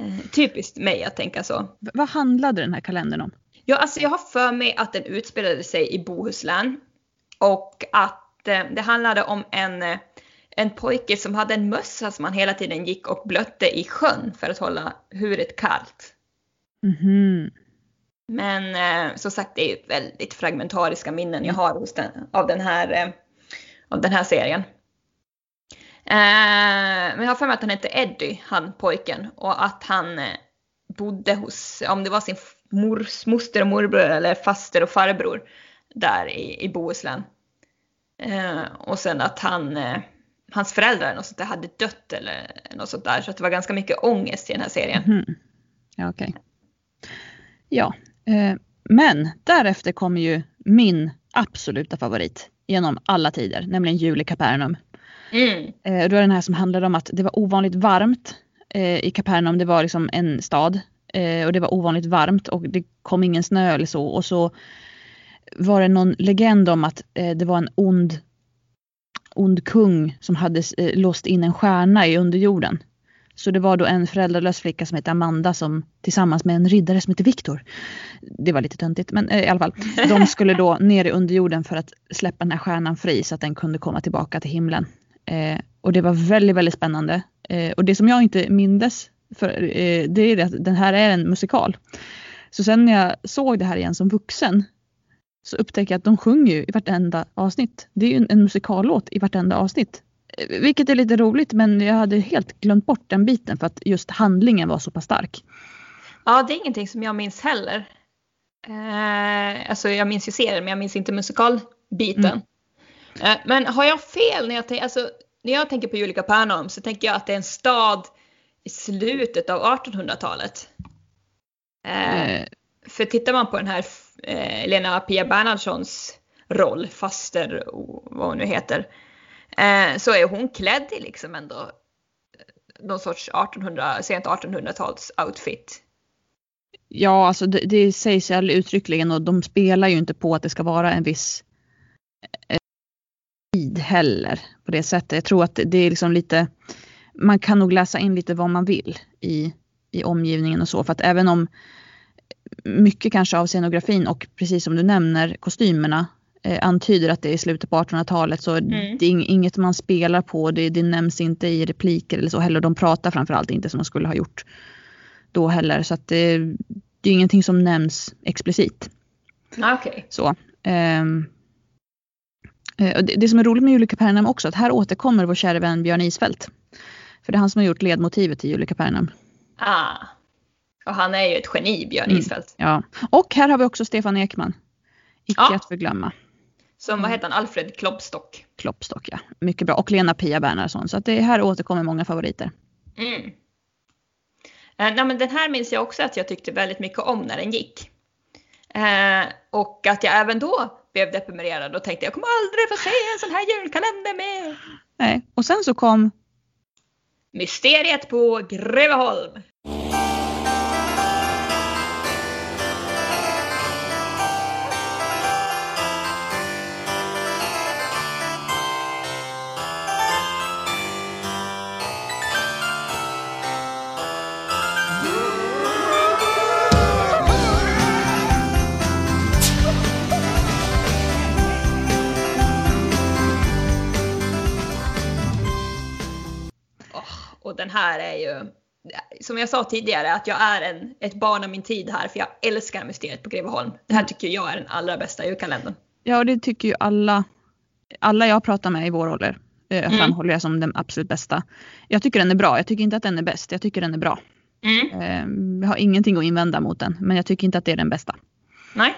[0.02, 1.78] Eh, typiskt mig att tänka så.
[1.80, 3.32] V vad handlade den här kalendern om?
[3.70, 6.80] Ja, alltså jag har för mig att den utspelade sig i Bohuslän
[7.40, 9.98] och att eh, det handlade om en, eh,
[10.50, 14.34] en pojke som hade en mössa som han hela tiden gick och blötte i sjön
[14.40, 16.14] för att hålla huvudet kallt.
[16.86, 17.52] Mm-hmm.
[18.28, 22.62] Men eh, som sagt, det är väldigt fragmentariska minnen jag har hos den, av, den
[22.62, 23.14] här, eh,
[23.90, 24.64] av den här serien.
[26.06, 30.20] Eh, men jag har för mig att han hette Eddie, han pojken, och att han
[30.20, 30.38] eh,
[30.98, 32.36] bodde hos, om det var sin
[32.70, 35.44] mors, moster och morbror eller faster och farbror
[35.96, 37.24] där i, i Bohuslän.
[38.24, 39.98] Eh, och sen att han, eh,
[40.52, 43.22] hans föräldrar något sånt där hade dött eller något sånt där.
[43.22, 45.04] Så det var ganska mycket ångest i den här serien.
[45.04, 45.26] Mm.
[45.96, 46.28] Ja, okej.
[46.30, 46.42] Okay.
[47.70, 47.94] Ja,
[48.26, 48.56] eh,
[48.90, 54.78] men därefter kommer ju min absoluta favorit genom alla tider, nämligen Jul i Kapernaum.
[55.32, 55.74] Mm.
[55.84, 58.36] Eh, då är den här som handlade om att det var ovanligt varmt
[58.70, 59.58] eh, i Kapernaum.
[59.58, 60.80] Det var liksom en stad
[61.14, 64.06] Eh, och det var ovanligt varmt och det kom ingen snö eller så.
[64.06, 64.52] Och så
[65.56, 68.20] var det någon legend om att eh, det var en ond,
[69.36, 72.80] ond kung som hade eh, låst in en stjärna i underjorden.
[73.36, 77.02] Så det var då en föräldralös flicka som hette Amanda som tillsammans med en riddare
[77.02, 77.64] som hette Viktor.
[78.22, 79.74] Det var lite töntigt men eh, i alla fall.
[80.10, 83.42] De skulle då ner i underjorden för att släppa den här stjärnan fri så att
[83.42, 84.86] den kunde komma tillbaka till himlen.
[85.26, 87.24] Eh, och det var väldigt, väldigt spännande.
[87.50, 91.10] Eh, och det som jag inte mindes för, eh, det är att den här är
[91.10, 91.78] en musikal.
[92.50, 94.64] Så sen när jag såg det här igen som vuxen
[95.44, 97.88] så upptäcker jag att de sjunger ju i vartenda avsnitt.
[97.94, 100.02] Det är ju en, en musikallåt i vartenda avsnitt.
[100.38, 103.80] Eh, vilket är lite roligt men jag hade helt glömt bort den biten för att
[103.86, 105.44] just handlingen var så pass stark.
[106.26, 107.90] Ja, det är ingenting som jag minns heller.
[108.68, 112.26] Eh, alltså jag minns ju serien men jag minns inte musikalbiten.
[112.26, 112.42] Mm.
[113.22, 115.10] Eh, men har jag fel när jag, tänker, alltså,
[115.44, 118.08] när jag tänker på Julika Pärnholm så tänker jag att det är en stad
[118.68, 120.70] i slutet av 1800-talet.
[121.88, 122.48] Eh, eh.
[122.88, 123.86] För tittar man på den här
[124.24, 126.18] eh, Lena Pia Bernhardssons
[126.50, 127.64] roll, faster
[128.12, 128.88] vad hon nu heter,
[129.98, 131.72] så är hon klädd i liksom ändå
[132.80, 135.84] någon sorts 1800, sent 1800-tals outfit.
[136.88, 140.50] Ja, alltså det, det sägs ju uttryckligen och de spelar ju inte på att det
[140.50, 141.44] ska vara en viss
[143.54, 145.12] tid heller på det sättet.
[145.12, 146.48] Jag tror att det är liksom lite,
[147.18, 149.54] man kan nog läsa in lite vad man vill i,
[149.92, 151.48] i omgivningen och så för att även om
[152.64, 156.08] mycket kanske av scenografin och precis som du nämner kostymerna
[156.44, 158.98] eh, antyder att det är i slutet på 1800-talet så mm.
[158.98, 160.52] det är inget man spelar på.
[160.52, 162.62] Det, det nämns inte i repliker eller så heller.
[162.62, 164.46] De pratar framförallt inte som de skulle ha gjort
[165.32, 165.84] då heller.
[165.84, 166.38] Så att det,
[167.02, 168.90] det är ingenting som nämns explicit.
[169.58, 170.04] Okay.
[170.10, 170.36] Så.
[171.02, 171.26] Um,
[172.78, 175.84] det, det, som är roligt med Julie Kapernaum också att här återkommer vår kära vän
[175.84, 176.50] Björn Isfält.
[177.28, 179.12] För det är han som har gjort ledmotivet till Julie Kapernaum.
[179.58, 179.96] Ah.
[180.86, 182.44] Och han är ju ett geni, Björn mm.
[182.58, 182.84] Ja.
[183.10, 184.54] Och här har vi också Stefan Ekman.
[185.26, 185.56] Icke ja.
[185.56, 186.12] att förglömma.
[186.78, 188.46] Som, vad heter han, Alfred Kloppstock.
[188.56, 189.20] Kloppstock, ja.
[189.40, 189.76] Mycket bra.
[189.76, 190.88] Och Lena Pia Bernhardsson.
[190.88, 192.52] Så att det här återkommer många favoriter.
[192.98, 193.26] Mm.
[194.78, 197.38] Eh, nej, men den här minns jag också att jag tyckte väldigt mycket om när
[197.38, 197.92] den gick.
[198.70, 202.90] Eh, och att jag även då blev deprimerad och tänkte jag kommer aldrig få se
[202.90, 204.58] en sån här julkalender mer.
[204.98, 206.12] Nej, och sen så kom
[207.38, 209.32] Mysteriet på Greveholm.
[237.58, 238.52] Den här är ju,
[239.22, 242.20] som jag sa tidigare, att jag är en, ett barn av min tid här för
[242.20, 243.72] jag älskar Mysteriet på Greveholm.
[243.88, 245.74] Det här tycker jag är den allra bästa julkalendern.
[246.04, 247.24] Ja, och det tycker ju alla,
[248.00, 249.38] alla jag pratar med i vår ålder
[249.70, 249.98] eh, mm.
[249.98, 251.44] framhåller jag som den absolut bästa.
[251.88, 253.94] Jag tycker den är bra, jag tycker inte att den är bäst, jag tycker den
[253.94, 254.20] är bra.
[254.64, 255.02] Mm.
[255.02, 257.78] Eh, jag har ingenting att invända mot den, men jag tycker inte att det är
[257.78, 258.16] den bästa.
[258.74, 258.96] Nej.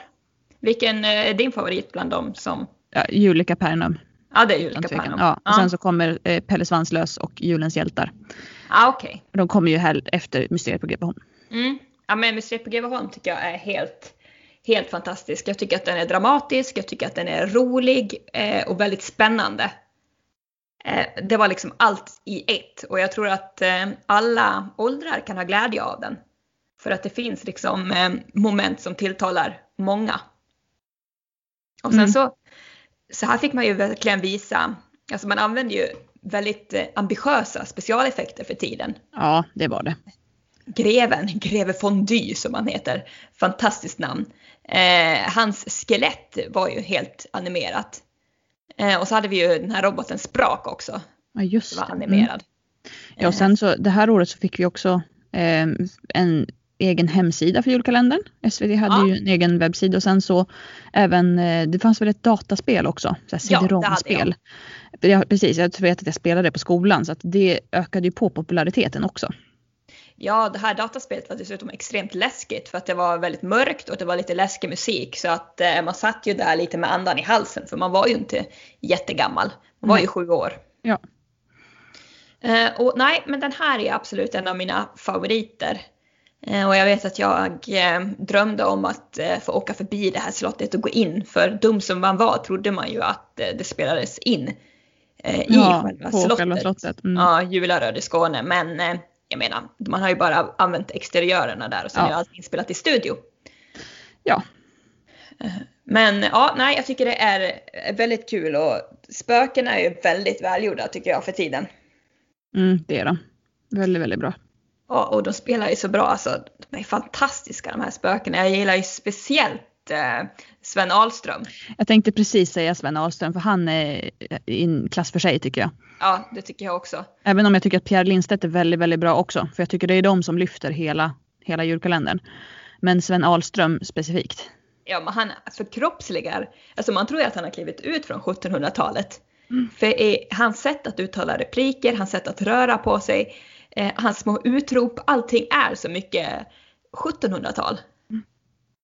[0.59, 2.67] Vilken eh, är din favorit bland dem som...
[2.91, 3.97] Ja, Julika Pernum.
[4.33, 5.19] Ja, det är Julika Pärnholm.
[5.19, 5.53] Ja, och ja.
[5.53, 8.11] sen så kommer eh, Pelle Svanslös och Julens hjältar.
[8.69, 9.09] Ja, okej.
[9.09, 9.21] Okay.
[9.31, 11.19] De kommer ju här efter Mysteriet på Greveholm.
[11.51, 11.79] Mm.
[12.07, 14.13] Ja, men Mysteriet på Greveholm tycker jag är helt,
[14.67, 15.47] helt fantastisk.
[15.47, 19.01] Jag tycker att den är dramatisk, jag tycker att den är rolig eh, och väldigt
[19.01, 19.71] spännande.
[20.85, 25.37] Eh, det var liksom allt i ett och jag tror att eh, alla åldrar kan
[25.37, 26.17] ha glädje av den.
[26.81, 30.19] För att det finns liksom eh, moment som tilltalar många.
[31.83, 32.11] Och sen mm.
[32.11, 32.35] så
[33.13, 34.75] så här fick man ju verkligen visa,
[35.11, 35.87] alltså man använde ju
[36.21, 38.93] väldigt eh, ambitiösa specialeffekter för tiden.
[39.15, 39.95] Ja, det var det.
[40.65, 43.03] Greven, Greve Fondy som han heter,
[43.39, 44.25] fantastiskt namn.
[44.63, 48.03] Eh, hans skelett var ju helt animerat.
[48.77, 51.01] Eh, och så hade vi ju den här roboten Sprak också.
[51.33, 51.81] Ja, just det.
[51.81, 52.19] Var animerad.
[52.29, 52.41] Mm.
[53.15, 55.67] Ja, och sen så det här året så fick vi också eh,
[56.13, 56.47] en
[56.79, 58.21] egen hemsida för julkalendern.
[58.51, 59.07] SVT hade ja.
[59.07, 60.45] ju en egen webbsida och sen så
[60.93, 64.35] även, eh, det fanns väl ett dataspel också, CD-ROM-spel.
[65.01, 68.11] Ja, precis, jag vet att jag spelade det på skolan så att det ökade ju
[68.11, 69.29] på populariteten också.
[70.15, 73.97] Ja, det här dataspelet var dessutom extremt läskigt för att det var väldigt mörkt och
[73.97, 77.17] det var lite läskig musik så att eh, man satt ju där lite med andan
[77.17, 78.45] i halsen för man var ju inte
[78.81, 79.51] jättegammal.
[79.79, 80.53] Man var ju sju år.
[80.81, 80.99] Ja.
[82.41, 85.81] Eh, och nej, men den här är absolut en av mina favoriter.
[86.47, 90.19] Eh, och jag vet att jag eh, drömde om att eh, få åka förbi det
[90.19, 91.25] här slottet och gå in.
[91.25, 96.11] För dum som man var trodde man ju att det spelades in i ja, själva
[96.11, 96.37] slottet.
[96.37, 97.03] Själva slottet.
[97.03, 97.15] Mm.
[97.15, 98.43] Ja, Jularöd i Skåne.
[98.43, 98.79] Men
[99.27, 102.11] jag menar, man har ju bara använt exteriörerna där och sen ja.
[102.11, 103.15] är allt inspelat i studio.
[104.23, 104.43] Ja.
[105.83, 107.61] Men ja, nej, jag tycker det är
[107.93, 108.73] väldigt kul och
[109.09, 111.67] spökena är ju väldigt välgjorda tycker jag för tiden.
[112.55, 113.17] Mm, det är de.
[113.69, 114.33] väldigt, väldigt bra.
[114.89, 116.07] Ja, och de spelar ju så bra.
[116.07, 118.37] Alltså, de är fantastiska de här spökena.
[118.37, 120.27] Jag gillar ju speciellt eh,
[120.61, 121.43] Sven Ahlström.
[121.77, 124.11] Jag tänkte precis säga Sven Ahlström för han är
[124.45, 125.69] i en klass för sig tycker jag.
[125.99, 127.05] Ja, det tycker jag också.
[127.23, 129.49] Även om jag tycker att Pierre Lindstedt är väldigt, väldigt bra också.
[129.55, 132.19] För jag tycker det är de som lyfter hela, hela julkalendern.
[132.81, 134.49] Men Sven Ahlström specifikt.
[134.85, 136.49] Ja, men han förkroppsligar.
[136.75, 139.21] Alltså man tror ju att han har klivit ut från 1700-talet.
[139.49, 139.69] Mm.
[139.77, 143.35] För i hans sätt att uttala repliker, hans sätt att röra på sig,
[143.75, 146.29] eh, hans små utrop, allting är så mycket
[146.91, 147.77] 1700-tal.
[148.09, 148.23] Mm.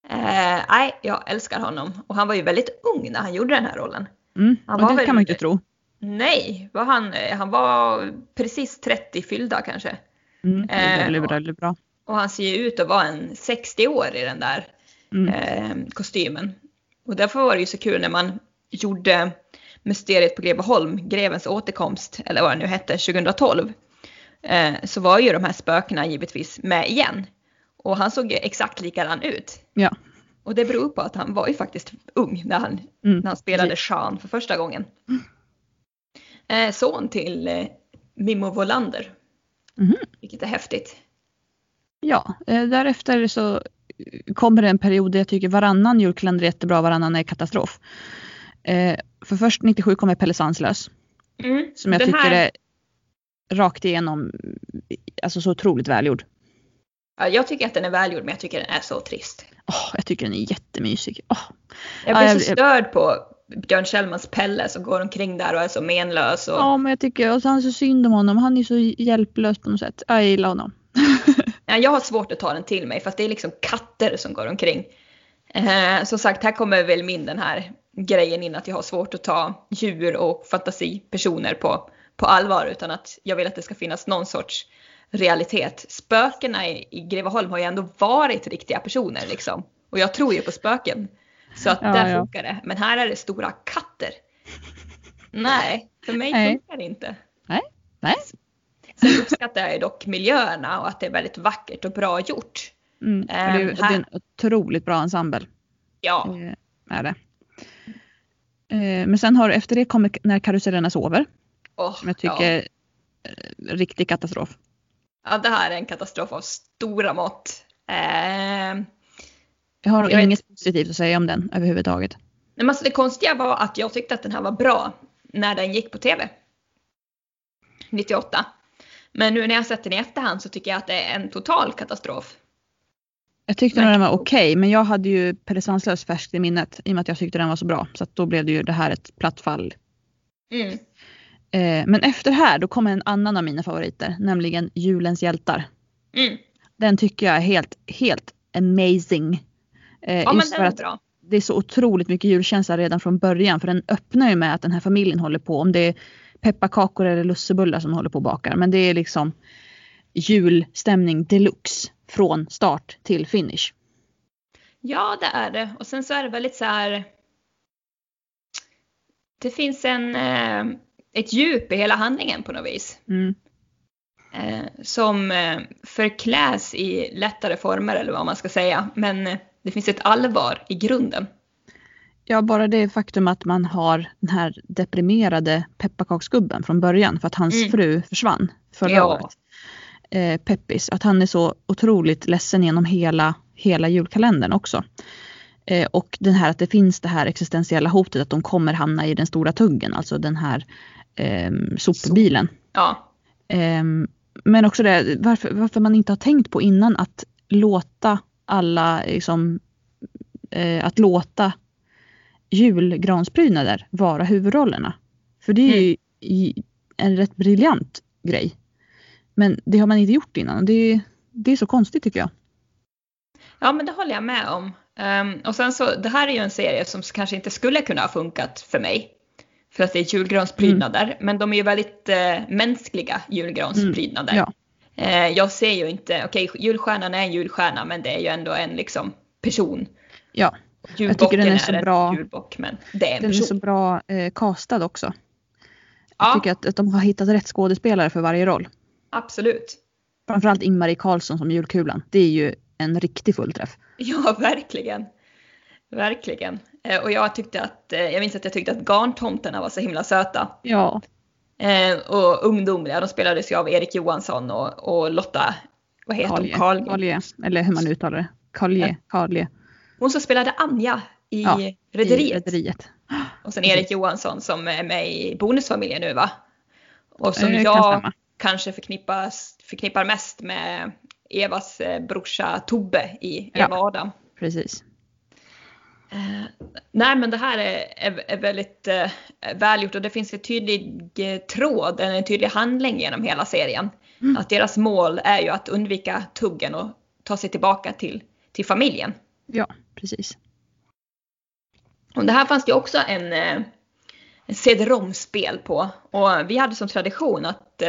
[0.09, 1.91] Eh, nej, jag älskar honom.
[2.07, 4.07] Och han var ju väldigt ung när han gjorde den här rollen.
[4.37, 4.55] Mm.
[4.65, 5.59] Han var det väl, kan man inte tro.
[5.99, 9.97] Nej, var han, han var precis 30 fyllda kanske.
[10.43, 11.75] Mm, det är väldigt, eh, väldigt bra.
[12.05, 14.67] Och han ser ju ut att vara en 60 år i den där
[15.13, 15.33] mm.
[15.33, 16.51] eh, kostymen.
[17.05, 18.39] Och därför var det ju så kul när man
[18.69, 19.31] gjorde
[19.83, 23.73] Mysteriet på Greveholm, Grevens återkomst, eller vad det nu hette, 2012.
[24.45, 27.25] Eh, så var ju de här spökena givetvis med igen.
[27.77, 29.59] Och han såg ju exakt likadan ut.
[29.73, 29.95] Ja.
[30.43, 33.19] Och det beror på att han var ju faktiskt ung när han, mm.
[33.19, 34.85] när han spelade Sean för första gången.
[36.47, 37.65] Eh, son till eh,
[38.15, 39.11] Mimmo Volander.
[39.77, 39.95] Mm.
[40.21, 40.95] Vilket är häftigt.
[41.99, 43.61] Ja, därefter så
[44.35, 47.79] kommer det en period där jag tycker varannan julkalender är jättebra, varannan är katastrof.
[49.25, 50.89] För först 97 kommer Pelle Svanslös.
[51.43, 52.31] Mm, som jag tycker här...
[52.31, 52.51] är
[53.53, 54.31] rakt igenom
[55.23, 56.25] alltså så otroligt välgjord.
[57.17, 59.45] Ja, jag tycker att den är välgjord men jag tycker den är så trist.
[59.67, 61.21] Oh, jag tycker den är jättemysig.
[61.29, 61.37] Oh.
[62.05, 63.15] Jag blir ja, så störd på
[63.67, 66.47] Björn Kjellmans Pelle som går omkring där och är så menlös.
[66.47, 66.57] Och...
[66.57, 68.37] Ja men jag tycker, och han är så synd om honom.
[68.37, 70.03] Han är så hjälplös på något sätt.
[70.07, 70.71] Jag gillar honom.
[71.65, 74.17] ja, jag har svårt att ta den till mig för att det är liksom katter
[74.17, 74.85] som går omkring.
[75.53, 79.13] Eh, som sagt, här kommer väl min den här grejen in att jag har svårt
[79.13, 83.75] att ta djur och fantasipersoner på, på allvar utan att jag vill att det ska
[83.75, 84.67] finnas någon sorts
[85.11, 85.85] realitet.
[85.89, 89.63] Spökena i, i Greveholm har ju ändå varit riktiga personer liksom.
[89.89, 91.07] Och jag tror ju på spöken.
[91.55, 92.19] Så att ja, där ja.
[92.19, 92.61] funkar det.
[92.63, 94.09] Men här är det stora katter.
[95.31, 96.51] Nej, för mig Nej.
[96.51, 97.15] funkar det inte.
[97.47, 97.61] Nej.
[97.99, 98.15] Nej.
[98.95, 102.71] Sen uppskattar jag dock miljöerna och att det är väldigt vackert och bra gjort.
[103.01, 103.19] Mm.
[103.19, 105.41] Um, det, är, det, är, en otroligt bra ensemble.
[106.01, 106.35] Ja.
[106.89, 107.15] Det är det.
[108.67, 111.25] Eh, men sen har efter det kommer När karusellerna sover.
[111.77, 112.69] Oh, som jag tycker
[113.23, 113.31] ja.
[113.63, 114.57] är riktig katastrof.
[115.29, 117.65] Ja, det här är en katastrof av stora mått.
[117.89, 118.83] Eh,
[119.81, 120.47] jag har jag inget vet...
[120.47, 122.17] positivt att säga om den överhuvudtaget.
[122.17, 122.25] Nej,
[122.55, 124.93] men alltså det konstiga var att jag tyckte att den här var bra
[125.23, 126.29] när den gick på tv.
[127.89, 128.45] 98.
[129.11, 131.29] Men nu när jag sett den i efterhand så tycker jag att det är en
[131.29, 132.35] total katastrof.
[133.45, 136.39] Jag tyckte nog den var okej, okay, men jag hade ju Pelle Svanslös färskt i
[136.39, 137.87] minnet i och med att jag tyckte den var så bra.
[137.93, 139.73] Så att då blev det ju det här ett platt fall.
[140.51, 140.77] Mm.
[141.55, 145.63] Eh, men efter här då kommer en annan av mina favoriter, nämligen Julens hjältar.
[146.15, 146.37] Mm.
[146.77, 149.43] Den tycker jag är helt, helt amazing.
[150.01, 150.99] Eh, ja men den är bra.
[151.21, 154.61] Det är så otroligt mycket julkänsla redan från början för den öppnar ju med att
[154.61, 155.95] den här familjen håller på, om det är
[156.41, 158.55] pepparkakor eller lussebullar som håller på och bakar.
[158.55, 159.31] Men det är liksom
[160.13, 163.73] julstämning deluxe från start till finish.
[164.81, 165.75] Ja, det är det.
[165.79, 167.03] Och sen så är det väldigt så här.
[169.41, 170.77] Det finns en, eh,
[171.15, 172.97] ett djup i hela handlingen på något vis.
[173.09, 173.35] Mm.
[174.33, 178.89] Eh, som eh, förkläs i lättare former eller vad man ska säga.
[178.95, 181.27] Men det finns ett allvar i grunden.
[182.25, 187.35] Ja, bara det faktum att man har den här deprimerade pepparkaksgubben från början för att
[187.35, 187.71] hans mm.
[187.71, 189.05] fru försvann förra ja.
[189.05, 189.35] året
[190.11, 194.83] eh, Peppis, att han är så otroligt ledsen genom hela, hela julkalendern också.
[195.65, 199.05] Eh, och den här att det finns det här existentiella hotet att de kommer hamna
[199.05, 200.65] i den stora tuggen, alltså den här
[201.15, 202.47] eh, sopbilen.
[202.73, 203.11] Ja.
[203.47, 203.83] Eh,
[204.43, 209.59] men också det varför, varför man inte har tänkt på innan att låta alla, liksom,
[210.51, 211.53] eh, att låta
[212.49, 214.93] julgransprydnader vara huvudrollerna.
[215.41, 216.63] För det är ju mm.
[216.97, 218.55] en rätt briljant grej.
[219.33, 220.99] Men det har man inte gjort innan det,
[221.31, 222.29] det är så konstigt tycker jag.
[223.59, 224.71] Ja men det håller jag med om.
[224.99, 228.01] Um, och sen så, det här är ju en serie som kanske inte skulle kunna
[228.01, 229.11] ha funkat för mig.
[229.75, 231.03] För att det är julgransprydnader.
[231.03, 231.17] Mm.
[231.19, 234.33] Men de är ju väldigt uh, mänskliga julgransprydnader.
[234.33, 234.45] Mm,
[234.95, 235.27] ja.
[235.27, 238.27] uh, jag ser ju inte, okej okay, julstjärnan är en julstjärna men det är ju
[238.27, 239.87] ändå en liksom person.
[240.31, 240.55] Ja,
[240.97, 242.15] jag tycker den är så är bra.
[242.15, 243.43] Julbock, men det är en den person.
[243.43, 245.13] är så bra eh, castad också.
[246.17, 246.33] Jag ja.
[246.33, 248.67] tycker att, att de har hittat rätt skådespelare för varje roll.
[249.09, 249.75] Absolut.
[250.27, 252.01] Framförallt Ingmarie Karlsson som julkulan.
[252.09, 253.77] Det är ju en riktig fullträff.
[253.97, 255.05] Ja, verkligen.
[255.91, 256.59] Verkligen.
[256.85, 259.79] Eh, och jag tyckte att, eh, jag minns att jag tyckte att garntomterna var så
[259.79, 260.47] himla söta.
[260.61, 261.01] Ja.
[261.59, 265.55] Eh, och ungdomliga, de spelades ju av Erik Johansson och, och Lotta,
[266.05, 266.49] vad heter hon?
[266.49, 266.85] Karlje.
[266.85, 267.21] Karlje.
[267.45, 268.27] Eller hur man uttalar det.
[268.51, 268.97] Karlje.
[269.07, 269.47] Karlje.
[269.99, 271.59] Hon som spelade Anja i Ja,
[271.93, 272.89] Rederiet.
[273.43, 276.31] Och sen Erik Johansson som är med i Bonusfamiljen nu va?
[277.19, 278.13] Och som kan jag stämma.
[278.37, 280.91] kanske förknippas, förknippar mest med
[281.29, 283.65] Evas brorsa Tobbe i Ja.
[283.65, 284.11] Eva och Adam.
[284.39, 284.83] Precis.
[286.09, 289.11] Eh, nej men det här är, är, är väldigt eh,
[289.55, 293.89] välgjort och det finns en tydlig eh, tråd, en tydlig handling genom hela serien.
[294.21, 294.37] Mm.
[294.37, 296.87] Att deras mål är ju att undvika tuggen och
[297.23, 299.13] ta sig tillbaka till, till familjen.
[299.45, 300.37] Ja, precis.
[302.15, 303.61] Och det här fanns det ju också en, eh,
[304.45, 305.89] en CD-ROM-spel på.
[306.11, 307.81] Och vi hade som tradition att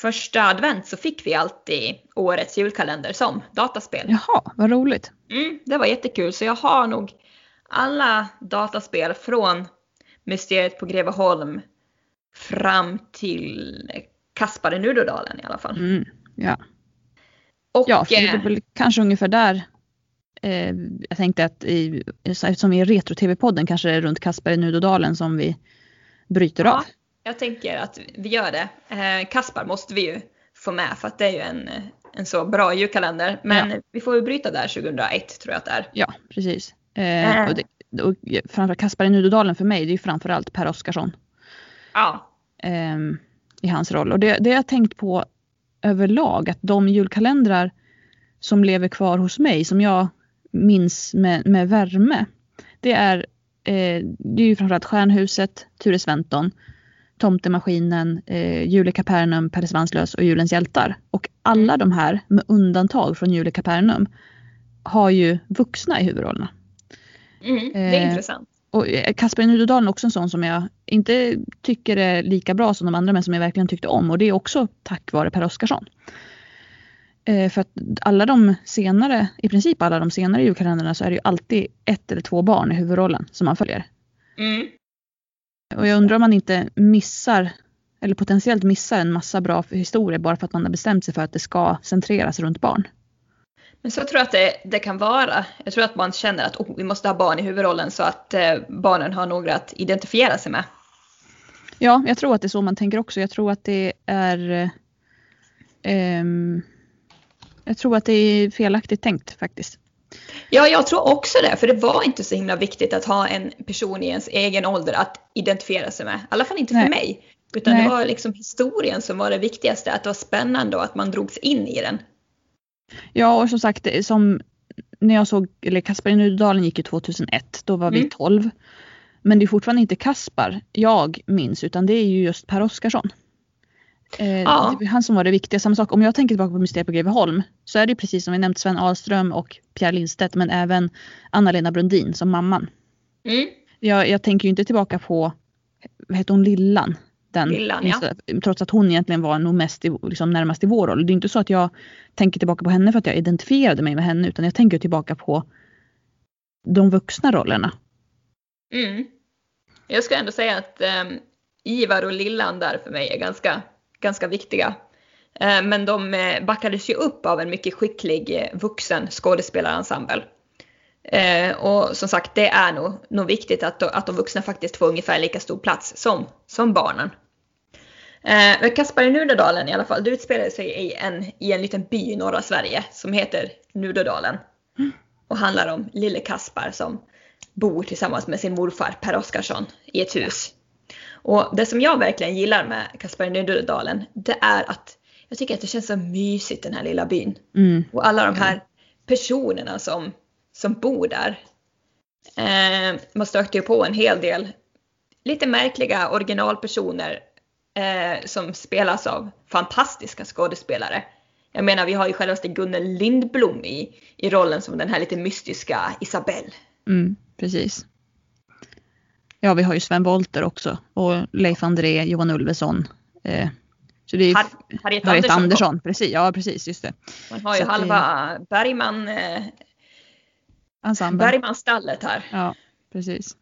[0.00, 4.06] första advent så fick vi alltid årets julkalender som dataspel.
[4.08, 5.12] Jaha, vad roligt.
[5.30, 7.12] Mm, det var jättekul, så jag har nog
[7.68, 9.68] alla dataspel från
[10.24, 11.60] Mysteriet på Greveholm
[12.34, 13.90] fram till
[14.34, 15.76] Kaspar i Nudodalen i alla fall.
[15.76, 16.04] Mm.
[16.34, 16.56] Ja.
[17.72, 19.62] Och, ja, för det är eh, väl kanske ungefär där
[20.42, 20.74] eh,
[21.08, 25.16] jag tänkte att i, eftersom vi är Retro-TV-podden kanske det är runt Kasper i Nudodalen
[25.16, 25.56] som vi
[26.28, 26.72] bryter Ja.
[26.72, 26.84] av.
[27.28, 28.68] jag tänker att vi gör det.
[28.88, 30.20] Eh, Kaspar måste vi ju
[30.56, 31.82] få med för att det är ju en, eh,
[32.14, 33.40] en så bra julkalender.
[33.44, 35.86] Men vi får ju bryta där 2001 tror jag att det är.
[35.92, 36.74] Ja, precis.
[36.94, 37.48] Eh, Äh.
[37.48, 38.14] och det, och
[38.50, 41.16] framförallt Kasper i Nudodalen för mig, det är ju framförallt Per Oscarsson
[41.94, 42.30] Ja.
[42.62, 43.18] ehm,
[43.62, 44.12] i hans roll.
[44.12, 45.24] Och det, det har jag tänkt på
[45.82, 47.70] överlag, att de julkalendrar
[48.40, 50.08] som lever kvar hos mig, som jag
[50.50, 52.24] minns med, med värme,
[52.80, 53.16] det är,
[53.64, 56.50] eh, det är ju framförallt Stjärnhuset, Ture Sventon,
[57.18, 60.96] Tomtemaskinen, eh, Julie Kapernum, Pelle Svanslös och Julens hjältar.
[61.10, 64.08] Och alla de här, med undantag från Julie Kapernum,
[64.82, 66.48] har ju vuxna i huvudrollerna.
[67.44, 68.48] Mm, det är Eh, intressant.
[68.70, 72.54] Och eh, Kasper i Nudodalen är också en sån som jag inte tycker är lika
[72.54, 75.12] bra som de andra men som jag verkligen tyckte om och det är också tack
[75.12, 75.84] vare Per Oscarsson.
[77.24, 77.68] Eh, för att
[78.00, 82.12] alla de senare, i princip alla de senare julkalendrarna så är det ju alltid ett
[82.12, 83.86] eller två barn i huvudrollen som man följer.
[84.38, 84.68] Mm.
[85.76, 87.50] Och jag undrar om man inte missar,
[88.00, 91.22] eller potentiellt missar en massa bra historier bara för att man har bestämt sig för
[91.22, 92.88] att det ska centreras runt barn.
[93.82, 95.44] Men så tror jag att det, det kan vara.
[95.64, 98.34] Jag tror att man känner att oh, vi måste ha barn i huvudrollen så att
[98.34, 100.64] eh, barnen har några att identifiera sig med.
[101.78, 103.20] Ja, jag tror att det är så man tänker också.
[103.20, 104.68] Jag tror att det är eh,
[105.82, 106.62] ehm,
[107.64, 109.77] Jag tror att det är felaktigt tänkt faktiskt.
[110.50, 111.56] Ja, jag tror också det.
[111.56, 114.92] För det var inte så himla viktigt att ha en person i ens egen ålder
[114.92, 116.14] att identifiera sig med.
[116.16, 116.82] I alla fall inte Nej.
[116.82, 117.22] för mig.
[117.56, 117.82] Utan Nej.
[117.82, 119.92] det var liksom historien som var det viktigaste.
[119.92, 121.98] Att det var spännande och att man drogs in i den.
[123.12, 124.40] Ja, och som sagt, som
[125.00, 128.10] när jag såg, eller Kaspar i Nudodalen gick ju 2001, då var vi Mm.
[128.10, 128.50] 12.
[129.22, 133.08] Men det är fortfarande inte Kaspar jag minns, utan det är ju just Per Oscarsson.
[134.18, 134.76] Eh, Ja.
[134.78, 135.60] Det var han som var det viktiga.
[135.60, 138.32] Samma sak, om jag tänker tillbaka på Mysteriet på Greveholm så är det precis som
[138.32, 140.90] vi nämnt Sven Ahlström och Pierre Lindstedt, men även
[141.30, 142.70] Anna-Lena Brundin som mamman.
[143.24, 143.48] Mm.
[143.80, 145.32] Jag, jag tänker ju inte tillbaka på,
[146.08, 146.96] vad heter hon, Lillan?
[147.30, 148.00] Den, Lillan, ja.
[148.44, 151.06] Trots att hon egentligen var nog mest i, liksom närmast i vår roll.
[151.06, 151.70] Det är inte så att jag
[152.14, 155.14] tänker tillbaka på henne för att jag identifierade mig med henne utan jag tänker tillbaka
[155.14, 155.44] på
[156.66, 157.72] de vuxna rollerna.
[158.74, 159.06] Mm.
[159.86, 161.18] Jag skulle ändå säga att ehm,
[161.64, 163.62] Ivar och Lillan där för mig är ganska,
[164.00, 164.74] ganska viktiga.
[165.40, 170.22] Eh, men de eh, backades ju upp av en mycket skicklig eh, vuxen skådespelarensemble.
[171.58, 175.18] Och som sagt, det är nog, nog viktigt att, att de vuxna faktiskt får ungefär
[175.18, 177.10] lika stor plats som, som barnen.
[178.60, 181.84] Men Kaspar i Nudodalen i alla fall, det utspelar sig i en, i en liten
[181.90, 184.36] by i norra Sverige som heter Nudodalen.
[185.28, 187.00] Och handlar om lille Kaspar som
[187.54, 190.54] bor tillsammans med sin morfar Per Oscarsson i ett hus.
[191.28, 194.98] Och det som jag verkligen gillar med Kaspar i Nudodalen, det är att
[195.28, 197.38] jag tycker att det känns så mysigt den här lilla byn.
[197.56, 197.84] Mm.
[197.92, 198.62] Och alla de här
[199.06, 200.12] personerna som,
[200.52, 201.38] som bor där.
[202.36, 204.48] Eh, man stöter ju på en hel del
[205.24, 207.20] lite märkliga originalpersoner
[207.74, 211.04] eh, som spelas av fantastiska skådespelare.
[211.52, 215.16] Jag menar, vi har ju självaste Gunnel Lindblom i, i rollen som den här lite
[215.16, 216.52] mystiska Isabelle.
[216.86, 217.86] Mm, precis.
[219.40, 222.88] Ja, vi har ju Sven Wollter också och Leif André, Johan Ulveson.
[223.24, 223.48] Eh,
[224.06, 224.44] så det är Har,
[224.82, 225.42] Harriet Harriet Andersson.
[225.42, 225.80] Andersson.
[225.80, 226.92] Precis, ja precis, just det.
[227.30, 229.42] Man har ju Så det- halva Bergman, eh.
[231.12, 232.26] Bergman-stallet här.
[232.32, 232.54] Ja,
[232.92, 233.36] precis.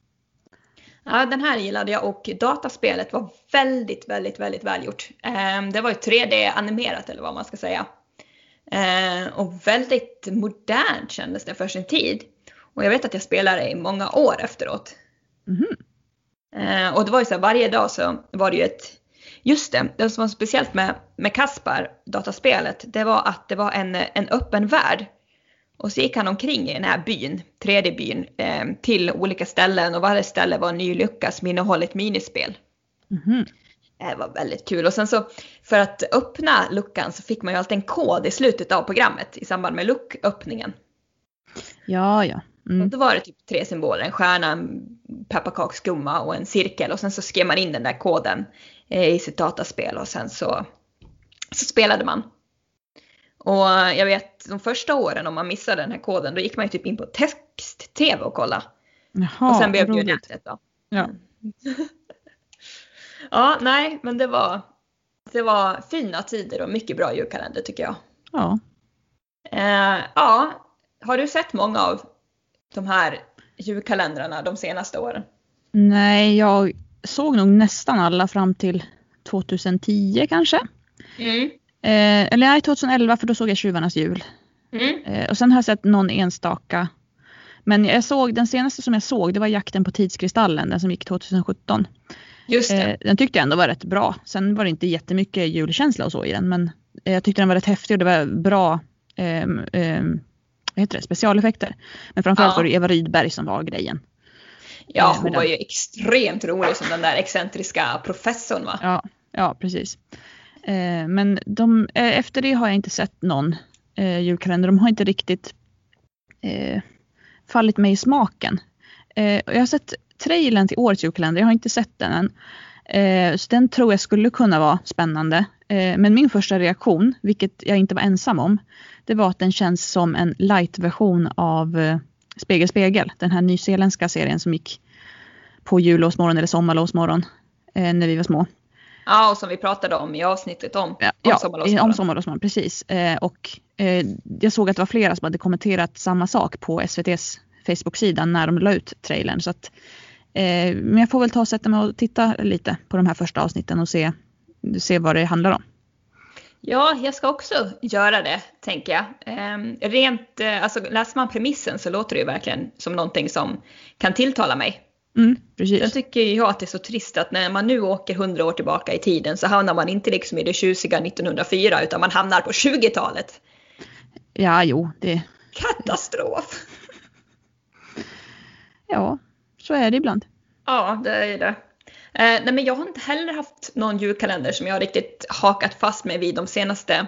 [1.05, 5.09] Ja, den här gillade jag och dataspelet var väldigt, väldigt, väldigt välgjort.
[5.23, 7.87] Eh, det var ju 3D-animerat eller vad man ska säga.
[8.73, 12.23] Eh, och väldigt modernt kändes det för sin tid.
[12.75, 14.95] Och jag vet att jag spelade i många år efteråt.
[15.47, 15.67] Mhm.
[16.57, 18.93] Eh, och det var ju så här, varje dag så var det ju ett,
[19.43, 23.73] Just det, det som var speciellt med, med Kaspar, dataspelet, det var att det var
[23.73, 25.07] en, en öppen värld.
[25.77, 29.95] Och så gick han omkring i den här byn, tredje byn, eh, till olika ställen
[29.95, 32.59] och varje ställe var en ny lucka som innehöll ett minispel.
[33.09, 33.47] Mhm.
[33.99, 34.87] Det var väldigt kul.
[34.87, 35.27] Och sen så
[35.63, 39.37] för att öppna luckan så fick man ju alltid en kod i slutet av programmet
[39.37, 40.73] i samband med lucköppningen.
[41.87, 42.41] Ja, ja.
[42.71, 42.91] Mm.
[42.91, 44.99] då var det typ tre symboler, en stjärna, en
[45.29, 48.45] pepparkaksgumma och en cirkel och sen så skrev man in den där koden
[48.89, 50.67] eh, i sitt dataspel och sen så,
[51.53, 52.23] så spelade man.
[53.39, 53.67] Och
[53.97, 56.71] jag vet de första åren om man missade den här koden då gick man ju
[56.71, 58.63] typ in på text-tv och kolla.
[59.13, 60.59] Jaha, och sen blev det ju nätet då.
[60.89, 61.09] Ja.
[63.31, 64.61] Ja, nej, men det var,
[65.33, 67.95] det var fina tider och mycket bra julkalender tycker jag.
[68.33, 68.59] Ja.
[69.51, 70.53] Eh, ja,
[71.01, 72.16] har du sett många av
[72.75, 73.19] de här
[73.57, 75.23] julkalendrarna de senaste åren?
[75.73, 76.73] Nej, jag
[77.05, 78.85] såg nog nästan alla fram till
[79.31, 80.61] 2010 kanske.
[81.19, 81.51] Mm.
[81.83, 84.25] Eh, eller nej, 2011 för då såg jag Tjuvarnas jul.
[84.73, 85.05] Mm.
[85.05, 86.89] Eh, och sen har jag sett någon enstaka.
[87.65, 90.91] Men jag såg, den senaste som jag såg det var Jakten på tidskristallen, den som
[90.91, 91.87] gick 2017.
[92.49, 92.71] Just.
[92.71, 94.15] Eh, den tyckte jag ändå var rätt bra.
[94.25, 96.71] Sen var det inte jättemycket julkänsla och så i den men
[97.05, 98.81] eh, jag tyckte den var rätt häftig och det var bra
[99.17, 100.21] ehm, ehm,
[100.77, 101.77] vad heter det, specialeffekter.
[102.15, 102.57] Men framförallt Ja.
[102.57, 104.01] var det Eva Rydberg som var grejen.
[104.87, 108.79] Ja, eh, hon var ju extremt rolig som den där excentriska professorn va?
[108.83, 109.99] Ja, ja precis.
[110.63, 113.57] Eh, men de, eh, efter det har jag inte sett någon
[113.95, 114.69] eh, julkalender.
[114.69, 115.55] De har inte riktigt
[117.49, 118.61] fallit mig i smaken.
[119.15, 123.39] Jag har sett trailern till årets julkalender, jag har inte sett den än.
[123.39, 125.45] Så den tror jag skulle kunna vara spännande.
[125.69, 128.59] Men min första reaktion, vilket jag inte var ensam om,
[129.07, 131.97] det var att den känns som en light-version av eh,
[132.37, 134.81] Spegel spegel, den här nyzeeländska serien som gick
[135.65, 137.25] på jullovsmorgon eller sommarlovsmorgon
[137.75, 138.47] eh, när vi var små.
[139.07, 141.87] Ja, och som vi pratade om i avsnittet om, Ja, om sommarlovsmorgon.
[141.87, 142.83] om sommarlovsmorgon, precis.
[142.83, 144.07] Eh, och eh,
[144.41, 148.47] jag såg att det var flera som hade kommenterat samma sak på SVTs Facebook-sida när
[148.47, 149.41] de la ut trailern.
[149.41, 149.71] Så att,
[150.35, 153.15] eh, men jag får väl ta och sätta mig och titta lite på de här
[153.15, 154.13] första avsnitten och se,
[154.79, 155.63] se vad det handlar om.
[156.61, 159.05] Ja, jag ska också göra det, tänker jag.
[159.27, 163.63] Ehm, rent, eh, alltså läser man premissen så låter det ju verkligen som någonting som
[163.99, 164.83] kan tilltala mig.
[165.17, 165.37] Mm,
[165.81, 168.53] Sen tycker jag att det är så trist att när man nu åker hundra år
[168.53, 172.41] tillbaka i tiden så hamnar man inte liksom i det tjusiga 1904 utan man hamnar
[172.41, 173.41] på 20-talet.
[174.33, 175.23] Ja, jo, det,
[175.53, 176.67] Katastrof!
[178.87, 179.19] ja,
[179.59, 180.25] så är det ibland.
[180.67, 181.55] Ja, det är det.
[182.19, 186.05] Eh, nej, men jag har inte heller haft någon julkalender som jag riktigt hakat fast
[186.05, 187.07] mig vid de senaste.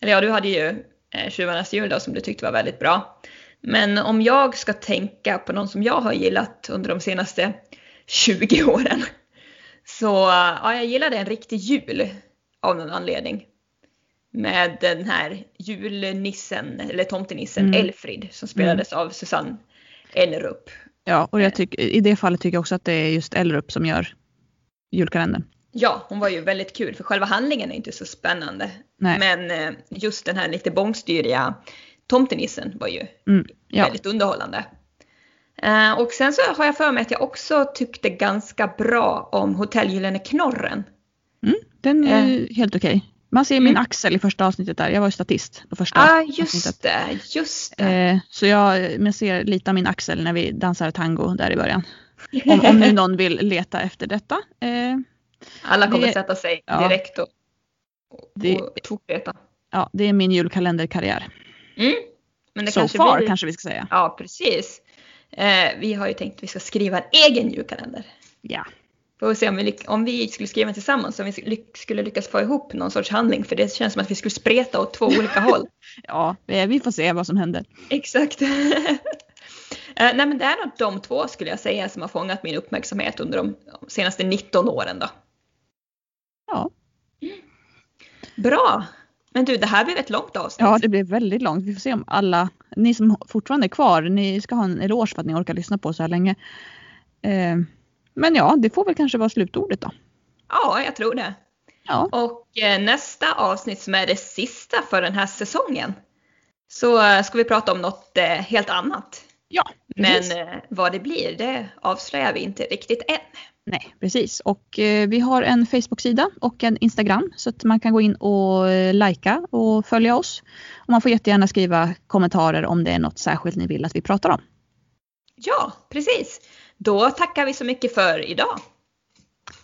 [0.00, 3.20] Eller ja, du hade ju eh, Tjuvarnas jul då, som du tyckte var väldigt bra.
[3.60, 7.52] Men om jag ska tänka på någon som jag har gillat under de senaste
[8.06, 9.02] 20 åren.
[9.84, 12.08] Så eh, ja, jag gillade en riktig jul
[12.60, 13.44] av någon anledning.
[14.34, 17.80] Med den här julnissen, eller tomtenissen, Mm.
[17.80, 19.56] Elfrid som spelades av Susanne
[20.12, 20.70] Ellerup.
[21.04, 23.72] Ja, och jag tycker, i det fallet tycker jag också att det är just Ellerup
[23.72, 24.14] som gör
[24.92, 25.44] julkalendern.
[25.72, 28.70] Ja, hon var ju väldigt kul för själva handlingen är inte så spännande.
[28.98, 29.18] Nej.
[29.18, 31.54] Men eh, just den här lite bångstyriga
[32.06, 33.84] tomtenissen var ju Mm, ja.
[33.84, 34.64] väldigt underhållande.
[35.62, 39.54] Eh, och sen så har jag för mig att jag också tyckte ganska bra om
[39.54, 40.84] Hotell Gyllene Knorren.
[41.46, 43.08] Mm, den är ju helt okej.
[43.30, 43.82] Man ser min Mm.
[43.82, 44.90] axel i första avsnittet där.
[44.90, 46.38] Jag var ju statist på första ah, avsnittet.
[46.54, 47.00] just det,
[47.34, 47.84] just det.
[47.84, 51.56] Eh, så jag, men ser lite av min axel när vi dansar tango där i
[51.56, 51.82] början.
[52.46, 54.34] Om, om nu någon vill leta efter detta.
[54.60, 54.96] Eh,
[55.62, 56.88] Alla kommer det- sätta sig ja.
[56.88, 57.28] direkt och,
[58.34, 59.36] Det- och tokleta.
[59.72, 61.28] ja, det är min julkalenderkarriär.
[61.76, 61.94] Mm.
[62.54, 63.26] Men det So kanske far blir...
[63.26, 63.86] kanske vi ska säga.
[63.90, 64.80] Ja, precis.
[65.30, 68.04] Eh, vi har ju tänkt att vi ska skriva en egen julkalender.
[68.40, 68.64] Ja.
[69.20, 72.72] Får se om vi, om vi skulle skriva tillsammans, om vi skulle lyckas få ihop
[72.72, 73.44] någon sorts handling.
[73.44, 75.66] För det känns som att vi skulle spreta åt två olika håll.
[76.02, 77.64] ja, vi får se vad som händer.
[77.88, 78.40] Exakt.
[79.96, 82.56] Eh, Nej men det är nog de två skulle jag säga som har fångat min
[82.56, 83.56] uppmärksamhet under de
[83.88, 85.06] senaste 19 åren då.
[86.46, 86.70] Ja,
[88.36, 88.86] Bra!
[89.34, 90.68] Men du, det här blev ett långt avsnitt.
[90.68, 91.64] ja, det blev väldigt långt.
[91.64, 95.14] Vi får se om alla, ni som fortfarande är kvar, ni ska ha en eloge
[95.14, 96.34] för att ni orkar lyssna på så här länge.
[97.22, 97.56] Eh,
[98.14, 99.90] men ja, det får väl kanske vara slutordet då.
[100.48, 101.34] Ja, jag tror det.
[101.84, 105.94] Ja, Och eh, nästa avsnitt som är det sista för den här säsongen
[106.68, 109.24] så eh, ska vi prata om något eh, helt annat.
[109.52, 109.64] Ja
[109.96, 110.34] precis.
[110.34, 113.18] Men eh, vad det blir, det avslöjar vi inte riktigt än.
[113.66, 114.40] Nej, precis.
[114.40, 118.14] Och eh, vi har en Facebook-sida och en Instagram så att man kan gå in
[118.14, 120.42] och eh, likea och följa oss.
[120.76, 124.00] Och man får jättegärna skriva kommentarer om det är något särskilt ni vill att vi
[124.00, 124.40] pratar om.
[125.34, 126.40] Ja, precis.
[126.76, 128.58] Då tackar vi så mycket för idag.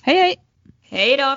[0.03, 0.37] Hej hej!
[0.83, 1.37] Hej då!